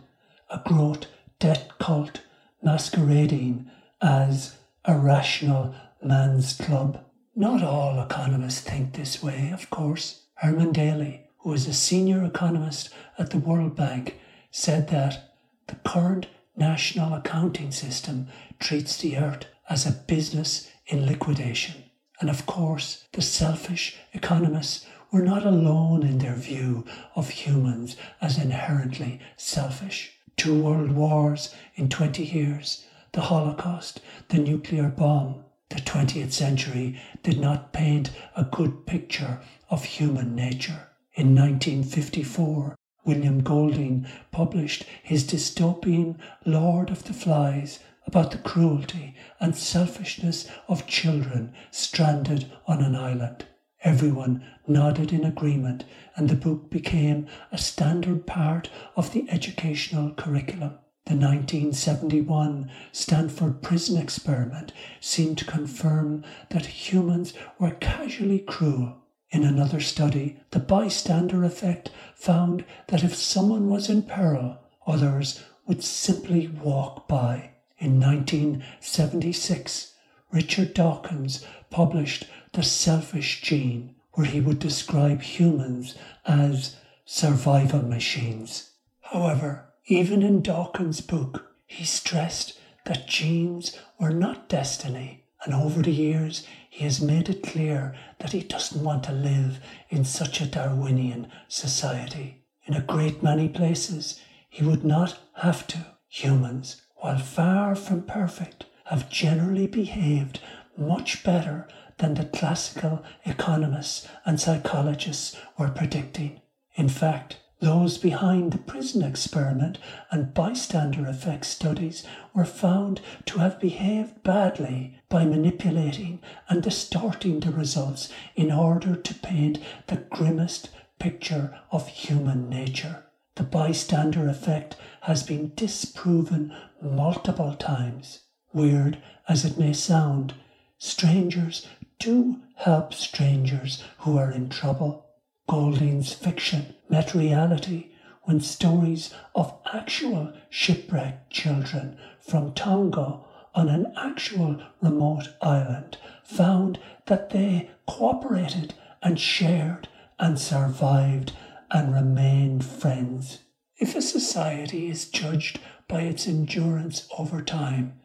a 0.51 0.61
growth 0.67 1.07
debt 1.39 1.71
cult 1.79 2.23
masquerading 2.63 3.71
as 4.03 4.57
a 4.85 4.99
rational 4.99 5.73
man's 6.03 6.55
club. 6.55 7.05
Not 7.37 7.63
all 7.63 8.03
economists 8.03 8.61
think 8.61 8.95
this 8.95 9.23
way, 9.23 9.51
of 9.53 9.71
course. 9.71 10.23
Herman 10.35 10.73
Daly, 10.73 11.26
who 11.47 11.53
is 11.53 11.69
a 11.69 11.73
senior 11.73 12.25
economist 12.25 12.91
at 13.17 13.31
the 13.31 13.39
World 13.39 13.77
Bank, 13.77 14.19
said 14.51 14.89
that 14.89 15.33
the 15.69 15.77
current 15.89 16.27
national 16.57 17.15
accounting 17.15 17.71
system 17.71 18.27
treats 18.59 18.97
the 18.97 19.17
earth 19.17 19.47
as 19.71 19.87
a 19.87 19.93
business 19.93 20.69
in 20.89 21.07
liquidation. 21.07 21.85
And 22.21 22.29
of 22.29 22.47
course, 22.47 23.07
the 23.13 23.23
selfish 23.23 23.97
economists 24.13 24.87
were 25.13 25.23
not 25.23 25.47
alone 25.47 26.03
in 26.03 26.19
their 26.19 26.35
view 26.35 26.85
of 27.15 27.31
humans 27.31 27.97
as 28.21 28.39
inherently 28.39 29.21
selfish. 29.37 30.19
Two 30.37 30.61
world 30.61 30.91
wars 30.91 31.55
in 31.77 31.89
20 31.89 32.25
years, 32.25 32.87
the 33.13 33.21
Holocaust, 33.21 34.01
the 34.31 34.39
nuclear 34.39 34.89
bomb, 34.89 35.45
the 35.69 35.77
20th 35.77 36.33
century 36.33 37.01
did 37.23 37.39
not 37.39 37.73
paint 37.73 38.11
a 38.35 38.43
good 38.43 38.85
picture 38.85 39.39
of 39.71 39.85
human 39.85 40.35
nature. 40.35 40.89
In 41.19 41.35
1954, 41.35 42.77
William 43.07 43.43
Golding 43.43 44.07
published 44.33 44.85
his 45.03 45.25
dystopian 45.25 46.19
Lord 46.45 46.91
of 46.91 47.05
the 47.05 47.15
Flies 47.15 47.79
about 48.07 48.33
the 48.33 48.39
cruelty 48.39 49.15
and 49.41 49.57
selfishness 49.57 50.47
of 50.69 50.87
children 50.87 51.55
stranded 51.71 52.53
on 52.67 52.83
an 52.83 52.95
island. 52.95 53.47
Everyone 53.83 54.45
nodded 54.69 55.11
in 55.11 55.25
agreement, 55.25 55.85
and 56.17 56.29
the 56.29 56.35
book 56.35 56.71
became 56.71 57.27
a 57.51 57.57
standard 57.57 58.27
part 58.27 58.69
of 58.95 59.15
the 59.15 59.27
educational 59.31 60.11
curriculum. 60.11 60.79
The 61.07 61.15
1971 61.15 62.71
Stanford 62.93 63.63
prison 63.63 63.97
experiment 63.97 64.75
seemed 65.01 65.39
to 65.39 65.47
confirm 65.47 66.25
that 66.51 66.67
humans 66.67 67.33
were 67.59 67.71
casually 67.71 68.41
cruel. 68.41 69.06
In 69.37 69.45
another 69.45 69.81
study, 69.83 70.39
the 70.53 70.59
bystander 70.59 71.45
effect 71.45 71.91
found 72.15 72.65
that 72.87 73.05
if 73.05 73.15
someone 73.15 73.69
was 73.69 73.91
in 73.91 74.05
peril, 74.05 74.57
others 74.87 75.45
would 75.67 75.85
simply 75.85 76.49
walk 76.49 77.07
by. 77.07 77.51
In 77.77 78.01
1976, 78.01 79.93
Richard 80.33 80.73
Dawkins 80.73 81.45
published 81.69 82.25
The 82.55 82.63
Selfish 82.63 83.43
Gene, 83.43 83.95
where 84.15 84.25
he 84.25 84.41
would 84.41 84.59
describe 84.59 85.21
humans 85.21 85.97
as 86.25 86.77
survival 87.05 87.83
machines. 87.83 88.71
However, 89.03 89.67
even 89.85 90.23
in 90.23 90.41
Dawkins' 90.41 91.03
book, 91.03 91.53
he 91.67 91.85
stressed 91.85 92.59
that 92.87 93.07
genes 93.07 93.79
were 94.01 94.15
not 94.15 94.49
destiny, 94.49 95.26
and 95.45 95.55
over 95.55 95.83
the 95.83 95.93
years 95.93 96.47
he 96.69 96.85
has 96.85 97.01
made 97.01 97.29
it 97.29 97.43
clear 97.43 97.95
that 98.19 98.33
he 98.33 98.41
doesn't 98.41 98.83
want 98.85 99.05
to 99.05 99.13
live 99.13 99.61
in 99.89 100.05
such 100.05 100.41
a 100.41 100.47
Darwinian 100.47 101.31
society. 101.49 102.43
In 102.65 102.75
a 102.75 102.81
great 102.83 103.23
many 103.23 103.49
places, 103.49 104.21
he 104.49 104.65
would 104.65 104.85
not 104.85 105.19
have 105.35 105.67
to. 105.69 105.87
Humans, 106.09 106.83
while 106.97 107.19
far 107.19 107.75
from 107.75 108.03
perfect, 108.03 108.65
have 108.87 109.11
generally 109.11 109.67
behaved 109.67 110.41
much 110.77 111.23
better 111.25 111.69
than 111.99 112.15
the 112.15 112.25
classical 112.25 113.05
economists 113.25 114.07
and 114.25 114.41
psychologists 114.41 115.37
were 115.59 115.71
predicting. 115.71 116.41
In 116.75 116.89
fact, 116.89 117.39
those 117.61 117.97
behind 117.97 118.53
the 118.53 118.59
prison 118.59 119.03
experiment 119.03 119.79
and 120.11 120.35
bystander 120.35 121.07
effect 121.07 121.47
studies 121.47 122.05
were 122.35 122.45
found 122.45 123.01
to 123.25 123.39
have 123.39 123.59
behaved 123.59 124.23
badly 124.23 125.01
by 125.09 125.25
manipulating 125.25 126.21
and 126.49 126.63
distorting 126.63 127.41
the 127.41 127.51
results 127.51 128.13
in 128.35 128.53
order 128.53 128.95
to 128.95 129.15
paint 129.15 129.59
the 129.87 129.97
grimmest 129.97 130.69
picture 130.99 131.59
of 131.71 131.89
human 131.89 132.49
nature. 132.49 133.05
The 133.37 133.45
bystander 133.45 134.29
effect 134.29 134.77
has 135.03 135.23
been 135.23 135.53
disproven 135.55 136.55
multiple 136.83 137.55
times. 137.55 138.21
Weird 138.53 138.99
as 139.29 139.45
it 139.45 139.59
may 139.59 139.73
sound, 139.73 140.35
strangers 140.79 141.67
do 141.99 142.41
help 142.57 142.93
strangers 142.93 143.83
who 143.99 144.19
are 144.19 144.31
in 144.31 144.49
trouble. 144.49 145.07
Golding's 145.49 146.13
fiction 146.13 146.76
met 146.89 147.15
reality 147.15 147.91
when 148.23 148.41
stories 148.41 149.15
of 149.35 149.55
actual 149.73 150.33
shipwrecked 150.51 151.31
children 151.31 151.97
from 152.21 152.53
Tonga 152.55 153.21
on 153.55 153.69
an 153.69 153.93
actual 153.97 154.61
remote 154.83 155.29
island 155.41 155.97
found 156.25 156.79
that 157.07 157.31
they 157.31 157.71
cooperated 157.89 158.75
and 159.03 159.19
shared 159.19 159.89
and 160.19 160.39
survived 160.39 161.33
and 161.71 161.95
remained 161.95 162.65
friends. 162.65 163.41
If 163.79 163.95
a 163.95 164.03
society 164.03 164.89
is 164.89 165.09
judged 165.09 165.61
by 165.89 166.03
its 166.03 166.27
endurance 166.27 167.07
over 167.19 167.43
time, 167.43 168.01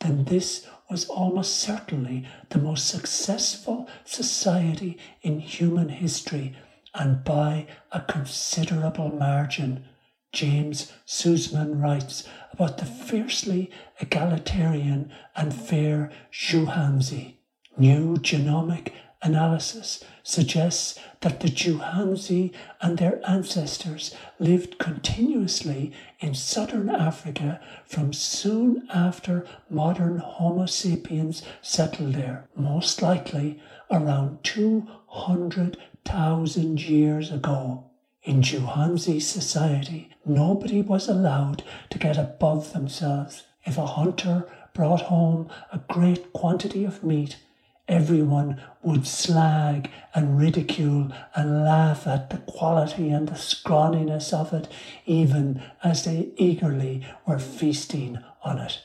then 0.00 0.24
this 0.24 0.66
was 0.90 1.06
almost 1.06 1.56
certainly 1.56 2.26
the 2.50 2.58
most 2.58 2.88
successful 2.88 3.88
society 4.04 4.98
in 5.22 5.40
human 5.40 5.88
history 5.88 6.54
and 6.98 7.22
by 7.24 7.66
a 7.92 8.00
considerable 8.00 9.10
margin. 9.10 9.84
James 10.32 10.92
Suzman 11.04 11.80
writes 11.80 12.26
about 12.52 12.78
the 12.78 12.84
fiercely 12.84 13.70
egalitarian 14.00 15.12
and 15.34 15.54
fair 15.54 16.10
Juhansi. 16.32 17.34
New 17.78 18.16
genomic 18.16 18.92
analysis 19.22 20.04
suggests 20.22 20.98
that 21.20 21.40
the 21.40 21.48
Juhansi 21.48 22.52
and 22.80 22.98
their 22.98 23.20
ancestors 23.28 24.14
lived 24.38 24.78
continuously 24.78 25.92
in 26.20 26.34
southern 26.34 26.88
Africa 26.88 27.60
from 27.84 28.12
soon 28.12 28.86
after 28.92 29.46
modern 29.68 30.18
Homo 30.18 30.66
sapiens 30.66 31.42
settled 31.62 32.14
there, 32.14 32.48
most 32.54 33.02
likely 33.02 33.60
around 33.90 34.42
200,000 36.06 36.80
years 36.88 37.32
ago. 37.32 37.84
In 38.22 38.40
Juhansi 38.40 39.20
society, 39.20 40.10
nobody 40.24 40.80
was 40.80 41.08
allowed 41.08 41.64
to 41.90 41.98
get 41.98 42.16
above 42.16 42.72
themselves. 42.72 43.42
If 43.64 43.76
a 43.76 43.86
hunter 43.86 44.46
brought 44.72 45.02
home 45.02 45.48
a 45.72 45.80
great 45.90 46.32
quantity 46.32 46.84
of 46.84 47.02
meat, 47.02 47.38
everyone 47.88 48.60
would 48.82 49.06
slag 49.06 49.90
and 50.14 50.38
ridicule 50.38 51.10
and 51.34 51.64
laugh 51.64 52.06
at 52.06 52.30
the 52.30 52.38
quality 52.38 53.10
and 53.10 53.28
the 53.28 53.34
scrawniness 53.34 54.32
of 54.32 54.52
it, 54.52 54.68
even 55.06 55.60
as 55.82 56.04
they 56.04 56.30
eagerly 56.36 57.04
were 57.26 57.40
feasting 57.40 58.18
on 58.44 58.58
it. 58.58 58.80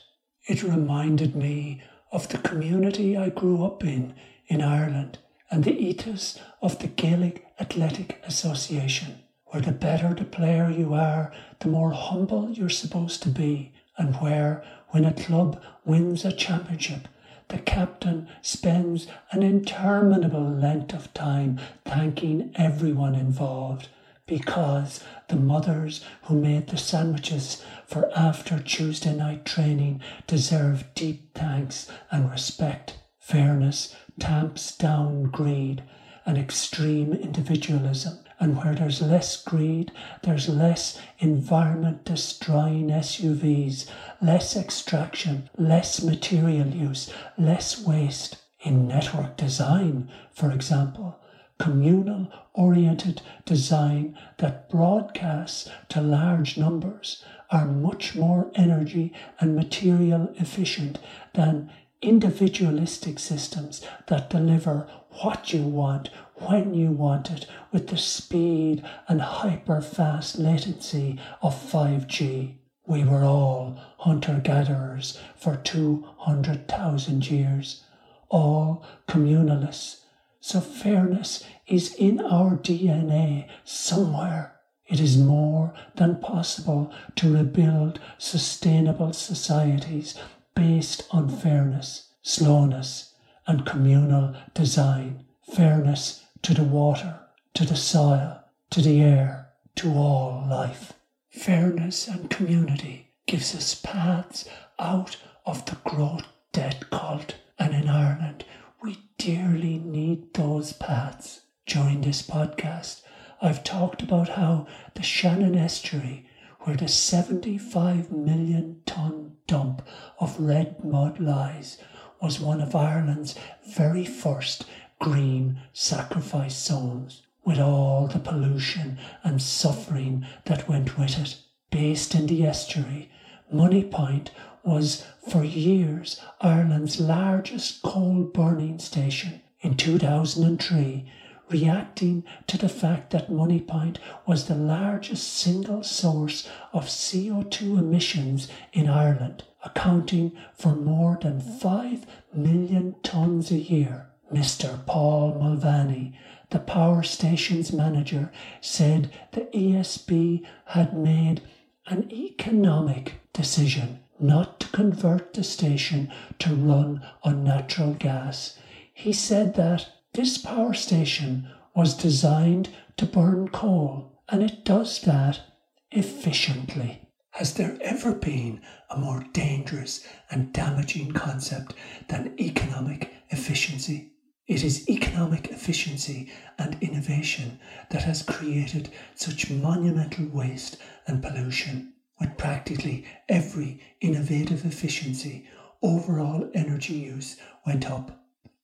It 0.48 0.64
reminded 0.64 1.36
me 1.36 1.82
of 2.10 2.28
the 2.28 2.38
community 2.38 3.16
I 3.16 3.28
grew 3.28 3.64
up 3.64 3.84
in 3.84 4.14
in 4.48 4.60
Ireland 4.60 5.18
and 5.52 5.64
the 5.64 5.78
ethos 5.78 6.38
of 6.62 6.78
the 6.78 6.88
Gaelic 6.88 7.44
Athletic 7.60 8.18
Association, 8.26 9.20
where 9.48 9.60
the 9.60 9.70
better 9.70 10.14
the 10.14 10.24
player 10.24 10.70
you 10.70 10.94
are, 10.94 11.30
the 11.60 11.68
more 11.68 11.90
humble 11.92 12.50
you're 12.50 12.70
supposed 12.70 13.22
to 13.22 13.28
be, 13.28 13.70
and 13.98 14.16
where, 14.16 14.64
when 14.88 15.04
a 15.04 15.12
club 15.12 15.62
wins 15.84 16.24
a 16.24 16.32
championship, 16.32 17.06
the 17.48 17.58
captain 17.58 18.28
spends 18.40 19.06
an 19.30 19.42
interminable 19.42 20.48
length 20.48 20.94
of 20.94 21.12
time 21.12 21.60
thanking 21.84 22.50
everyone 22.54 23.14
involved 23.14 23.88
because 24.24 25.04
the 25.28 25.36
mothers 25.36 26.02
who 26.22 26.34
made 26.34 26.68
the 26.68 26.78
sandwiches 26.78 27.62
for 27.86 28.10
after 28.16 28.58
Tuesday 28.58 29.14
night 29.14 29.44
training 29.44 30.00
deserve 30.26 30.86
deep 30.94 31.34
thanks 31.34 31.90
and 32.10 32.30
respect. 32.30 33.01
Fairness 33.22 33.94
tamps 34.18 34.76
down 34.76 35.30
greed 35.30 35.84
and 36.26 36.36
extreme 36.36 37.12
individualism 37.12 38.18
and 38.40 38.56
where 38.56 38.74
there's 38.74 39.00
less 39.00 39.40
greed, 39.40 39.92
there's 40.24 40.48
less 40.48 41.00
environment 41.20 42.04
destroying 42.04 42.88
SUVs, 42.88 43.88
less 44.20 44.56
extraction, 44.56 45.48
less 45.56 46.02
material 46.02 46.66
use, 46.66 47.12
less 47.38 47.80
waste. 47.86 48.38
In 48.60 48.88
network 48.88 49.36
design, 49.36 50.10
for 50.32 50.50
example, 50.50 51.20
communal 51.60 52.26
oriented 52.54 53.22
design 53.44 54.18
that 54.38 54.68
broadcasts 54.68 55.70
to 55.90 56.00
large 56.00 56.58
numbers 56.58 57.24
are 57.50 57.66
much 57.66 58.16
more 58.16 58.50
energy 58.56 59.12
and 59.38 59.54
material 59.54 60.34
efficient 60.38 60.98
than 61.34 61.70
individualistic 62.02 63.18
systems 63.18 63.80
that 64.08 64.28
deliver 64.28 64.86
what 65.22 65.52
you 65.52 65.62
want 65.62 66.10
when 66.34 66.74
you 66.74 66.90
want 66.90 67.30
it 67.30 67.46
with 67.70 67.88
the 67.88 67.96
speed 67.96 68.82
and 69.08 69.22
hyper 69.22 69.80
fast 69.80 70.38
latency 70.38 71.18
of 71.40 71.54
5G. 71.54 72.56
We 72.86 73.04
were 73.04 73.22
all 73.22 73.78
hunter 73.98 74.40
gatherers 74.42 75.18
for 75.36 75.56
200,000 75.56 77.30
years, 77.30 77.84
all 78.28 78.84
communalists. 79.06 80.00
So 80.40 80.60
fairness 80.60 81.44
is 81.68 81.94
in 81.94 82.20
our 82.20 82.56
DNA 82.56 83.48
somewhere. 83.64 84.56
It 84.86 84.98
is 84.98 85.16
more 85.16 85.72
than 85.94 86.16
possible 86.16 86.92
to 87.16 87.32
rebuild 87.32 88.00
sustainable 88.18 89.12
societies 89.12 90.18
based 90.54 91.06
on 91.10 91.28
fairness, 91.28 92.08
slowness, 92.22 93.14
and 93.46 93.66
communal 93.66 94.34
design. 94.54 95.24
Fairness 95.54 96.24
to 96.42 96.54
the 96.54 96.64
water, 96.64 97.20
to 97.54 97.64
the 97.64 97.76
soil, 97.76 98.42
to 98.70 98.80
the 98.80 99.00
air, 99.02 99.48
to 99.76 99.92
all 99.92 100.46
life. 100.48 100.92
Fairness 101.30 102.08
and 102.08 102.30
community 102.30 103.10
gives 103.26 103.54
us 103.54 103.74
paths 103.74 104.48
out 104.78 105.16
of 105.46 105.64
the 105.66 105.76
growth 105.84 106.24
debt 106.52 106.90
cult, 106.90 107.36
and 107.58 107.74
in 107.74 107.88
Ireland 107.88 108.44
we 108.82 108.98
dearly 109.18 109.78
need 109.78 110.34
those 110.34 110.72
paths. 110.72 111.42
During 111.66 112.00
this 112.00 112.22
podcast, 112.22 113.02
I've 113.40 113.64
talked 113.64 114.02
about 114.02 114.30
how 114.30 114.66
the 114.94 115.02
Shannon 115.02 115.56
Estuary, 115.56 116.26
where 116.62 116.76
the 116.76 116.88
75 116.88 118.10
million 118.12 118.80
tonne 118.86 119.36
dump 119.46 119.82
of 120.18 120.38
red 120.38 120.84
mud 120.84 121.18
lies, 121.18 121.78
was 122.20 122.38
one 122.38 122.60
of 122.60 122.74
Ireland's 122.74 123.34
very 123.66 124.04
first 124.04 124.64
green 125.00 125.60
sacrifice 125.72 126.56
zones 126.56 127.22
with 127.44 127.58
all 127.58 128.06
the 128.06 128.20
pollution 128.20 128.98
and 129.24 129.42
suffering 129.42 130.24
that 130.44 130.68
went 130.68 130.96
with 130.96 131.18
it. 131.18 131.36
Based 131.70 132.14
in 132.14 132.26
the 132.28 132.46
estuary, 132.46 133.10
Moneypoint 133.52 134.28
was 134.62 135.04
for 135.28 135.42
years 135.42 136.20
Ireland's 136.40 137.00
largest 137.00 137.82
coal 137.82 138.22
burning 138.22 138.78
station. 138.78 139.40
In 139.60 139.76
2003, 139.76 141.10
reacting 141.52 142.24
to 142.46 142.56
the 142.56 142.68
fact 142.68 143.10
that 143.10 143.30
Moneypoint 143.30 143.98
was 144.26 144.46
the 144.46 144.54
largest 144.54 145.32
single 145.32 145.82
source 145.82 146.48
of 146.72 146.86
CO2 146.86 147.78
emissions 147.78 148.48
in 148.72 148.88
Ireland, 148.88 149.44
accounting 149.64 150.32
for 150.54 150.74
more 150.74 151.18
than 151.20 151.40
5 151.40 152.06
million 152.34 152.96
tonnes 153.02 153.50
a 153.50 153.58
year. 153.58 154.08
Mr. 154.32 154.84
Paul 154.86 155.34
Mulvaney, 155.34 156.18
the 156.50 156.58
power 156.58 157.02
station's 157.02 157.72
manager, 157.72 158.32
said 158.60 159.10
the 159.32 159.42
ESB 159.52 160.44
had 160.66 160.96
made 160.96 161.42
an 161.86 162.10
economic 162.10 163.20
decision 163.32 164.00
not 164.18 164.60
to 164.60 164.68
convert 164.68 165.34
the 165.34 165.44
station 165.44 166.10
to 166.38 166.54
run 166.54 167.04
on 167.22 167.44
natural 167.44 167.92
gas. 167.94 168.58
He 168.94 169.12
said 169.12 169.54
that 169.54 169.88
this 170.14 170.36
power 170.36 170.74
station 170.74 171.48
was 171.74 171.94
designed 171.94 172.68
to 172.98 173.06
burn 173.06 173.48
coal 173.48 174.22
and 174.28 174.42
it 174.42 174.64
does 174.64 175.00
that 175.02 175.40
efficiently. 175.90 177.08
Has 177.30 177.54
there 177.54 177.78
ever 177.80 178.12
been 178.12 178.60
a 178.90 178.98
more 178.98 179.24
dangerous 179.32 180.06
and 180.30 180.52
damaging 180.52 181.12
concept 181.12 181.74
than 182.08 182.34
economic 182.38 183.10
efficiency? 183.30 184.12
It 184.46 184.62
is 184.62 184.86
economic 184.88 185.50
efficiency 185.50 186.30
and 186.58 186.76
innovation 186.82 187.58
that 187.90 188.02
has 188.02 188.22
created 188.22 188.90
such 189.14 189.50
monumental 189.50 190.26
waste 190.26 190.76
and 191.06 191.22
pollution. 191.22 191.94
With 192.20 192.36
practically 192.36 193.06
every 193.30 193.80
innovative 194.02 194.66
efficiency, 194.66 195.48
overall 195.80 196.50
energy 196.54 196.94
use 196.94 197.36
went 197.66 197.90
up, 197.90 198.21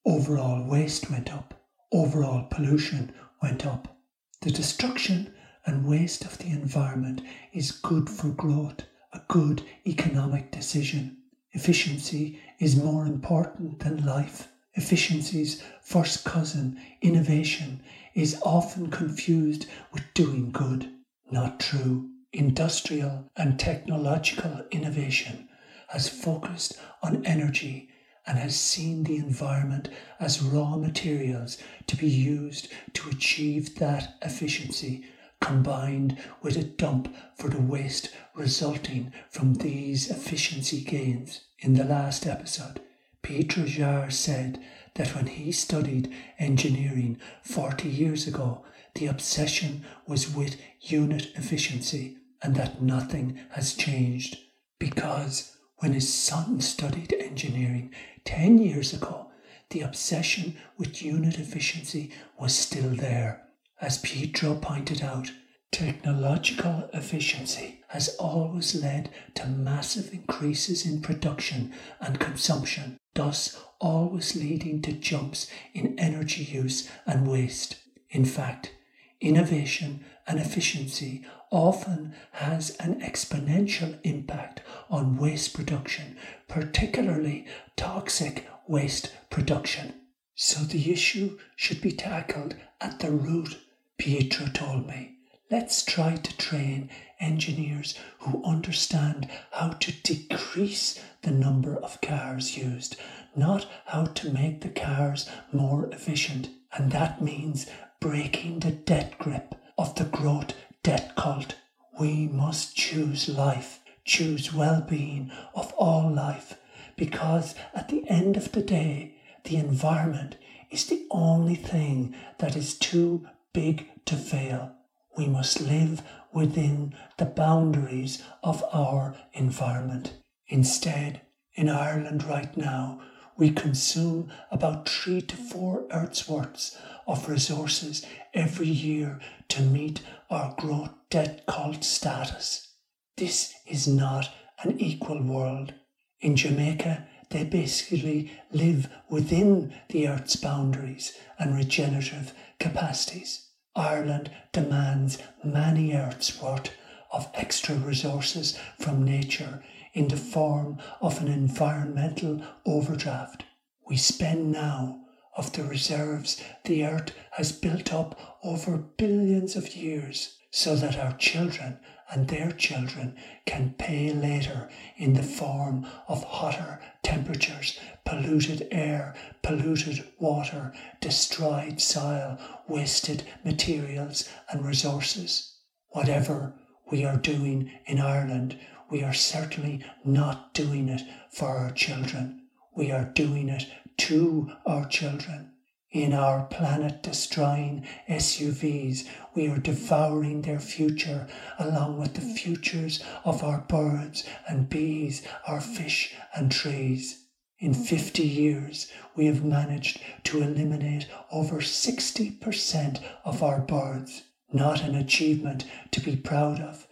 overall 0.08 0.64
waste 0.64 1.10
went 1.10 1.30
up, 1.30 1.52
overall 1.92 2.44
pollution 2.50 3.12
went 3.42 3.66
up. 3.66 3.98
The 4.40 4.50
destruction 4.50 5.34
and 5.66 5.86
waste 5.86 6.24
of 6.24 6.38
the 6.38 6.48
environment 6.48 7.20
is 7.52 7.72
good 7.72 8.08
for 8.08 8.28
growth, 8.28 8.84
a 9.12 9.20
good 9.28 9.62
economic 9.86 10.50
decision. 10.50 11.18
Efficiency 11.52 12.40
is 12.58 12.82
more 12.82 13.04
important 13.04 13.80
than 13.80 14.06
life. 14.06 14.48
Efficiency's 14.72 15.62
first 15.82 16.24
cousin, 16.24 16.80
innovation, 17.02 17.82
is 18.14 18.40
often 18.42 18.90
confused 18.90 19.66
with 19.92 20.04
doing 20.14 20.50
good. 20.50 20.90
Not 21.30 21.60
true. 21.60 22.08
Industrial 22.32 23.30
and 23.36 23.60
technological 23.60 24.64
innovation 24.70 25.50
has 25.88 26.08
focused 26.08 26.78
on 27.02 27.26
energy 27.26 27.90
and 28.28 28.38
has 28.38 28.60
seen 28.60 29.04
the 29.04 29.16
environment 29.16 29.88
as 30.20 30.42
raw 30.42 30.76
materials 30.76 31.56
to 31.86 31.96
be 31.96 32.06
used 32.06 32.68
to 32.92 33.08
achieve 33.08 33.78
that 33.78 34.18
efficiency, 34.22 35.06
combined 35.40 36.18
with 36.42 36.56
a 36.56 36.62
dump 36.62 37.14
for 37.36 37.48
the 37.48 37.60
waste 37.60 38.10
resulting 38.34 39.10
from 39.30 39.54
these 39.54 40.10
efficiency 40.10 40.82
gains. 40.82 41.40
In 41.60 41.72
the 41.72 41.84
last 41.84 42.26
episode, 42.26 42.80
Peter 43.22 43.62
Jarre 43.62 44.12
said 44.12 44.62
that 44.94 45.14
when 45.14 45.26
he 45.26 45.50
studied 45.50 46.12
engineering 46.38 47.18
40 47.42 47.88
years 47.88 48.26
ago, 48.26 48.62
the 48.94 49.06
obsession 49.06 49.84
was 50.06 50.34
with 50.34 50.56
unit 50.80 51.32
efficiency 51.34 52.18
and 52.42 52.54
that 52.56 52.82
nothing 52.82 53.40
has 53.50 53.74
changed. 53.74 54.38
Because 54.78 55.56
when 55.78 55.92
his 55.92 56.12
son 56.12 56.60
studied 56.60 57.12
engineering 57.12 57.92
10 58.24 58.58
years 58.58 58.92
ago, 58.92 59.30
the 59.70 59.80
obsession 59.82 60.56
with 60.76 61.02
unit 61.02 61.38
efficiency 61.38 62.10
was 62.38 62.54
still 62.54 62.90
there. 62.90 63.44
As 63.80 63.98
Pietro 63.98 64.54
pointed 64.56 65.02
out, 65.02 65.30
technological 65.70 66.88
efficiency 66.92 67.80
has 67.88 68.16
always 68.16 68.74
led 68.74 69.10
to 69.34 69.46
massive 69.46 70.12
increases 70.12 70.84
in 70.84 71.00
production 71.00 71.72
and 72.00 72.18
consumption, 72.18 72.98
thus 73.14 73.62
always 73.78 74.34
leading 74.34 74.82
to 74.82 74.92
jumps 74.92 75.48
in 75.74 75.98
energy 75.98 76.42
use 76.42 76.90
and 77.06 77.28
waste. 77.28 77.76
In 78.10 78.24
fact, 78.24 78.72
innovation 79.20 80.04
and 80.28 80.38
efficiency 80.38 81.24
often 81.50 82.14
has 82.32 82.76
an 82.76 83.00
exponential 83.00 83.98
impact 84.04 84.60
on 84.90 85.16
waste 85.16 85.54
production, 85.54 86.18
particularly 86.46 87.46
toxic 87.76 88.46
waste 88.66 89.10
production. 89.30 89.94
So 90.34 90.60
the 90.60 90.92
issue 90.92 91.38
should 91.56 91.80
be 91.80 91.92
tackled 91.92 92.54
at 92.80 93.00
the 93.00 93.10
root, 93.10 93.58
Pietro 93.96 94.46
told 94.48 94.86
me. 94.86 95.16
Let's 95.50 95.82
try 95.82 96.16
to 96.16 96.36
train 96.36 96.90
engineers 97.18 97.98
who 98.20 98.44
understand 98.44 99.30
how 99.52 99.70
to 99.70 99.92
decrease 100.02 101.02
the 101.22 101.30
number 101.30 101.74
of 101.76 102.02
cars 102.02 102.54
used, 102.56 102.96
not 103.34 103.66
how 103.86 104.04
to 104.04 104.30
make 104.30 104.60
the 104.60 104.68
cars 104.68 105.28
more 105.50 105.88
efficient. 105.90 106.50
And 106.74 106.92
that 106.92 107.22
means 107.22 107.66
breaking 107.98 108.60
the 108.60 108.70
debt 108.70 109.18
grip 109.18 109.54
of 109.78 109.94
the 109.94 110.04
growth 110.04 110.52
debt 110.82 111.14
cult. 111.16 111.54
We 111.98 112.26
must 112.26 112.76
choose 112.76 113.28
life, 113.28 113.80
choose 114.04 114.52
well 114.52 114.80
being 114.80 115.30
of 115.54 115.72
all 115.74 116.12
life, 116.12 116.58
because 116.96 117.54
at 117.74 117.88
the 117.88 118.04
end 118.08 118.36
of 118.36 118.52
the 118.52 118.62
day, 118.62 119.14
the 119.44 119.56
environment 119.56 120.36
is 120.70 120.86
the 120.86 121.06
only 121.10 121.54
thing 121.54 122.14
that 122.38 122.56
is 122.56 122.76
too 122.78 123.26
big 123.54 123.86
to 124.04 124.16
fail. 124.16 124.74
We 125.16 125.26
must 125.26 125.60
live 125.60 126.02
within 126.32 126.94
the 127.16 127.24
boundaries 127.24 128.22
of 128.42 128.62
our 128.72 129.16
environment. 129.32 130.12
Instead, 130.48 131.22
in 131.54 131.68
Ireland 131.68 132.24
right 132.24 132.54
now, 132.56 133.00
we 133.38 133.50
consume 133.50 134.30
about 134.50 134.88
three 134.88 135.22
to 135.22 135.36
four 135.36 135.84
Earth's 135.92 136.28
worths 136.28 136.76
of 137.06 137.28
resources 137.28 138.04
every 138.34 138.68
year 138.68 139.20
to 139.48 139.62
meet 139.62 140.02
our 140.28 140.54
growth 140.58 140.90
debt 141.08 141.46
cult 141.46 141.84
status. 141.84 142.74
This 143.16 143.54
is 143.66 143.86
not 143.86 144.30
an 144.62 144.78
equal 144.80 145.22
world. 145.22 145.72
In 146.20 146.34
Jamaica, 146.34 147.06
they 147.30 147.44
basically 147.44 148.32
live 148.50 148.88
within 149.08 149.72
the 149.90 150.08
Earth's 150.08 150.36
boundaries 150.36 151.16
and 151.38 151.54
regenerative 151.54 152.34
capacities. 152.58 153.50
Ireland 153.76 154.30
demands 154.52 155.18
many 155.44 155.92
Earth's 155.92 156.42
worth 156.42 156.70
of 157.12 157.30
extra 157.34 157.76
resources 157.76 158.58
from 158.80 159.04
nature 159.04 159.62
in 159.94 160.08
the 160.08 160.16
form 160.16 160.78
of 161.00 161.20
an 161.20 161.28
environmental 161.28 162.42
overdraft. 162.66 163.44
We 163.88 163.96
spend 163.96 164.52
now 164.52 165.00
of 165.36 165.52
the 165.52 165.64
reserves 165.64 166.42
the 166.64 166.84
earth 166.84 167.12
has 167.32 167.52
built 167.52 167.94
up 167.94 168.38
over 168.42 168.76
billions 168.76 169.54
of 169.56 169.76
years 169.76 170.36
so 170.50 170.74
that 170.76 170.98
our 170.98 171.16
children 171.16 171.78
and 172.10 172.28
their 172.28 172.50
children 172.50 173.14
can 173.44 173.74
pay 173.78 174.12
later 174.12 174.68
in 174.96 175.12
the 175.12 175.22
form 175.22 175.86
of 176.08 176.24
hotter 176.24 176.80
temperatures, 177.02 177.78
polluted 178.04 178.66
air, 178.70 179.14
polluted 179.42 180.04
water, 180.18 180.72
destroyed 181.00 181.80
soil, 181.80 182.38
wasted 182.66 183.22
materials 183.44 184.28
and 184.50 184.64
resources. 184.64 185.54
Whatever 185.90 186.54
we 186.90 187.04
are 187.04 187.18
doing 187.18 187.70
in 187.86 188.00
Ireland, 188.00 188.58
we 188.90 189.02
are 189.02 189.12
certainly 189.12 189.84
not 190.04 190.54
doing 190.54 190.88
it 190.88 191.02
for 191.30 191.48
our 191.48 191.70
children. 191.70 192.46
We 192.74 192.90
are 192.90 193.04
doing 193.04 193.48
it 193.48 193.66
to 193.98 194.50
our 194.64 194.86
children. 194.86 195.52
In 195.90 196.12
our 196.12 196.44
planet 196.44 197.02
destroying 197.02 197.86
SUVs, 198.08 199.06
we 199.34 199.48
are 199.48 199.58
devouring 199.58 200.42
their 200.42 200.60
future 200.60 201.26
along 201.58 201.98
with 201.98 202.14
the 202.14 202.20
futures 202.20 203.02
of 203.24 203.42
our 203.42 203.60
birds 203.62 204.24
and 204.48 204.68
bees, 204.68 205.22
our 205.46 205.60
fish 205.60 206.14
and 206.34 206.52
trees. 206.52 207.24
In 207.58 207.74
50 207.74 208.22
years, 208.22 208.90
we 209.16 209.26
have 209.26 209.44
managed 209.44 210.00
to 210.24 210.42
eliminate 210.42 211.08
over 211.32 211.56
60% 211.56 213.02
of 213.24 213.42
our 213.42 213.60
birds. 213.60 214.22
Not 214.52 214.82
an 214.82 214.94
achievement 214.94 215.64
to 215.90 216.00
be 216.00 216.16
proud 216.16 216.60
of. 216.60 216.86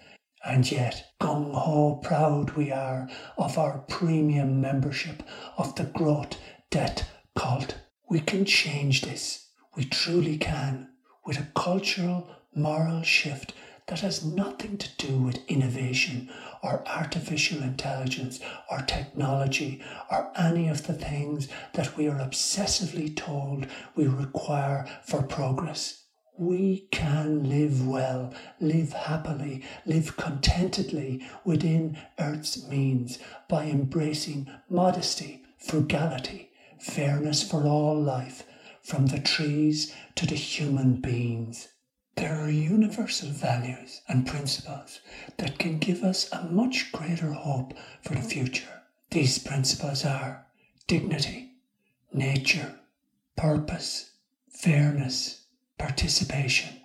And 0.46 0.70
yet, 0.70 1.12
gung 1.20 1.52
ho 1.54 1.96
proud 1.96 2.52
we 2.52 2.70
are 2.70 3.08
of 3.36 3.58
our 3.58 3.78
premium 3.88 4.60
membership 4.60 5.24
of 5.58 5.74
the 5.74 5.84
Growth 5.84 6.38
Debt 6.70 7.04
Cult. 7.34 7.78
We 8.08 8.20
can 8.20 8.44
change 8.44 9.02
this. 9.02 9.48
We 9.74 9.84
truly 9.84 10.38
can. 10.38 10.90
With 11.26 11.40
a 11.40 11.50
cultural, 11.56 12.30
moral 12.54 13.02
shift 13.02 13.54
that 13.88 14.00
has 14.00 14.24
nothing 14.24 14.78
to 14.78 14.96
do 14.96 15.18
with 15.18 15.44
innovation 15.48 16.30
or 16.62 16.86
artificial 16.86 17.64
intelligence 17.64 18.38
or 18.70 18.82
technology 18.82 19.82
or 20.12 20.30
any 20.36 20.68
of 20.68 20.86
the 20.86 20.94
things 20.94 21.48
that 21.74 21.96
we 21.96 22.06
are 22.06 22.20
obsessively 22.20 23.14
told 23.16 23.66
we 23.96 24.06
require 24.06 24.86
for 25.04 25.24
progress. 25.24 26.05
We 26.38 26.88
can 26.90 27.48
live 27.48 27.86
well, 27.86 28.34
live 28.60 28.92
happily, 28.92 29.62
live 29.86 30.18
contentedly 30.18 31.26
within 31.44 31.96
Earth's 32.18 32.68
means 32.68 33.18
by 33.48 33.64
embracing 33.64 34.46
modesty, 34.68 35.44
frugality, 35.58 36.50
fairness 36.78 37.42
for 37.42 37.64
all 37.64 37.98
life, 37.98 38.44
from 38.82 39.06
the 39.06 39.18
trees 39.18 39.94
to 40.16 40.26
the 40.26 40.34
human 40.34 41.00
beings. 41.00 41.68
There 42.16 42.38
are 42.38 42.50
universal 42.50 43.30
values 43.30 44.02
and 44.06 44.26
principles 44.26 45.00
that 45.38 45.58
can 45.58 45.78
give 45.78 46.02
us 46.02 46.30
a 46.32 46.44
much 46.44 46.92
greater 46.92 47.32
hope 47.32 47.72
for 48.02 48.14
the 48.14 48.20
future. 48.20 48.82
These 49.10 49.38
principles 49.38 50.04
are 50.04 50.46
dignity, 50.86 51.52
nature, 52.12 52.80
purpose, 53.36 54.10
fairness, 54.50 55.45
participation. 55.78 56.80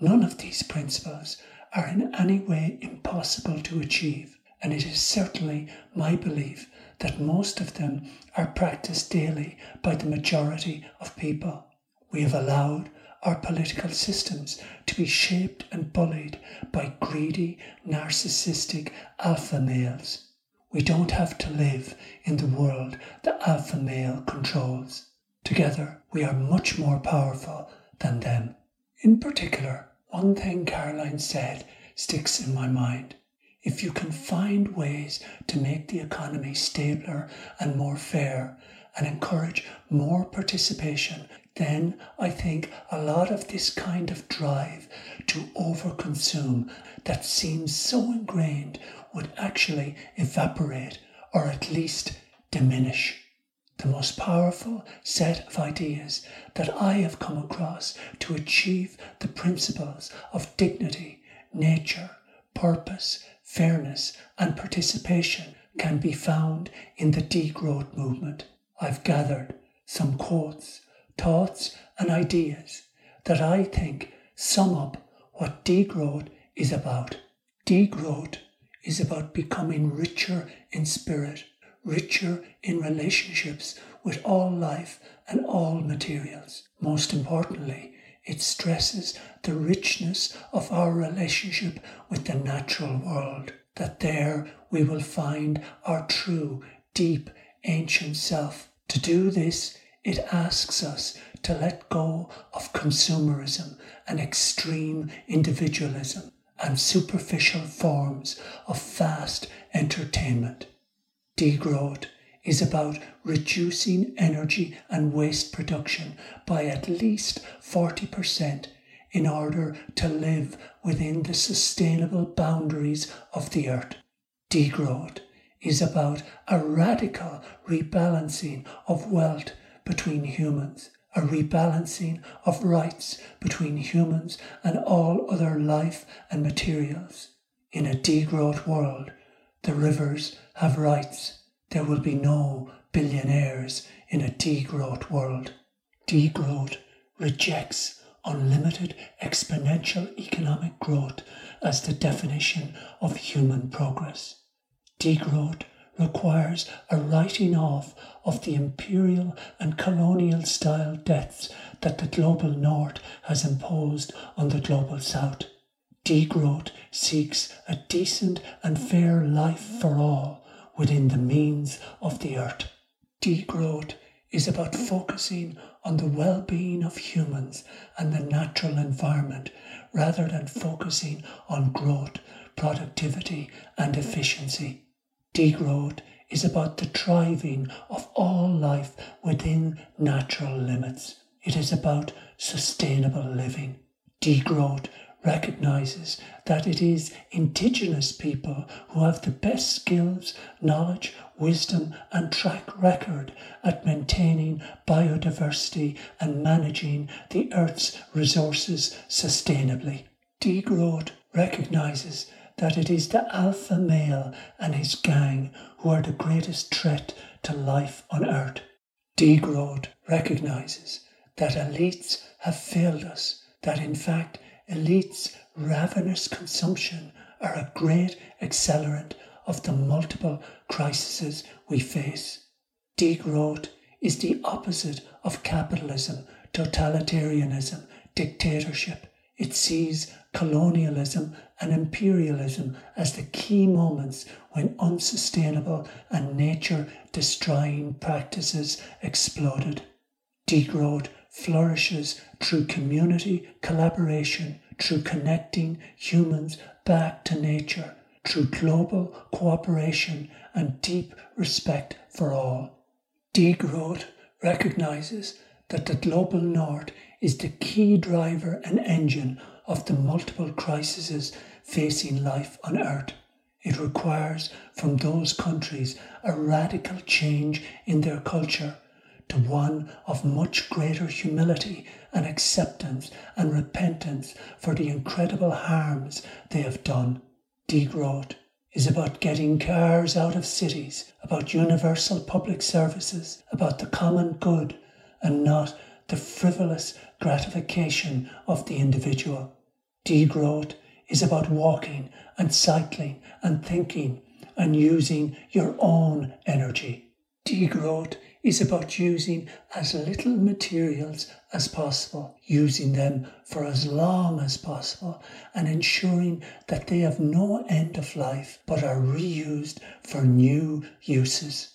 None 0.00 0.22
of 0.22 0.38
these 0.38 0.62
principles 0.62 1.36
are 1.72 1.88
in 1.88 2.14
any 2.14 2.38
way 2.38 2.78
impossible 2.80 3.60
to 3.62 3.80
achieve, 3.80 4.38
and 4.62 4.72
it 4.72 4.86
is 4.86 5.00
certainly 5.00 5.68
my 5.94 6.16
belief 6.16 6.70
that 7.00 7.20
most 7.20 7.60
of 7.60 7.74
them 7.74 8.10
are 8.36 8.46
practiced 8.46 9.10
daily 9.10 9.58
by 9.82 9.94
the 9.94 10.06
majority 10.06 10.86
of 11.00 11.16
people. 11.16 11.66
We 12.10 12.22
have 12.22 12.34
allowed 12.34 12.90
our 13.22 13.36
political 13.36 13.90
systems 13.90 14.60
to 14.86 14.94
be 14.94 15.06
shaped 15.06 15.64
and 15.72 15.92
bullied 15.92 16.38
by 16.70 16.94
greedy, 17.00 17.58
narcissistic 17.88 18.92
alpha 19.18 19.60
males. 19.60 20.28
We 20.70 20.82
don't 20.82 21.10
have 21.12 21.38
to 21.38 21.50
live 21.50 21.96
in 22.24 22.36
the 22.36 22.46
world 22.46 22.98
the 23.22 23.36
alpha 23.48 23.76
male 23.76 24.22
controls. 24.22 25.06
Together, 25.42 26.02
we 26.12 26.24
are 26.24 26.32
much 26.32 26.78
more 26.78 27.00
powerful 27.00 27.70
than 28.04 28.20
them. 28.20 28.54
In 29.00 29.18
particular, 29.18 29.88
one 30.08 30.34
thing 30.34 30.66
Caroline 30.66 31.18
said 31.18 31.66
sticks 31.94 32.38
in 32.38 32.54
my 32.54 32.68
mind. 32.68 33.14
If 33.62 33.82
you 33.82 33.92
can 33.92 34.12
find 34.12 34.76
ways 34.76 35.24
to 35.46 35.58
make 35.58 35.88
the 35.88 36.00
economy 36.00 36.52
stabler 36.52 37.30
and 37.58 37.76
more 37.76 37.96
fair 37.96 38.58
and 38.94 39.06
encourage 39.06 39.66
more 39.88 40.26
participation, 40.26 41.30
then 41.56 41.98
I 42.18 42.28
think 42.28 42.70
a 42.92 43.00
lot 43.00 43.30
of 43.30 43.48
this 43.48 43.70
kind 43.70 44.10
of 44.10 44.28
drive 44.28 44.86
to 45.28 45.38
overconsume 45.56 46.70
that 47.04 47.24
seems 47.24 47.74
so 47.74 48.12
ingrained 48.12 48.78
would 49.14 49.32
actually 49.38 49.96
evaporate 50.16 50.98
or 51.32 51.46
at 51.46 51.72
least 51.72 52.12
diminish. 52.50 53.23
The 53.78 53.88
most 53.88 54.16
powerful 54.16 54.84
set 55.02 55.46
of 55.46 55.58
ideas 55.58 56.26
that 56.54 56.74
I 56.80 56.94
have 56.94 57.18
come 57.18 57.38
across 57.38 57.98
to 58.20 58.34
achieve 58.34 58.96
the 59.18 59.28
principles 59.28 60.10
of 60.32 60.56
dignity, 60.56 61.22
nature, 61.52 62.10
purpose, 62.54 63.24
fairness, 63.42 64.16
and 64.38 64.56
participation 64.56 65.54
can 65.78 65.98
be 65.98 66.12
found 66.12 66.70
in 66.96 67.10
the 67.10 67.20
degrowth 67.20 67.96
movement. 67.96 68.46
I've 68.80 69.04
gathered 69.04 69.54
some 69.86 70.16
quotes, 70.16 70.80
thoughts, 71.18 71.76
and 71.98 72.10
ideas 72.10 72.82
that 73.24 73.40
I 73.40 73.64
think 73.64 74.12
sum 74.34 74.74
up 74.74 75.08
what 75.32 75.64
degrowth 75.64 76.28
is 76.56 76.72
about. 76.72 77.18
Degrowth 77.66 78.36
is 78.84 79.00
about 79.00 79.34
becoming 79.34 79.94
richer 79.94 80.50
in 80.70 80.86
spirit, 80.86 81.44
richer 81.84 82.42
in 82.62 82.80
relationships 82.80 83.78
with 84.02 84.24
all 84.24 84.50
life 84.50 85.00
and 85.28 85.44
all 85.46 85.80
materials. 85.80 86.68
Most 86.80 87.12
importantly, 87.12 87.94
it 88.24 88.40
stresses 88.40 89.18
the 89.42 89.54
richness 89.54 90.36
of 90.52 90.72
our 90.72 90.92
relationship 90.92 91.78
with 92.08 92.24
the 92.24 92.34
natural 92.34 92.98
world, 92.98 93.52
that 93.76 94.00
there 94.00 94.50
we 94.70 94.82
will 94.82 95.00
find 95.00 95.62
our 95.84 96.06
true, 96.06 96.62
deep, 96.94 97.30
ancient 97.64 98.16
self. 98.16 98.70
To 98.88 98.98
do 99.00 99.30
this, 99.30 99.78
it 100.04 100.18
asks 100.32 100.82
us 100.82 101.18
to 101.42 101.54
let 101.54 101.88
go 101.88 102.30
of 102.52 102.72
consumerism 102.72 103.78
and 104.06 104.20
extreme 104.20 105.10
individualism 105.28 106.32
and 106.62 106.78
superficial 106.78 107.62
forms 107.62 108.40
of 108.66 108.78
fast 108.78 109.48
entertainment. 109.72 110.66
Degrowth 111.36 112.04
is 112.44 112.62
about 112.62 113.00
reducing 113.24 114.14
energy 114.16 114.78
and 114.88 115.12
waste 115.12 115.52
production 115.52 116.16
by 116.46 116.66
at 116.66 116.88
least 116.88 117.40
40% 117.60 118.66
in 119.10 119.26
order 119.26 119.76
to 119.96 120.08
live 120.08 120.56
within 120.84 121.24
the 121.24 121.34
sustainable 121.34 122.24
boundaries 122.24 123.12
of 123.32 123.50
the 123.50 123.68
earth. 123.68 123.96
Degrowth 124.48 125.18
is 125.60 125.82
about 125.82 126.22
a 126.46 126.60
radical 126.64 127.42
rebalancing 127.68 128.64
of 128.86 129.10
wealth 129.10 129.54
between 129.84 130.22
humans, 130.22 130.90
a 131.16 131.20
rebalancing 131.22 132.22
of 132.44 132.62
rights 132.62 133.20
between 133.40 133.78
humans 133.78 134.38
and 134.62 134.78
all 134.78 135.28
other 135.28 135.58
life 135.58 136.06
and 136.30 136.44
materials. 136.44 137.30
In 137.72 137.86
a 137.86 137.94
degrowth 137.96 138.68
world, 138.68 139.10
the 139.64 139.74
rivers 139.74 140.36
have 140.54 140.78
rights 140.78 141.40
there 141.74 141.84
will 141.84 141.98
be 141.98 142.14
no 142.14 142.70
billionaires 142.92 143.88
in 144.08 144.20
a 144.20 144.28
degrowth 144.28 145.10
world. 145.10 145.52
Degrowth 146.06 146.76
rejects 147.18 148.00
unlimited 148.24 148.94
exponential 149.20 150.16
economic 150.16 150.78
growth 150.78 151.22
as 151.62 151.82
the 151.82 151.92
definition 151.92 152.76
of 153.00 153.16
human 153.16 153.70
progress. 153.70 154.36
Degrowth 155.00 155.62
requires 155.98 156.70
a 156.92 156.96
writing 156.96 157.56
off 157.56 157.94
of 158.24 158.44
the 158.44 158.54
imperial 158.54 159.34
and 159.58 159.76
colonial 159.76 160.42
style 160.42 160.94
debts 160.94 161.48
that 161.80 161.98
the 161.98 162.06
global 162.06 162.50
north 162.50 163.00
has 163.22 163.44
imposed 163.44 164.12
on 164.36 164.50
the 164.50 164.60
global 164.60 165.00
south. 165.00 165.42
Degrowth 166.04 166.68
seeks 166.90 167.50
a 167.66 167.76
decent 167.88 168.42
and 168.62 168.78
fair 168.78 169.24
life 169.24 169.80
for 169.80 169.96
all 169.96 170.44
within 170.76 171.08
the 171.08 171.16
means 171.16 171.80
of 172.02 172.18
the 172.18 172.36
earth. 172.36 172.68
Degrowth 173.22 173.94
is 174.30 174.46
about 174.46 174.74
focusing 174.74 175.56
on 175.82 175.96
the 175.96 176.06
well 176.06 176.42
being 176.42 176.84
of 176.84 176.98
humans 176.98 177.64
and 177.96 178.12
the 178.12 178.20
natural 178.20 178.76
environment 178.76 179.50
rather 179.94 180.28
than 180.28 180.46
focusing 180.46 181.24
on 181.48 181.72
growth, 181.72 182.18
productivity, 182.54 183.48
and 183.78 183.96
efficiency. 183.96 184.82
Degrowth 185.32 186.00
is 186.28 186.44
about 186.44 186.76
the 186.76 186.86
thriving 186.86 187.70
of 187.88 188.06
all 188.14 188.52
life 188.52 188.94
within 189.22 189.80
natural 189.96 190.58
limits. 190.58 191.14
It 191.42 191.56
is 191.56 191.72
about 191.72 192.12
sustainable 192.36 193.24
living. 193.24 193.78
Degrowth 194.20 194.86
recognizes 195.24 196.20
that 196.46 196.66
it 196.66 196.82
is 196.82 197.14
indigenous 197.30 198.12
people 198.12 198.66
who 198.90 199.04
have 199.04 199.22
the 199.22 199.30
best 199.30 199.74
skills, 199.74 200.34
knowledge, 200.60 201.14
wisdom, 201.38 201.94
and 202.12 202.30
track 202.30 202.64
record 202.80 203.32
at 203.62 203.86
maintaining 203.86 204.62
biodiversity 204.86 205.96
and 206.20 206.42
managing 206.42 207.08
the 207.30 207.52
Earth's 207.54 207.98
resources 208.14 208.98
sustainably. 209.08 210.04
Degrowth 210.40 211.10
recognizes 211.34 212.30
that 212.58 212.76
it 212.76 212.90
is 212.90 213.08
the 213.08 213.26
alpha 213.34 213.76
male 213.78 214.32
and 214.58 214.74
his 214.74 214.94
gang 214.94 215.50
who 215.78 215.88
are 215.88 216.02
the 216.02 216.12
greatest 216.12 216.74
threat 216.74 217.14
to 217.42 217.54
life 217.54 218.04
on 218.10 218.24
Earth. 218.24 218.60
Degrowth 219.16 219.86
recognizes 220.08 221.00
that 221.36 221.52
elites 221.52 222.22
have 222.40 222.56
failed 222.56 223.04
us, 223.04 223.42
that 223.62 223.78
in 223.78 223.94
fact 223.94 224.38
elites' 224.70 225.36
ravenous 225.56 226.26
consumption 226.28 227.12
are 227.40 227.54
a 227.54 227.72
great 227.74 228.16
accelerant 228.40 229.12
of 229.46 229.62
the 229.62 229.72
multiple 229.72 230.42
crises 230.70 231.44
we 231.68 231.78
face. 231.78 232.46
Degrowth 232.96 233.68
is 234.00 234.18
the 234.18 234.40
opposite 234.44 235.00
of 235.22 235.42
capitalism, 235.42 236.26
totalitarianism, 236.52 237.86
dictatorship. 238.14 239.12
It 239.36 239.54
sees 239.54 240.14
colonialism 240.32 241.36
and 241.60 241.72
imperialism 241.72 242.76
as 242.96 243.14
the 243.14 243.24
key 243.24 243.66
moments 243.66 244.26
when 244.52 244.76
unsustainable 244.78 245.88
and 246.10 246.36
nature 246.36 246.88
destroying 247.12 247.94
practices 247.94 248.80
exploded. 249.02 249.82
Degrowth 250.46 251.08
flourishes 251.34 252.20
through 252.40 252.64
community 252.64 253.50
collaboration, 253.60 254.60
through 254.80 255.02
connecting 255.02 255.76
humans 255.96 256.58
back 256.84 257.24
to 257.24 257.34
nature, 257.34 257.96
through 258.24 258.44
global 258.44 259.06
cooperation 259.32 260.30
and 260.54 260.80
deep 260.80 261.12
respect 261.36 261.96
for 262.08 262.32
all. 262.32 262.84
Degrowth 263.34 264.04
recognizes 264.44 265.40
that 265.70 265.86
the 265.86 265.96
global 265.96 266.40
north 266.40 266.90
is 267.20 267.36
the 267.38 267.48
key 267.48 267.96
driver 267.96 268.60
and 268.64 268.78
engine 268.78 269.40
of 269.66 269.86
the 269.86 269.94
multiple 269.94 270.52
crises 270.52 271.32
facing 271.64 272.22
life 272.22 272.58
on 272.62 272.78
earth. 272.78 273.12
It 273.62 273.80
requires 273.80 274.50
from 274.72 274.98
those 274.98 275.32
countries 275.32 275.98
a 276.22 276.32
radical 276.32 277.00
change 277.06 277.64
in 277.86 278.02
their 278.02 278.20
culture 278.20 278.76
to 279.28 279.38
one 279.38 279.90
of 280.06 280.24
much 280.24 280.68
greater 280.70 281.06
humility 281.06 281.86
and 282.12 282.26
acceptance 282.26 283.10
and 283.36 283.52
repentance 283.52 284.34
for 284.58 284.74
the 284.74 284.88
incredible 284.88 285.50
harms 285.50 286.22
they 286.50 286.62
have 286.62 286.84
done. 286.84 287.20
Degrowth 287.68 288.32
is 288.72 288.86
about 288.86 289.20
getting 289.20 289.58
cars 289.58 290.16
out 290.16 290.34
of 290.34 290.44
cities, 290.44 291.12
about 291.22 291.54
universal 291.54 292.20
public 292.20 292.60
services, 292.60 293.42
about 293.52 293.78
the 293.78 293.86
common 293.86 294.32
good, 294.32 294.76
and 295.22 295.42
not 295.44 295.78
the 296.08 296.16
frivolous 296.16 296.98
gratification 297.20 298.28
of 298.46 298.66
the 298.66 298.76
individual. 298.76 299.56
Degrowth 300.04 300.74
is 301.08 301.22
about 301.22 301.50
walking 301.50 302.10
and 302.36 302.54
cycling 302.54 303.22
and 303.42 303.64
thinking 303.64 304.20
and 304.56 304.76
using 304.76 305.36
your 305.50 305.74
own 305.78 306.34
energy. 306.46 307.08
Degrowth 307.46 308.16
is 308.44 308.60
about 308.60 308.98
using 308.98 309.48
as 309.74 309.94
little 309.94 310.36
materials 310.36 311.26
as 311.54 311.66
possible, 311.66 312.36
using 312.44 312.92
them 312.92 313.26
for 313.46 313.64
as 313.64 313.86
long 313.86 314.38
as 314.38 314.58
possible, 314.58 315.22
and 315.54 315.66
ensuring 315.66 316.44
that 316.68 316.86
they 316.86 316.98
have 316.98 317.18
no 317.18 317.64
end 317.70 317.96
of 317.96 318.14
life 318.14 318.58
but 318.66 318.84
are 318.84 319.00
reused 319.00 319.78
for 320.02 320.22
new 320.22 320.84
uses. 321.00 321.70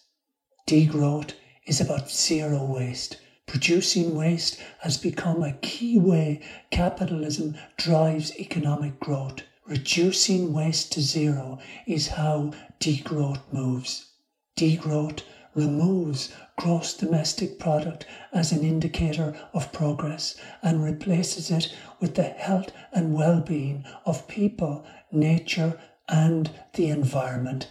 Degrowth 0.67 1.33
is 1.65 1.81
about 1.81 2.11
zero 2.11 2.63
waste. 2.63 3.17
Producing 3.47 4.15
waste 4.15 4.59
has 4.81 4.95
become 4.95 5.41
a 5.41 5.57
key 5.63 5.97
way 5.97 6.39
capitalism 6.69 7.57
drives 7.77 8.31
economic 8.37 8.99
growth. 8.99 9.41
Reducing 9.65 10.53
waste 10.53 10.91
to 10.91 11.01
zero 11.01 11.57
is 11.87 12.09
how 12.09 12.51
degrowth 12.79 13.41
moves. 13.51 14.11
Degrowth 14.55 15.21
removes 15.55 16.33
gross 16.57 16.93
domestic 16.93 17.57
product 17.57 18.05
as 18.31 18.51
an 18.51 18.63
indicator 18.63 19.35
of 19.53 19.71
progress 19.71 20.35
and 20.61 20.83
replaces 20.83 21.49
it 21.49 21.73
with 21.99 22.15
the 22.15 22.23
health 22.23 22.71
and 22.93 23.13
well 23.13 23.41
being 23.41 23.85
of 24.05 24.27
people, 24.27 24.85
nature, 25.11 25.79
and 26.07 26.51
the 26.73 26.87
environment. 26.87 27.69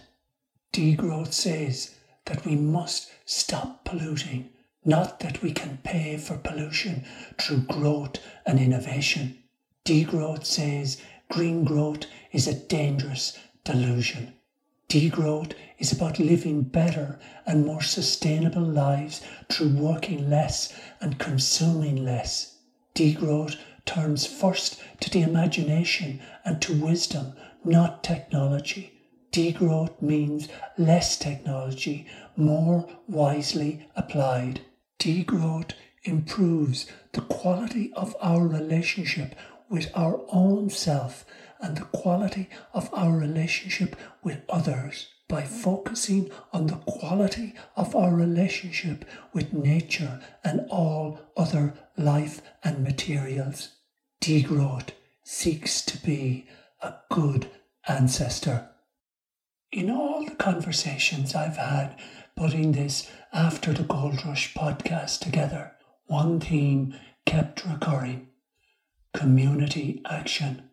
Degrowth 0.73 1.33
says 1.33 1.95
that 2.25 2.45
we 2.45 2.55
must 2.55 3.11
stop 3.25 3.83
polluting, 3.85 4.49
not 4.85 5.19
that 5.19 5.41
we 5.41 5.51
can 5.51 5.79
pay 5.83 6.17
for 6.17 6.37
pollution 6.37 7.03
through 7.37 7.61
growth 7.61 8.17
and 8.45 8.59
innovation. 8.59 9.37
Degrowth 9.85 10.45
says 10.45 11.01
green 11.29 11.63
growth 11.63 12.05
is 12.31 12.47
a 12.47 12.53
dangerous 12.53 13.37
delusion. 13.63 14.33
Degrowth 14.89 15.53
is 15.77 15.91
about 15.91 16.17
living 16.17 16.63
better 16.63 17.19
and 17.45 17.63
more 17.63 17.83
sustainable 17.83 18.63
lives 18.63 19.21
through 19.47 19.69
working 19.75 20.31
less 20.31 20.73
and 20.99 21.19
consuming 21.19 22.03
less. 22.03 22.55
Degrowth 22.95 23.55
turns 23.85 24.25
first 24.25 24.81
to 24.99 25.11
the 25.11 25.21
imagination 25.21 26.19
and 26.43 26.59
to 26.63 26.73
wisdom, 26.73 27.33
not 27.63 28.03
technology. 28.03 28.91
Degrowth 29.31 30.01
means 30.01 30.49
less 30.75 31.19
technology, 31.19 32.07
more 32.35 32.89
wisely 33.07 33.87
applied. 33.95 34.61
Degrowth 34.97 35.73
improves 36.03 36.87
the 37.13 37.21
quality 37.21 37.93
of 37.93 38.15
our 38.19 38.47
relationship 38.47 39.35
with 39.69 39.91
our 39.93 40.19
own 40.29 40.71
self 40.71 41.25
and 41.59 41.77
the 41.77 41.85
quality 41.85 42.49
of 42.73 42.89
our 42.93 43.17
relationship 43.17 43.95
with 44.23 44.41
others 44.49 45.07
by 45.27 45.43
focusing 45.43 46.31
on 46.51 46.67
the 46.67 46.81
quality 46.87 47.53
of 47.75 47.95
our 47.95 48.15
relationship 48.15 49.05
with 49.31 49.53
nature 49.53 50.19
and 50.43 50.65
all 50.69 51.19
other 51.37 51.73
life 51.97 52.41
and 52.63 52.83
materials. 52.83 53.69
Degrowth 54.21 54.89
seeks 55.23 55.81
to 55.83 55.97
be 56.03 56.47
a 56.81 56.93
good 57.11 57.49
ancestor. 57.87 58.69
In 59.71 59.91
all 59.91 60.25
the 60.25 60.35
conversations 60.35 61.35
I've 61.35 61.57
had 61.57 61.95
putting 62.35 62.71
this 62.71 63.09
After 63.31 63.71
the 63.71 63.83
Gold 63.83 64.25
Rush 64.25 64.53
podcast 64.55 65.19
together, 65.19 65.73
one 66.07 66.39
theme 66.39 66.95
kept 67.25 67.65
recurring 67.65 68.29
community 69.13 70.01
action 70.09 70.68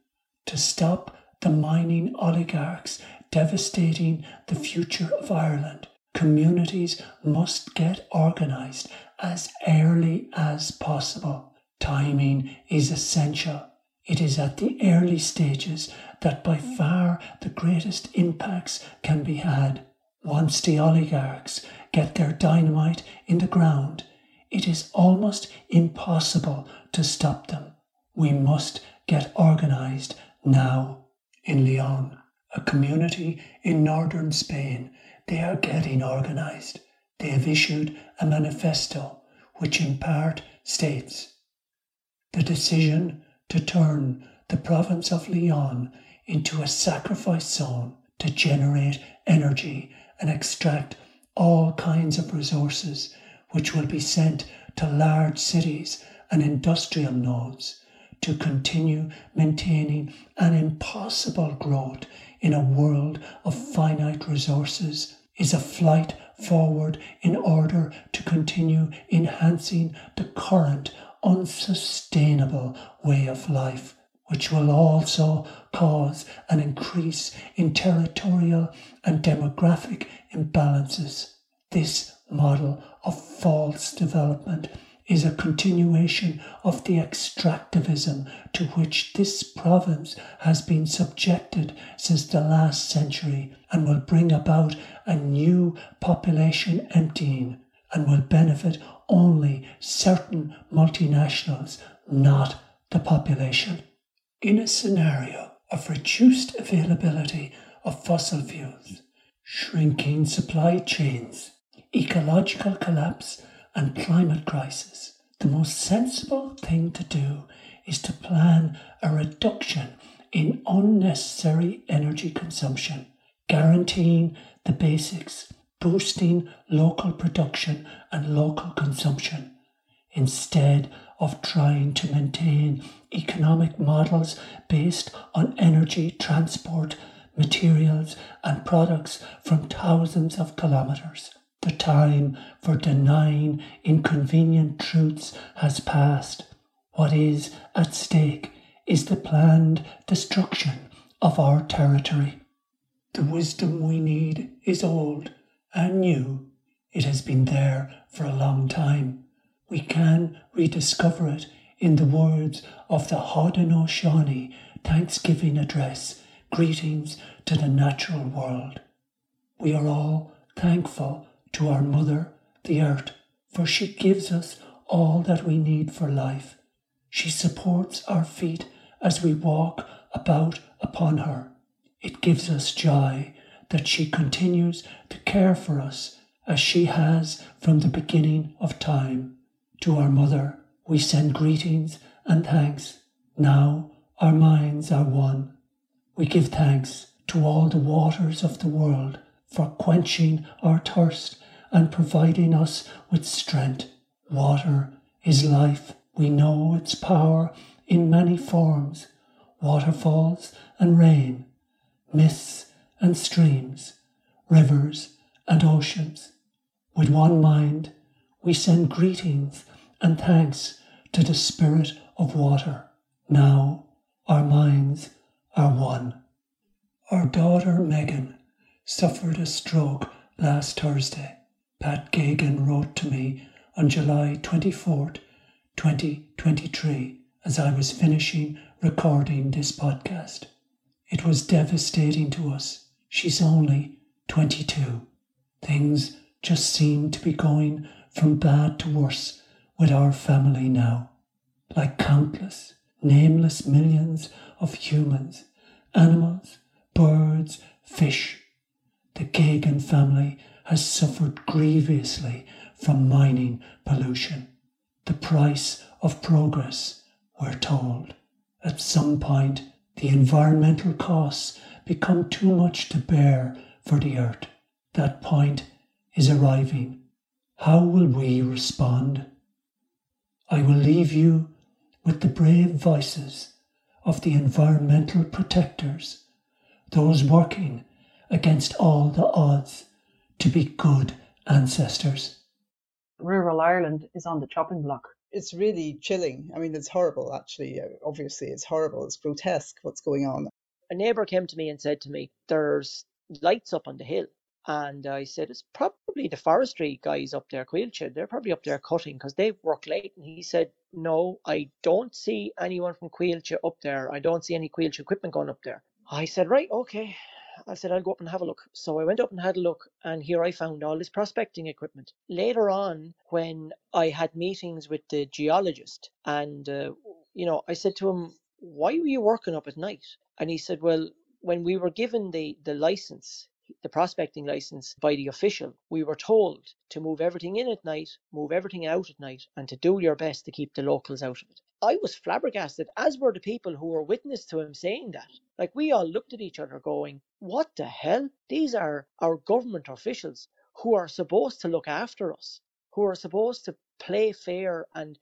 to 0.47 0.57
stop 0.57 1.17
the 1.41 1.51
mining 1.51 2.15
oligarchs 2.17 3.01
devastating 3.31 4.25
the 4.47 4.55
future 4.55 5.11
of 5.21 5.31
Ireland. 5.31 5.89
Communities 6.15 7.03
must 7.23 7.75
get 7.75 8.09
organised 8.15 8.89
as 9.19 9.51
early 9.69 10.29
as 10.35 10.71
possible. 10.71 11.53
Timing 11.79 12.57
is 12.69 12.91
essential. 12.91 13.67
It 14.07 14.21
is 14.21 14.39
at 14.39 14.57
the 14.57 14.79
early 14.83 15.19
stages 15.19 15.93
that 16.23 16.43
by 16.43 16.57
far 16.57 17.21
the 17.43 17.51
greatest 17.51 18.09
impacts 18.15 18.85
can 19.03 19.23
be 19.23 19.37
had. 19.37 19.85
Once 20.25 20.61
the 20.61 20.79
oligarchs 20.79 21.67
get 21.93 22.15
their 22.15 22.33
dynamite 22.33 23.03
in 23.27 23.39
the 23.39 23.47
ground, 23.47 24.05
it 24.51 24.67
is 24.67 24.91
almost 24.95 25.53
impossible 25.69 26.69
to 26.93 27.05
stop 27.05 27.49
them. 27.49 27.73
We 28.15 28.33
must 28.33 28.81
get 29.07 29.35
organised 29.37 30.15
now, 30.47 31.07
in 31.45 31.65
Leon, 31.65 32.17
a 32.55 32.61
community 32.61 33.43
in 33.63 33.83
northern 33.83 34.31
Spain, 34.31 34.93
they 35.27 35.41
are 35.41 35.57
getting 35.57 36.03
organized. 36.03 36.81
They 37.19 37.31
have 37.31 37.49
issued 37.49 37.99
a 38.21 38.27
manifesto 38.27 39.23
which, 39.57 39.81
in 39.81 39.99
part, 39.99 40.43
states 40.63 41.35
the 42.33 42.43
decision 42.43 43.25
to 43.49 43.59
turn 43.59 44.29
the 44.49 44.57
province 44.57 45.11
of 45.11 45.29
Leon 45.29 45.93
into 46.27 46.63
a 46.63 46.69
sacrifice 46.69 47.49
zone 47.49 47.97
to 48.19 48.31
generate 48.31 49.01
energy 49.27 49.91
and 50.21 50.31
extract 50.31 50.97
all 51.35 51.73
kinds 51.73 52.19
of 52.19 52.33
resources 52.33 53.15
which 53.51 53.75
will 53.75 53.87
be 53.87 54.01
sent 54.01 54.47
to 54.77 54.89
large 54.89 55.39
cities 55.39 56.05
and 56.31 56.43
industrial 56.43 57.13
nodes 57.13 57.83
to 58.21 58.35
continue 58.35 59.11
maintaining 59.35 60.13
an 60.37 60.55
impossible 60.55 61.53
growth 61.61 62.05
in 62.41 62.53
a 62.53 62.61
world 62.61 63.19
of 63.45 63.55
finite 63.55 64.27
resources 64.29 65.17
is 65.37 65.53
a 65.53 65.59
flight 65.59 66.15
forward 66.43 66.99
in 67.23 67.37
order 67.37 67.93
to 68.13 68.23
continue 68.23 68.91
enhancing 69.11 69.95
the 70.17 70.25
current 70.25 70.93
unsustainable 71.23 72.77
way 73.05 73.27
of 73.27 73.51
life. 73.51 73.97
which 74.29 74.51
will 74.51 74.71
also 74.71 75.47
cause 75.73 76.27
an 76.49 76.61
increase 76.61 77.37
in 77.55 77.73
territorial 77.73 78.69
and 79.05 79.23
demographic 79.23 80.07
imbalances. 80.35 81.35
This 81.71 82.13
model 82.31 82.83
of 83.05 83.21
false 83.21 83.93
development 83.93 84.69
is 85.09 85.25
a 85.25 85.35
continuation 85.35 86.43
of 86.65 86.85
the 86.85 86.95
extractivism 86.95 88.31
to 88.53 88.65
which 88.69 89.13
this 89.13 89.43
province 89.43 90.17
has 90.41 90.63
been 90.63 90.87
subjected 90.87 91.77
since 91.97 92.27
the 92.27 92.41
last 92.41 92.91
century 92.91 93.55
and 93.71 93.87
will 93.87 94.01
bring 94.01 94.33
about 94.33 94.75
a 95.07 95.15
new 95.15 95.77
population 96.01 96.89
emptying 96.91 97.61
and 97.93 98.09
will 98.09 98.21
benefit 98.21 98.79
only 99.09 99.69
certain 99.79 100.55
multinationals, 100.73 101.81
not 102.11 102.61
the 102.91 102.99
population. 102.99 103.83
In 104.43 104.59
a 104.59 104.67
scenario 104.67 105.53
of 105.71 105.89
reduced 105.89 106.57
availability 106.57 107.53
of 107.85 108.05
fossil 108.05 108.43
fuels, 108.43 109.03
shrinking 109.43 110.27
supply 110.27 110.79
chains, 110.79 111.53
ecological 111.95 112.75
collapse, 112.77 113.43
and 113.77 113.95
climate 113.95 114.47
crisis, 114.47 115.19
the 115.39 115.47
most 115.47 115.77
sensible 115.77 116.57
thing 116.63 116.91
to 116.91 117.05
do 117.05 117.45
is 117.87 118.01
to 118.01 118.13
plan 118.13 118.81
a 119.03 119.15
reduction 119.15 119.95
in 120.33 120.63
unnecessary 120.67 121.85
energy 121.89 122.31
consumption, 122.31 123.07
guaranteeing 123.49 124.35
the 124.65 124.73
basics, 124.73 125.53
boosting 125.79 126.49
local 126.71 127.13
production 127.13 127.87
and 128.11 128.35
local 128.35 128.71
consumption, 128.71 129.55
instead 130.13 130.91
of 131.21 131.43
trying 131.43 131.93
to 131.93 132.11
maintain 132.11 132.83
economic 133.15 133.79
models 133.79 134.41
based 134.69 135.11
on 135.35 135.55
energy 135.59 136.11
transport, 136.11 136.97
materials, 137.37 138.17
and 138.43 138.65
products 138.65 139.23
from 139.45 139.69
thousands 139.69 140.39
of 140.39 140.57
kilometres. 140.57 141.31
The 141.67 141.73
time 141.73 142.39
for 142.63 142.77
denying 142.77 143.61
inconvenient 143.83 144.79
truths 144.79 145.37
has 145.57 145.81
passed. 145.81 146.45
What 146.93 147.13
is 147.13 147.57
at 147.75 147.93
stake 147.93 148.53
is 148.87 149.07
the 149.07 149.17
planned 149.17 149.85
destruction 150.07 150.91
of 151.21 151.41
our 151.41 151.65
territory. 151.65 152.39
The 153.15 153.25
wisdom 153.25 153.81
we 153.81 153.99
need 153.99 154.53
is 154.65 154.85
old 154.85 155.33
and 155.75 156.01
new. 156.01 156.47
It 156.93 157.03
has 157.03 157.21
been 157.21 157.47
there 157.47 157.93
for 158.11 158.23
a 158.23 158.37
long 158.37 158.69
time. 158.69 159.25
We 159.69 159.81
can 159.81 160.39
rediscover 160.53 161.27
it 161.27 161.49
in 161.81 161.97
the 161.97 162.05
words 162.05 162.63
of 162.89 163.09
the 163.09 163.17
Haudenosaunee 163.17 164.55
Thanksgiving 164.85 165.59
Address, 165.59 166.23
Greetings 166.53 167.17
to 167.45 167.57
the 167.57 167.67
Natural 167.67 168.23
World. 168.23 168.83
We 169.59 169.75
are 169.75 169.89
all 169.89 170.33
thankful 170.55 171.26
to 171.57 171.71
our 171.71 171.81
Mother, 171.81 172.35
the 172.65 172.83
Earth, 172.83 173.13
for 173.49 173.65
she 173.65 173.91
gives 173.91 174.31
us 174.31 174.61
all 174.89 175.23
that 175.23 175.45
we 175.45 175.57
need 175.57 175.91
for 175.91 176.11
life. 176.11 176.57
She 177.09 177.31
supports 177.31 178.05
our 178.05 178.25
feet 178.25 178.69
as 179.01 179.23
we 179.23 179.33
walk 179.33 179.89
about 180.13 180.61
upon 180.83 181.17
her. 181.19 181.51
It 182.03 182.21
gives 182.21 182.51
us 182.51 182.75
joy 182.75 183.33
that 183.71 183.89
she 183.89 184.11
continues 184.11 184.87
to 185.09 185.19
care 185.21 185.55
for 185.55 185.81
us 185.81 186.19
as 186.47 186.61
she 186.61 186.85
has 186.85 187.43
from 187.59 187.81
the 187.81 187.89
beginning 187.89 188.55
of 188.61 188.79
time. 188.79 189.39
To 189.81 189.97
our 189.97 190.11
Mother, 190.11 190.59
we 190.87 190.99
send 190.99 191.33
greetings 191.33 191.99
and 192.27 192.45
thanks. 192.45 192.99
Now 193.39 193.93
our 194.19 194.33
minds 194.33 194.93
are 194.93 195.05
one. 195.05 195.57
We 196.17 196.27
give 196.27 196.49
thanks 196.49 197.13
to 197.29 197.43
all 197.47 197.71
the 197.71 197.79
waters 197.79 198.45
of 198.45 198.59
the 198.59 198.69
world 198.69 199.21
for 199.47 199.71
quenching 199.71 200.45
our 200.63 200.81
thirst 200.81 201.39
and 201.77 201.93
providing 201.93 202.55
us 202.55 202.89
with 203.11 203.27
strength. 203.27 203.85
Water 204.31 204.95
is 205.25 205.45
life. 205.45 205.93
We 206.17 206.31
know 206.31 206.75
its 206.75 206.95
power 206.95 207.53
in 207.87 208.09
many 208.09 208.39
forms 208.39 209.09
waterfalls 209.61 210.55
and 210.79 210.99
rain, 210.99 211.45
mists 212.15 212.73
and 212.99 213.15
streams, 213.15 213.93
rivers 214.49 215.19
and 215.47 215.63
oceans. 215.63 216.33
With 216.97 217.11
one 217.11 217.43
mind, 217.43 217.93
we 218.43 218.55
send 218.55 218.89
greetings 218.89 219.67
and 220.01 220.19
thanks 220.19 220.81
to 221.13 221.23
the 221.23 221.35
Spirit 221.35 221.93
of 222.17 222.35
water. 222.35 222.87
Now 223.29 223.85
our 224.27 224.45
minds 224.45 225.11
are 225.55 225.75
one. 225.75 226.23
Our 227.11 227.27
daughter 227.27 227.81
Megan 227.81 228.39
suffered 228.87 229.39
a 229.39 229.45
stroke 229.45 230.11
last 230.39 230.81
Thursday. 230.81 231.36
Pat 231.79 232.11
Geoghegan 232.11 232.67
wrote 232.67 232.97
to 232.97 233.11
me 233.11 233.49
on 233.77 233.91
July 233.91 234.39
24, 234.43 235.13
2023, 235.77 237.21
as 237.45 237.59
I 237.59 237.75
was 237.75 237.93
finishing 237.93 238.59
recording 238.83 239.51
this 239.51 239.73
podcast. 239.73 240.47
It 241.11 241.27
was 241.27 241.47
devastating 241.47 242.31
to 242.31 242.51
us. 242.51 242.87
She's 243.11 243.43
only 243.43 243.99
22. 244.29 245.07
Things 245.63 246.17
just 246.43 246.73
seem 246.73 247.11
to 247.11 247.21
be 247.21 247.35
going 247.35 247.87
from 248.11 248.37
bad 248.37 248.79
to 248.81 248.89
worse 248.89 249.43
with 249.79 249.93
our 249.93 250.13
family 250.13 250.71
now. 250.71 251.11
Like 251.77 251.99
countless, 251.99 252.75
nameless 253.03 253.67
millions 253.67 254.31
of 254.61 254.75
humans, 254.75 255.45
animals, 255.95 256.59
birds, 256.95 257.61
fish, 257.85 258.43
the 259.15 259.25
Geoghegan 259.25 259.83
family 259.83 260.39
has 260.67 260.85
suffered 260.85 261.47
grievously 261.47 262.45
from 262.75 263.09
mining 263.09 263.63
pollution. 263.85 264.49
The 265.05 265.15
price 265.15 265.85
of 266.03 266.23
progress, 266.23 267.03
we're 267.41 267.55
told. 267.55 268.15
At 268.65 268.81
some 268.81 269.21
point, 269.21 269.63
the 269.97 270.09
environmental 270.09 270.93
costs 270.93 271.61
become 271.85 272.29
too 272.29 272.55
much 272.57 272.89
to 272.89 272.99
bear 272.99 273.57
for 273.87 274.01
the 274.01 274.19
earth. 274.19 274.47
That 274.95 275.23
point 275.23 275.67
is 276.17 276.29
arriving. 276.29 277.01
How 277.59 277.85
will 277.85 278.07
we 278.07 278.43
respond? 278.43 279.25
I 280.51 280.63
will 280.63 280.79
leave 280.79 281.13
you 281.13 281.49
with 282.05 282.23
the 282.23 282.29
brave 282.29 282.71
voices 282.71 283.53
of 284.05 284.23
the 284.23 284.33
environmental 284.33 285.23
protectors, 285.23 286.25
those 286.91 287.23
working 287.23 287.85
against 288.31 288.75
all 288.77 289.11
the 289.11 289.27
odds 289.27 289.85
to 290.39 290.49
be 290.49 290.65
good 290.65 291.15
ancestors. 291.47 292.39
Rural 293.19 293.61
Ireland 293.61 294.09
is 294.15 294.27
on 294.27 294.41
the 294.41 294.47
chopping 294.47 294.83
block. 294.83 295.09
It's 295.33 295.55
really 295.55 295.99
chilling. 296.01 296.51
I 296.55 296.59
mean, 296.59 296.75
it's 296.75 296.89
horrible, 296.89 297.35
actually. 297.35 297.81
Uh, 297.81 297.89
obviously, 298.05 298.49
it's 298.49 298.65
horrible. 298.65 299.05
It's 299.05 299.17
grotesque 299.17 299.77
what's 299.83 300.01
going 300.01 300.27
on. 300.27 300.49
A 300.91 300.95
neighbour 300.95 301.25
came 301.25 301.47
to 301.47 301.57
me 301.57 301.69
and 301.71 301.81
said 301.81 302.01
to 302.03 302.11
me, 302.11 302.31
There's 302.49 303.05
lights 303.43 303.73
up 303.73 303.89
on 303.89 303.97
the 303.97 304.05
hill. 304.05 304.27
And 304.69 305.07
I 305.07 305.25
said, 305.25 305.51
It's 305.51 305.65
probably 305.73 306.29
the 306.29 306.37
forestry 306.37 307.01
guys 307.03 307.35
up 307.35 307.47
there, 307.51 307.65
Coillte. 307.65 308.13
They're 308.13 308.27
probably 308.27 308.53
up 308.53 308.65
there 308.65 308.79
cutting 308.79 309.17
because 309.17 309.35
they 309.35 309.53
work 309.63 309.87
late. 309.87 310.13
And 310.17 310.25
he 310.25 310.43
said, 310.43 310.71
No, 310.93 311.41
I 311.47 311.71
don't 311.83 312.15
see 312.15 312.53
anyone 312.61 312.95
from 312.95 313.11
Coillte 313.11 313.57
up 313.65 313.77
there. 313.83 314.13
I 314.13 314.21
don't 314.21 314.45
see 314.45 314.55
any 314.55 314.69
Coillte 314.69 315.01
equipment 315.01 315.35
going 315.35 315.51
up 315.51 315.63
there. 315.65 315.83
I 316.11 316.27
said, 316.27 316.51
Right, 316.51 316.69
okay. 316.71 317.17
I 317.67 317.75
said, 317.75 317.91
I'll 317.91 318.03
go 318.03 318.13
up 318.13 318.21
and 318.21 318.29
have 318.29 318.43
a 318.43 318.45
look. 318.45 318.69
So 318.73 318.99
I 319.01 319.05
went 319.05 319.19
up 319.19 319.31
and 319.31 319.41
had 319.41 319.57
a 319.57 319.61
look, 319.61 319.91
and 320.05 320.23
here 320.23 320.43
I 320.43 320.51
found 320.51 320.85
all 320.85 320.99
this 320.99 321.09
prospecting 321.09 321.67
equipment. 321.67 322.13
Later 322.29 322.69
on, 322.69 323.15
when 323.31 323.73
I 323.95 324.11
had 324.11 324.37
meetings 324.37 324.89
with 324.89 325.09
the 325.09 325.27
geologist, 325.27 326.11
and, 326.25 326.69
uh, 326.69 326.93
you 327.35 327.47
know, 327.47 327.63
I 327.67 327.73
said 327.73 327.97
to 327.97 328.11
him, 328.11 328.39
Why 328.59 328.99
were 328.99 329.07
you 329.07 329.21
working 329.21 329.55
up 329.55 329.69
at 329.69 329.77
night? 329.77 330.05
And 330.39 330.51
he 330.51 330.59
said, 330.59 330.83
Well, 330.83 331.11
when 331.41 331.65
we 331.65 331.77
were 331.77 331.91
given 331.91 332.31
the, 332.31 332.59
the 332.63 332.75
license, 332.75 333.49
the 333.83 333.89
prospecting 333.89 334.45
license 334.45 334.95
by 335.01 335.17
the 335.17 335.29
official, 335.29 335.75
we 335.91 336.03
were 336.03 336.15
told 336.15 336.75
to 336.91 337.01
move 337.01 337.21
everything 337.21 337.57
in 337.57 337.69
at 337.69 337.85
night, 337.85 338.11
move 338.33 338.53
everything 338.53 338.87
out 338.87 339.11
at 339.11 339.19
night, 339.19 339.47
and 339.57 339.69
to 339.69 339.77
do 339.77 339.99
your 339.99 340.15
best 340.15 340.45
to 340.45 340.53
keep 340.53 340.75
the 340.75 340.83
locals 340.83 341.23
out 341.23 341.43
of 341.43 341.51
it. 341.51 341.61
I 341.83 341.97
was 342.03 342.17
flabbergasted, 342.17 342.89
as 342.97 343.19
were 343.19 343.33
the 343.33 343.41
people 343.41 343.77
who 343.77 343.87
were 343.89 344.03
witness 344.03 344.47
to 344.47 344.61
him 344.61 344.75
saying 344.75 345.13
that. 345.13 345.31
Like 345.59 345.75
we 345.75 345.93
all 345.93 346.09
looked 346.09 346.35
at 346.35 346.41
each 346.41 346.59
other 346.61 346.81
going, 346.81 347.21
What 347.41 347.71
the 347.77 347.87
hell? 347.87 348.31
These 348.49 348.75
are 348.75 349.07
our 349.21 349.37
government 349.39 349.89
officials 349.89 350.49
who 350.83 350.95
are 350.97 351.09
supposed 351.09 351.61
to 351.63 351.69
look 351.69 351.89
after 351.89 352.33
us, 352.33 352.61
who 352.95 353.05
are 353.05 353.15
supposed 353.17 353.65
to 353.67 353.77
play 354.01 354.33
fair 354.33 354.87
and 354.95 355.19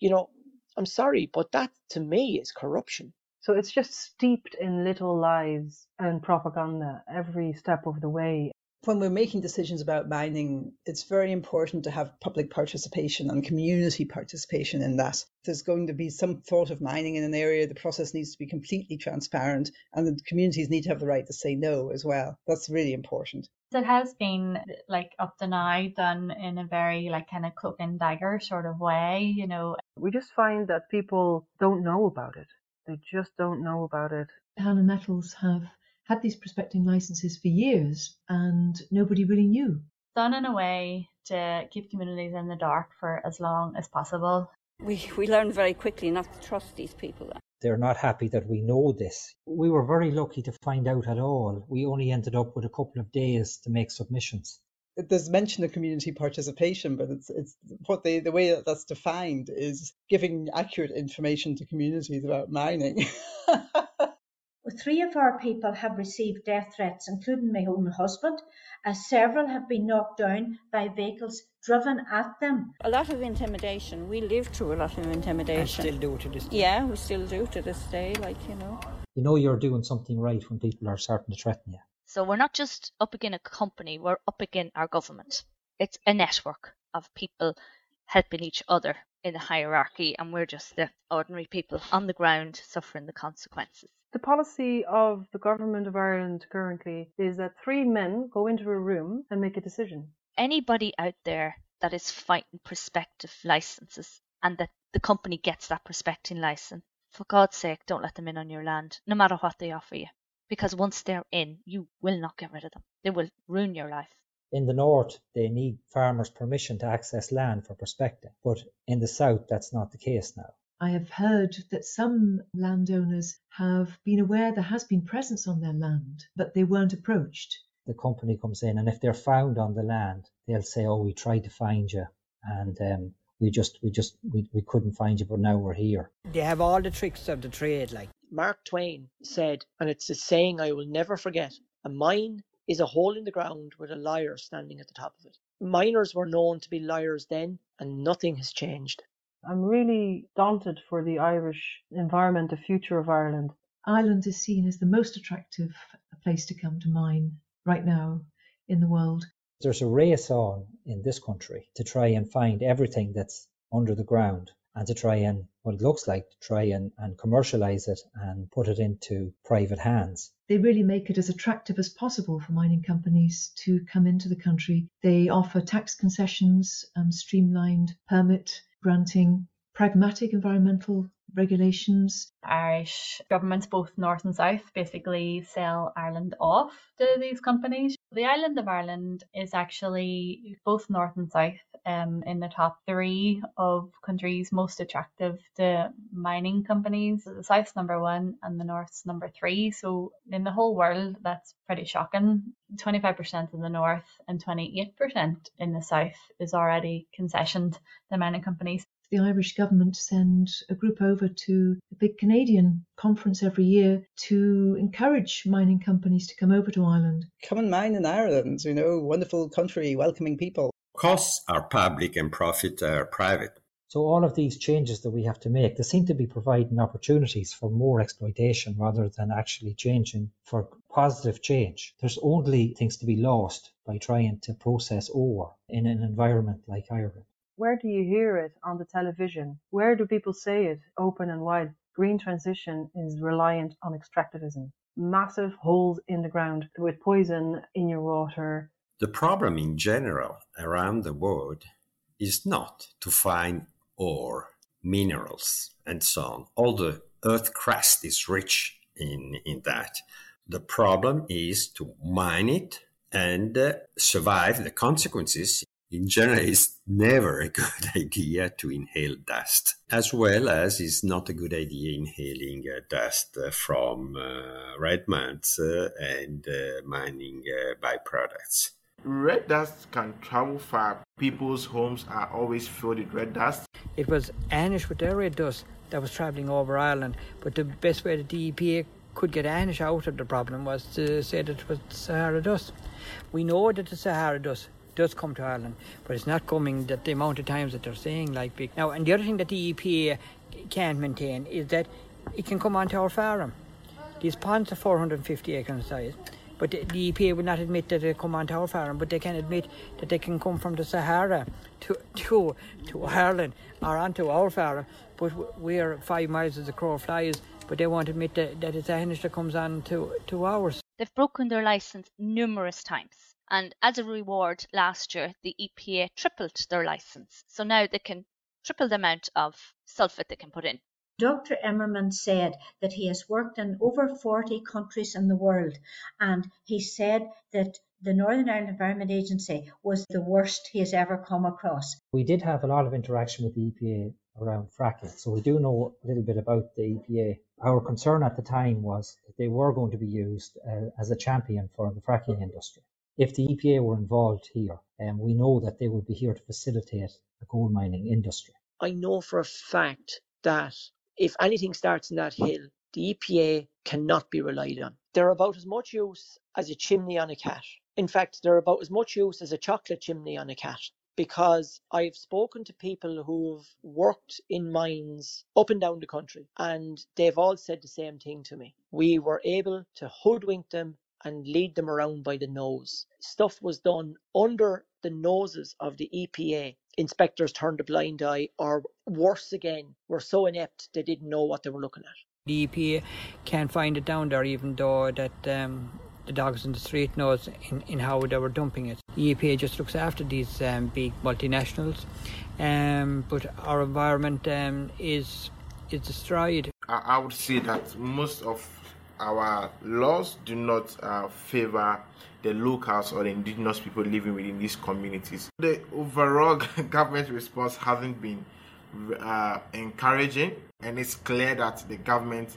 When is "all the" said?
136.62-136.90, 256.54-257.02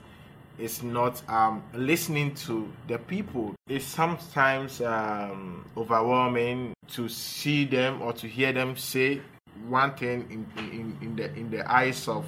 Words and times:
is 0.57 0.84
not 0.84 1.28
um, 1.30 1.64
listening 1.74 2.34
to 2.36 2.72
the 2.88 2.97
people. 2.97 3.55
It's 3.68 3.86
sometimes 3.86 4.82
um, 4.82 5.66
overwhelming 5.76 6.74
to 6.89 7.09
see 7.09 7.66
them 7.66 8.01
or 8.01 8.14
to 8.14 8.28
hear 8.28 8.53
them 8.53 8.78
say 8.78 9.22
one 9.68 9.93
thing 9.95 10.26
in, 10.30 10.64
in, 10.70 10.97
in 11.01 11.16
the 11.16 11.34
in 11.36 11.49
the 11.49 11.72
eyes 11.72 12.07
of 12.07 12.26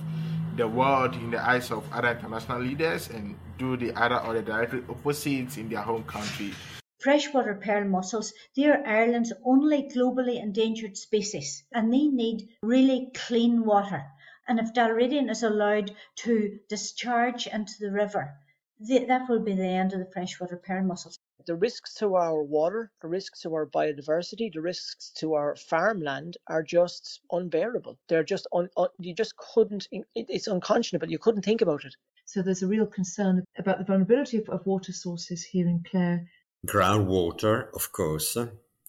the 0.55 0.67
world, 0.67 1.13
in 1.15 1.31
the 1.31 1.41
eyes 1.41 1.71
of 1.71 1.83
other 1.91 2.11
international 2.11 2.61
leaders, 2.61 3.09
and 3.09 3.35
do 3.57 3.77
the 3.77 3.93
other 3.93 4.19
or 4.19 4.33
the 4.33 4.41
directly 4.41 4.83
opposite 4.89 5.57
in 5.57 5.69
their 5.69 5.81
home 5.81 6.03
country. 6.03 6.53
Freshwater 6.99 7.55
pearl 7.55 7.85
mussels, 7.85 8.33
they 8.55 8.65
are 8.65 8.85
Ireland's 8.85 9.33
only 9.43 9.83
globally 9.83 10.41
endangered 10.41 10.97
species 10.97 11.63
and 11.71 11.93
they 11.93 12.07
need 12.07 12.49
really 12.63 13.11
clean 13.13 13.63
water. 13.65 14.05
And 14.47 14.59
if 14.59 14.73
Dalradian 14.73 15.29
is 15.29 15.43
allowed 15.43 15.95
to 16.17 16.59
discharge 16.69 17.47
into 17.47 17.73
the 17.79 17.91
river, 17.91 18.37
that 18.79 19.29
will 19.29 19.39
be 19.39 19.53
the 19.53 19.65
end 19.65 19.93
of 19.93 19.99
the 19.99 20.11
freshwater 20.11 20.57
pearl 20.57 20.83
mussels. 20.83 21.19
The 21.47 21.55
risks 21.55 21.93
to 21.95 22.15
our 22.15 22.41
water, 22.41 22.91
the 23.01 23.07
risks 23.07 23.41
to 23.41 23.53
our 23.53 23.67
biodiversity, 23.67 24.51
the 24.51 24.61
risks 24.61 25.11
to 25.17 25.35
our 25.35 25.55
farmland 25.55 26.37
are 26.47 26.63
just 26.63 27.21
unbearable. 27.31 27.99
They're 28.09 28.23
just 28.23 28.47
un, 28.51 28.67
un, 28.77 28.87
you 28.97 29.13
just 29.13 29.35
couldn't. 29.37 29.87
It's 30.15 30.47
unconscionable. 30.47 31.11
You 31.11 31.19
couldn't 31.19 31.43
think 31.43 31.61
about 31.61 31.85
it. 31.85 31.95
So 32.25 32.41
there's 32.41 32.63
a 32.63 32.67
real 32.67 32.87
concern 32.87 33.43
about 33.57 33.77
the 33.77 33.85
vulnerability 33.85 34.37
of, 34.37 34.49
of 34.49 34.65
water 34.65 34.91
sources 34.91 35.43
here 35.43 35.67
in 35.67 35.83
Clare. 35.89 36.27
Groundwater, 36.65 37.67
of 37.75 37.91
course. 37.91 38.35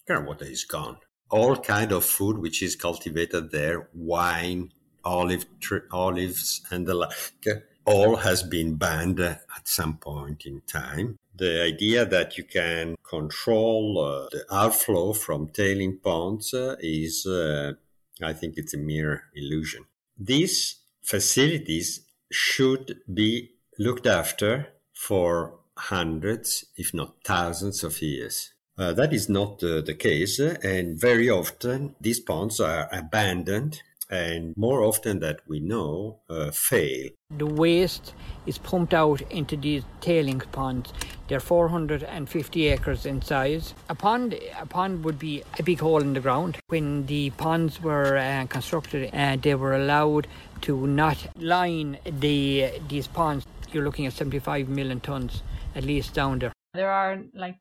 Groundwater 0.09 0.51
is 0.51 0.65
gone. 0.65 0.97
All 1.31 1.57
kind 1.57 1.93
of 1.93 2.05
food 2.05 2.39
which 2.39 2.63
is 2.63 2.77
cultivated 2.77 3.51
there, 3.51 3.91
wine, 3.93 4.73
olive 5.05 5.45
olives, 5.93 6.63
and 6.71 6.87
the 6.87 6.95
like, 6.95 7.47
all 7.87 8.17
has 8.17 8.43
been 8.43 8.75
banned 8.75 9.21
at 9.21 9.41
some 9.65 9.97
point 9.97 10.45
in 10.45 10.61
time. 10.67 11.19
The 11.35 11.63
idea 11.63 12.05
that 12.05 12.37
you 12.37 12.45
can 12.45 12.97
control 13.09 13.99
uh, 13.99 14.29
the 14.31 14.45
outflow 14.51 15.13
from 15.13 15.49
tailing 15.49 15.99
ponds 15.99 16.53
uh, 16.53 16.77
is, 16.81 17.27
uh, 17.27 17.75
I 18.23 18.33
think, 18.33 18.55
it's 18.57 18.75
a 18.75 18.79
mere 18.79 19.25
illusion. 19.35 19.85
These 20.19 20.77
facilities 21.03 22.01
should 22.33 23.01
be 23.13 23.51
looked 23.79 24.07
after 24.07 24.69
for 24.93 25.59
hundreds, 25.77 26.65
if 26.77 26.93
not 26.93 27.17
thousands 27.25 27.85
of 27.85 28.03
years. 28.03 28.53
Uh, 28.79 28.93
that 28.93 29.13
is 29.13 29.29
not 29.29 29.63
uh, 29.63 29.81
the 29.81 29.95
case, 29.95 30.39
and 30.39 31.01
very 31.01 31.31
often 31.31 31.95
these 32.01 32.21
ponds 32.21 32.61
are 32.61 32.89
abandoned 32.93 33.83
and 34.11 34.57
more 34.57 34.83
often 34.83 35.21
that 35.21 35.41
we 35.47 35.61
know 35.61 36.21
uh, 36.29 36.51
fail. 36.51 37.11
The 37.37 37.47
waste 37.47 38.15
is 38.47 38.59
pumped 38.59 38.95
out 38.95 39.21
into 39.31 39.57
these 39.57 39.83
tailings 40.01 40.47
ponds. 40.53 40.93
They're 41.29 41.41
450 41.41 42.69
acres 42.69 43.05
in 43.05 43.21
size. 43.21 43.75
A 43.89 43.95
pond, 43.95 44.39
a 44.61 44.67
pond 44.67 45.05
would 45.05 45.19
be 45.19 45.43
a 45.59 45.63
big 45.63 45.81
hole 45.81 46.01
in 46.01 46.13
the 46.13 46.21
ground. 46.21 46.59
When 46.69 47.07
the 47.07 47.31
ponds 47.31 47.83
were 47.83 48.17
uh, 48.17 48.47
constructed, 48.49 49.11
uh, 49.13 49.37
they 49.37 49.55
were 49.55 49.75
allowed 49.75 50.29
to 50.63 50.87
not 50.87 51.19
line 51.37 51.99
the 52.05 52.71
these 52.89 53.09
ponds. 53.09 53.45
You're 53.73 53.85
looking 53.85 54.07
at 54.07 54.13
75 54.13 54.69
million 54.69 55.01
tons 55.01 55.43
at 55.75 55.85
least 55.85 56.15
down 56.15 56.39
there. 56.39 56.53
There 56.75 56.91
are 56.91 57.23
like 57.35 57.57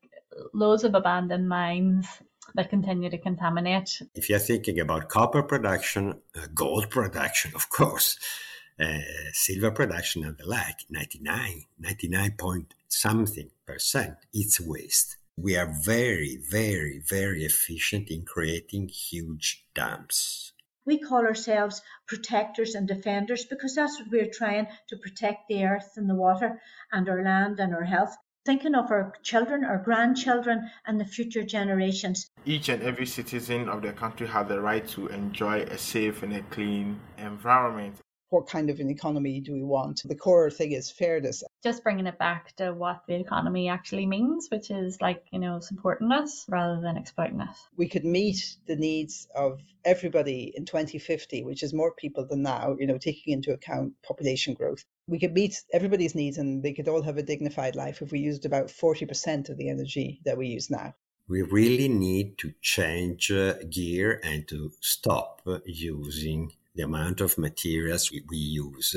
loads 0.54 0.84
of 0.84 0.94
abandoned 0.94 1.48
mines 1.50 2.08
that 2.56 2.70
continue 2.70 3.10
to 3.10 3.18
contaminate. 3.18 4.02
If 4.16 4.30
you're 4.30 4.40
thinking 4.40 4.80
about 4.80 5.10
copper 5.10 5.44
production, 5.44 6.22
uh, 6.36 6.48
gold 6.54 6.90
production, 6.90 7.52
of 7.56 7.70
course, 7.70 8.18
uh, 8.80 8.98
silver 9.34 9.72
production 9.72 10.24
and 10.24 10.38
the 10.38 10.48
like, 10.48 10.86
99, 10.90 11.64
99 11.80 12.32
point 12.38 12.74
something 12.88 13.50
percent, 13.66 14.16
it's 14.34 14.60
waste. 14.60 15.18
We 15.38 15.58
are 15.58 15.72
very, 15.84 16.38
very, 16.50 17.02
very 17.06 17.44
efficient 17.44 18.10
in 18.10 18.24
creating 18.24 18.88
huge 18.88 19.66
dams. 19.76 20.54
We 20.86 21.00
call 21.00 21.26
ourselves 21.26 21.82
protectors 22.08 22.76
and 22.76 22.88
defenders 22.88 23.44
because 23.44 23.76
that's 23.76 24.00
what 24.00 24.12
we're 24.12 24.32
trying 24.32 24.68
to 24.90 24.98
protect 24.98 25.48
the 25.50 25.66
earth 25.66 25.94
and 25.98 26.10
the 26.10 26.16
water 26.16 26.62
and 26.92 27.10
our 27.10 27.24
land 27.24 27.60
and 27.60 27.74
our 27.74 27.84
health 27.84 28.16
thinking 28.46 28.76
of 28.76 28.92
our 28.92 29.12
children, 29.24 29.66
our 29.66 29.80
grandchildren, 29.80 30.70
and 30.86 31.02
the 31.02 31.06
future 31.06 31.44
generations. 31.44 32.30
Each 32.46 32.70
and 32.70 32.82
every 32.84 33.08
citizen 33.08 33.68
of 33.68 33.82
the 33.82 33.92
country 33.92 34.28
has 34.28 34.48
the 34.48 34.62
right 34.62 34.88
to 34.90 35.08
enjoy 35.08 35.62
a 35.62 35.78
safe 35.78 36.22
and 36.22 36.34
a 36.34 36.42
clean 36.44 37.00
environment. 37.18 38.05
What 38.36 38.48
kind 38.48 38.70
of 38.70 38.82
an 38.82 38.90
economy 38.90 39.40
do 39.40 39.54
we 39.54 39.64
want? 39.64 40.02
The 40.04 40.14
core 40.14 40.52
thing 40.52 40.74
is 40.74 40.92
fairness. 40.92 41.42
Just 41.64 41.84
bringing 41.84 42.06
it 42.06 42.20
back 42.20 42.54
to 42.58 42.74
what 42.74 43.04
the 43.08 43.16
economy 43.16 43.70
actually 43.70 44.06
means, 44.06 44.50
which 44.52 44.70
is 44.70 45.00
like, 45.00 45.24
you 45.32 45.40
know, 45.40 45.62
supporting 45.62 46.12
us 46.12 46.46
rather 46.50 46.82
than 46.82 46.98
exploiting 46.98 47.40
us. 47.40 47.58
We 47.78 47.88
could 47.88 48.04
meet 48.04 48.58
the 48.68 48.76
needs 48.76 49.30
of 49.34 49.62
everybody 49.86 50.52
in 50.54 50.66
2050, 50.66 51.44
which 51.44 51.64
is 51.64 51.74
more 51.74 51.94
people 51.94 52.28
than 52.28 52.42
now, 52.42 52.76
you 52.78 52.88
know, 52.88 52.98
taking 52.98 53.32
into 53.32 53.54
account 53.54 53.94
population 54.06 54.54
growth 54.54 54.84
we 55.08 55.20
could 55.20 55.34
meet 55.34 55.62
everybody's 55.72 56.16
needs 56.16 56.38
and 56.38 56.64
they 56.64 56.74
could 56.74 56.88
all 56.88 57.04
have 57.04 57.18
a 57.18 57.24
dignified 57.24 57.76
life 57.76 58.02
if 58.02 58.12
we 58.12 58.20
used 58.20 58.44
about 58.44 58.68
40% 58.68 59.50
of 59.50 59.58
the 59.58 59.70
energy 59.70 60.20
that 60.26 60.38
we 60.38 60.48
use 60.48 60.70
now. 60.70 60.96
We 61.28 61.42
really 61.42 61.88
need 61.88 62.38
to 62.40 62.54
change 62.62 63.32
uh, 63.32 63.56
gear 63.70 64.20
and 64.24 64.48
to 64.48 64.72
stop 64.82 65.42
uh, 65.48 65.60
using 65.66 66.52
the 66.76 66.84
amount 66.84 67.22
of 67.22 67.38
materials 67.38 68.12
we, 68.12 68.24
we 68.30 68.38
use. 68.38 68.96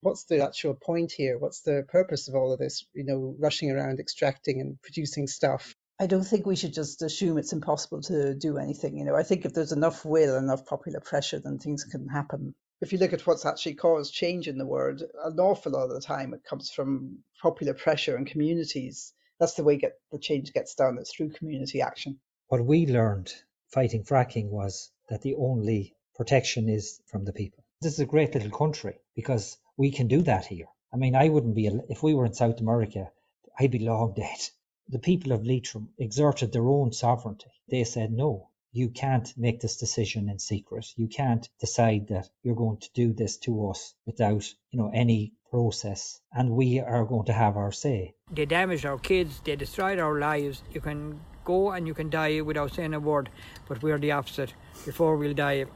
what's 0.00 0.24
the 0.24 0.42
actual 0.44 0.74
point 0.74 1.12
here? 1.12 1.38
What's 1.38 1.62
the 1.62 1.84
purpose 1.88 2.28
of 2.28 2.34
all 2.34 2.52
of 2.52 2.58
this, 2.58 2.86
you 2.94 3.04
know, 3.04 3.34
rushing 3.38 3.70
around 3.70 3.98
extracting 3.98 4.60
and 4.60 4.80
producing 4.82 5.26
stuff? 5.26 5.74
I 6.00 6.06
don't 6.06 6.24
think 6.24 6.46
we 6.46 6.54
should 6.54 6.72
just 6.72 7.02
assume 7.02 7.38
it's 7.38 7.52
impossible 7.52 8.02
to 8.02 8.34
do 8.34 8.56
anything. 8.56 8.96
You 8.96 9.04
know, 9.04 9.16
I 9.16 9.24
think 9.24 9.44
if 9.44 9.52
there's 9.52 9.72
enough 9.72 10.04
will, 10.04 10.36
enough 10.36 10.64
popular 10.64 11.00
pressure, 11.00 11.40
then 11.40 11.58
things 11.58 11.84
can 11.84 12.06
happen. 12.06 12.54
If 12.80 12.92
you 12.92 12.98
look 12.98 13.12
at 13.12 13.26
what's 13.26 13.44
actually 13.44 13.74
caused 13.74 14.14
change 14.14 14.46
in 14.46 14.58
the 14.58 14.66
world, 14.66 15.02
an 15.24 15.40
awful 15.40 15.72
lot 15.72 15.90
of 15.90 15.94
the 15.94 16.00
time 16.00 16.32
it 16.32 16.44
comes 16.48 16.70
from 16.70 17.18
popular 17.42 17.74
pressure 17.74 18.14
and 18.14 18.28
communities. 18.28 19.12
That's 19.40 19.54
the 19.54 19.64
way 19.64 19.76
get, 19.76 19.94
the 20.12 20.20
change 20.20 20.52
gets 20.52 20.76
done. 20.76 20.98
It's 21.00 21.12
through 21.14 21.30
community 21.30 21.82
action. 21.82 22.20
What 22.46 22.64
we 22.64 22.86
learned 22.86 23.32
fighting 23.72 24.04
fracking 24.04 24.50
was 24.50 24.92
that 25.08 25.22
the 25.22 25.34
only 25.34 25.96
protection 26.18 26.68
is 26.68 27.00
from 27.06 27.24
the 27.24 27.32
people. 27.32 27.64
This 27.80 27.94
is 27.94 28.00
a 28.00 28.12
great 28.14 28.34
little 28.34 28.50
country 28.50 28.98
because 29.14 29.56
we 29.76 29.92
can 29.92 30.08
do 30.08 30.22
that 30.22 30.46
here. 30.46 30.66
I 30.92 30.96
mean, 30.96 31.14
I 31.14 31.28
wouldn't 31.28 31.54
be, 31.54 31.66
if 31.88 32.02
we 32.02 32.12
were 32.12 32.26
in 32.26 32.34
South 32.34 32.60
America, 32.60 33.10
I'd 33.58 33.70
be 33.70 33.78
long 33.78 34.14
dead. 34.14 34.40
The 34.88 34.98
people 34.98 35.32
of 35.32 35.46
Leitrim 35.46 35.90
exerted 35.96 36.52
their 36.52 36.68
own 36.68 36.92
sovereignty. 36.92 37.50
They 37.70 37.84
said, 37.84 38.10
no, 38.10 38.48
you 38.72 38.88
can't 38.88 39.32
make 39.36 39.60
this 39.60 39.76
decision 39.76 40.28
in 40.28 40.38
secret. 40.38 40.86
You 40.96 41.06
can't 41.06 41.48
decide 41.60 42.08
that 42.08 42.28
you're 42.42 42.56
going 42.56 42.78
to 42.78 42.88
do 42.94 43.12
this 43.12 43.36
to 43.38 43.68
us 43.70 43.94
without, 44.04 44.44
you 44.70 44.78
know, 44.80 44.90
any 44.92 45.34
process 45.50 46.20
and 46.32 46.50
we 46.50 46.80
are 46.80 47.04
going 47.04 47.26
to 47.26 47.32
have 47.32 47.56
our 47.56 47.72
say. 47.72 48.14
They 48.30 48.44
damaged 48.44 48.84
our 48.84 48.98
kids, 48.98 49.40
they 49.44 49.56
destroyed 49.56 49.98
our 49.98 50.18
lives. 50.18 50.62
You 50.72 50.80
can 50.80 51.20
go 51.44 51.70
and 51.70 51.86
you 51.86 51.94
can 51.94 52.10
die 52.10 52.40
without 52.40 52.74
saying 52.74 52.94
a 52.94 53.00
word, 53.00 53.30
but 53.68 53.82
we're 53.82 53.98
the 53.98 54.12
opposite. 54.12 54.52
Before 54.84 55.16
we'll 55.16 55.34
die, 55.34 55.66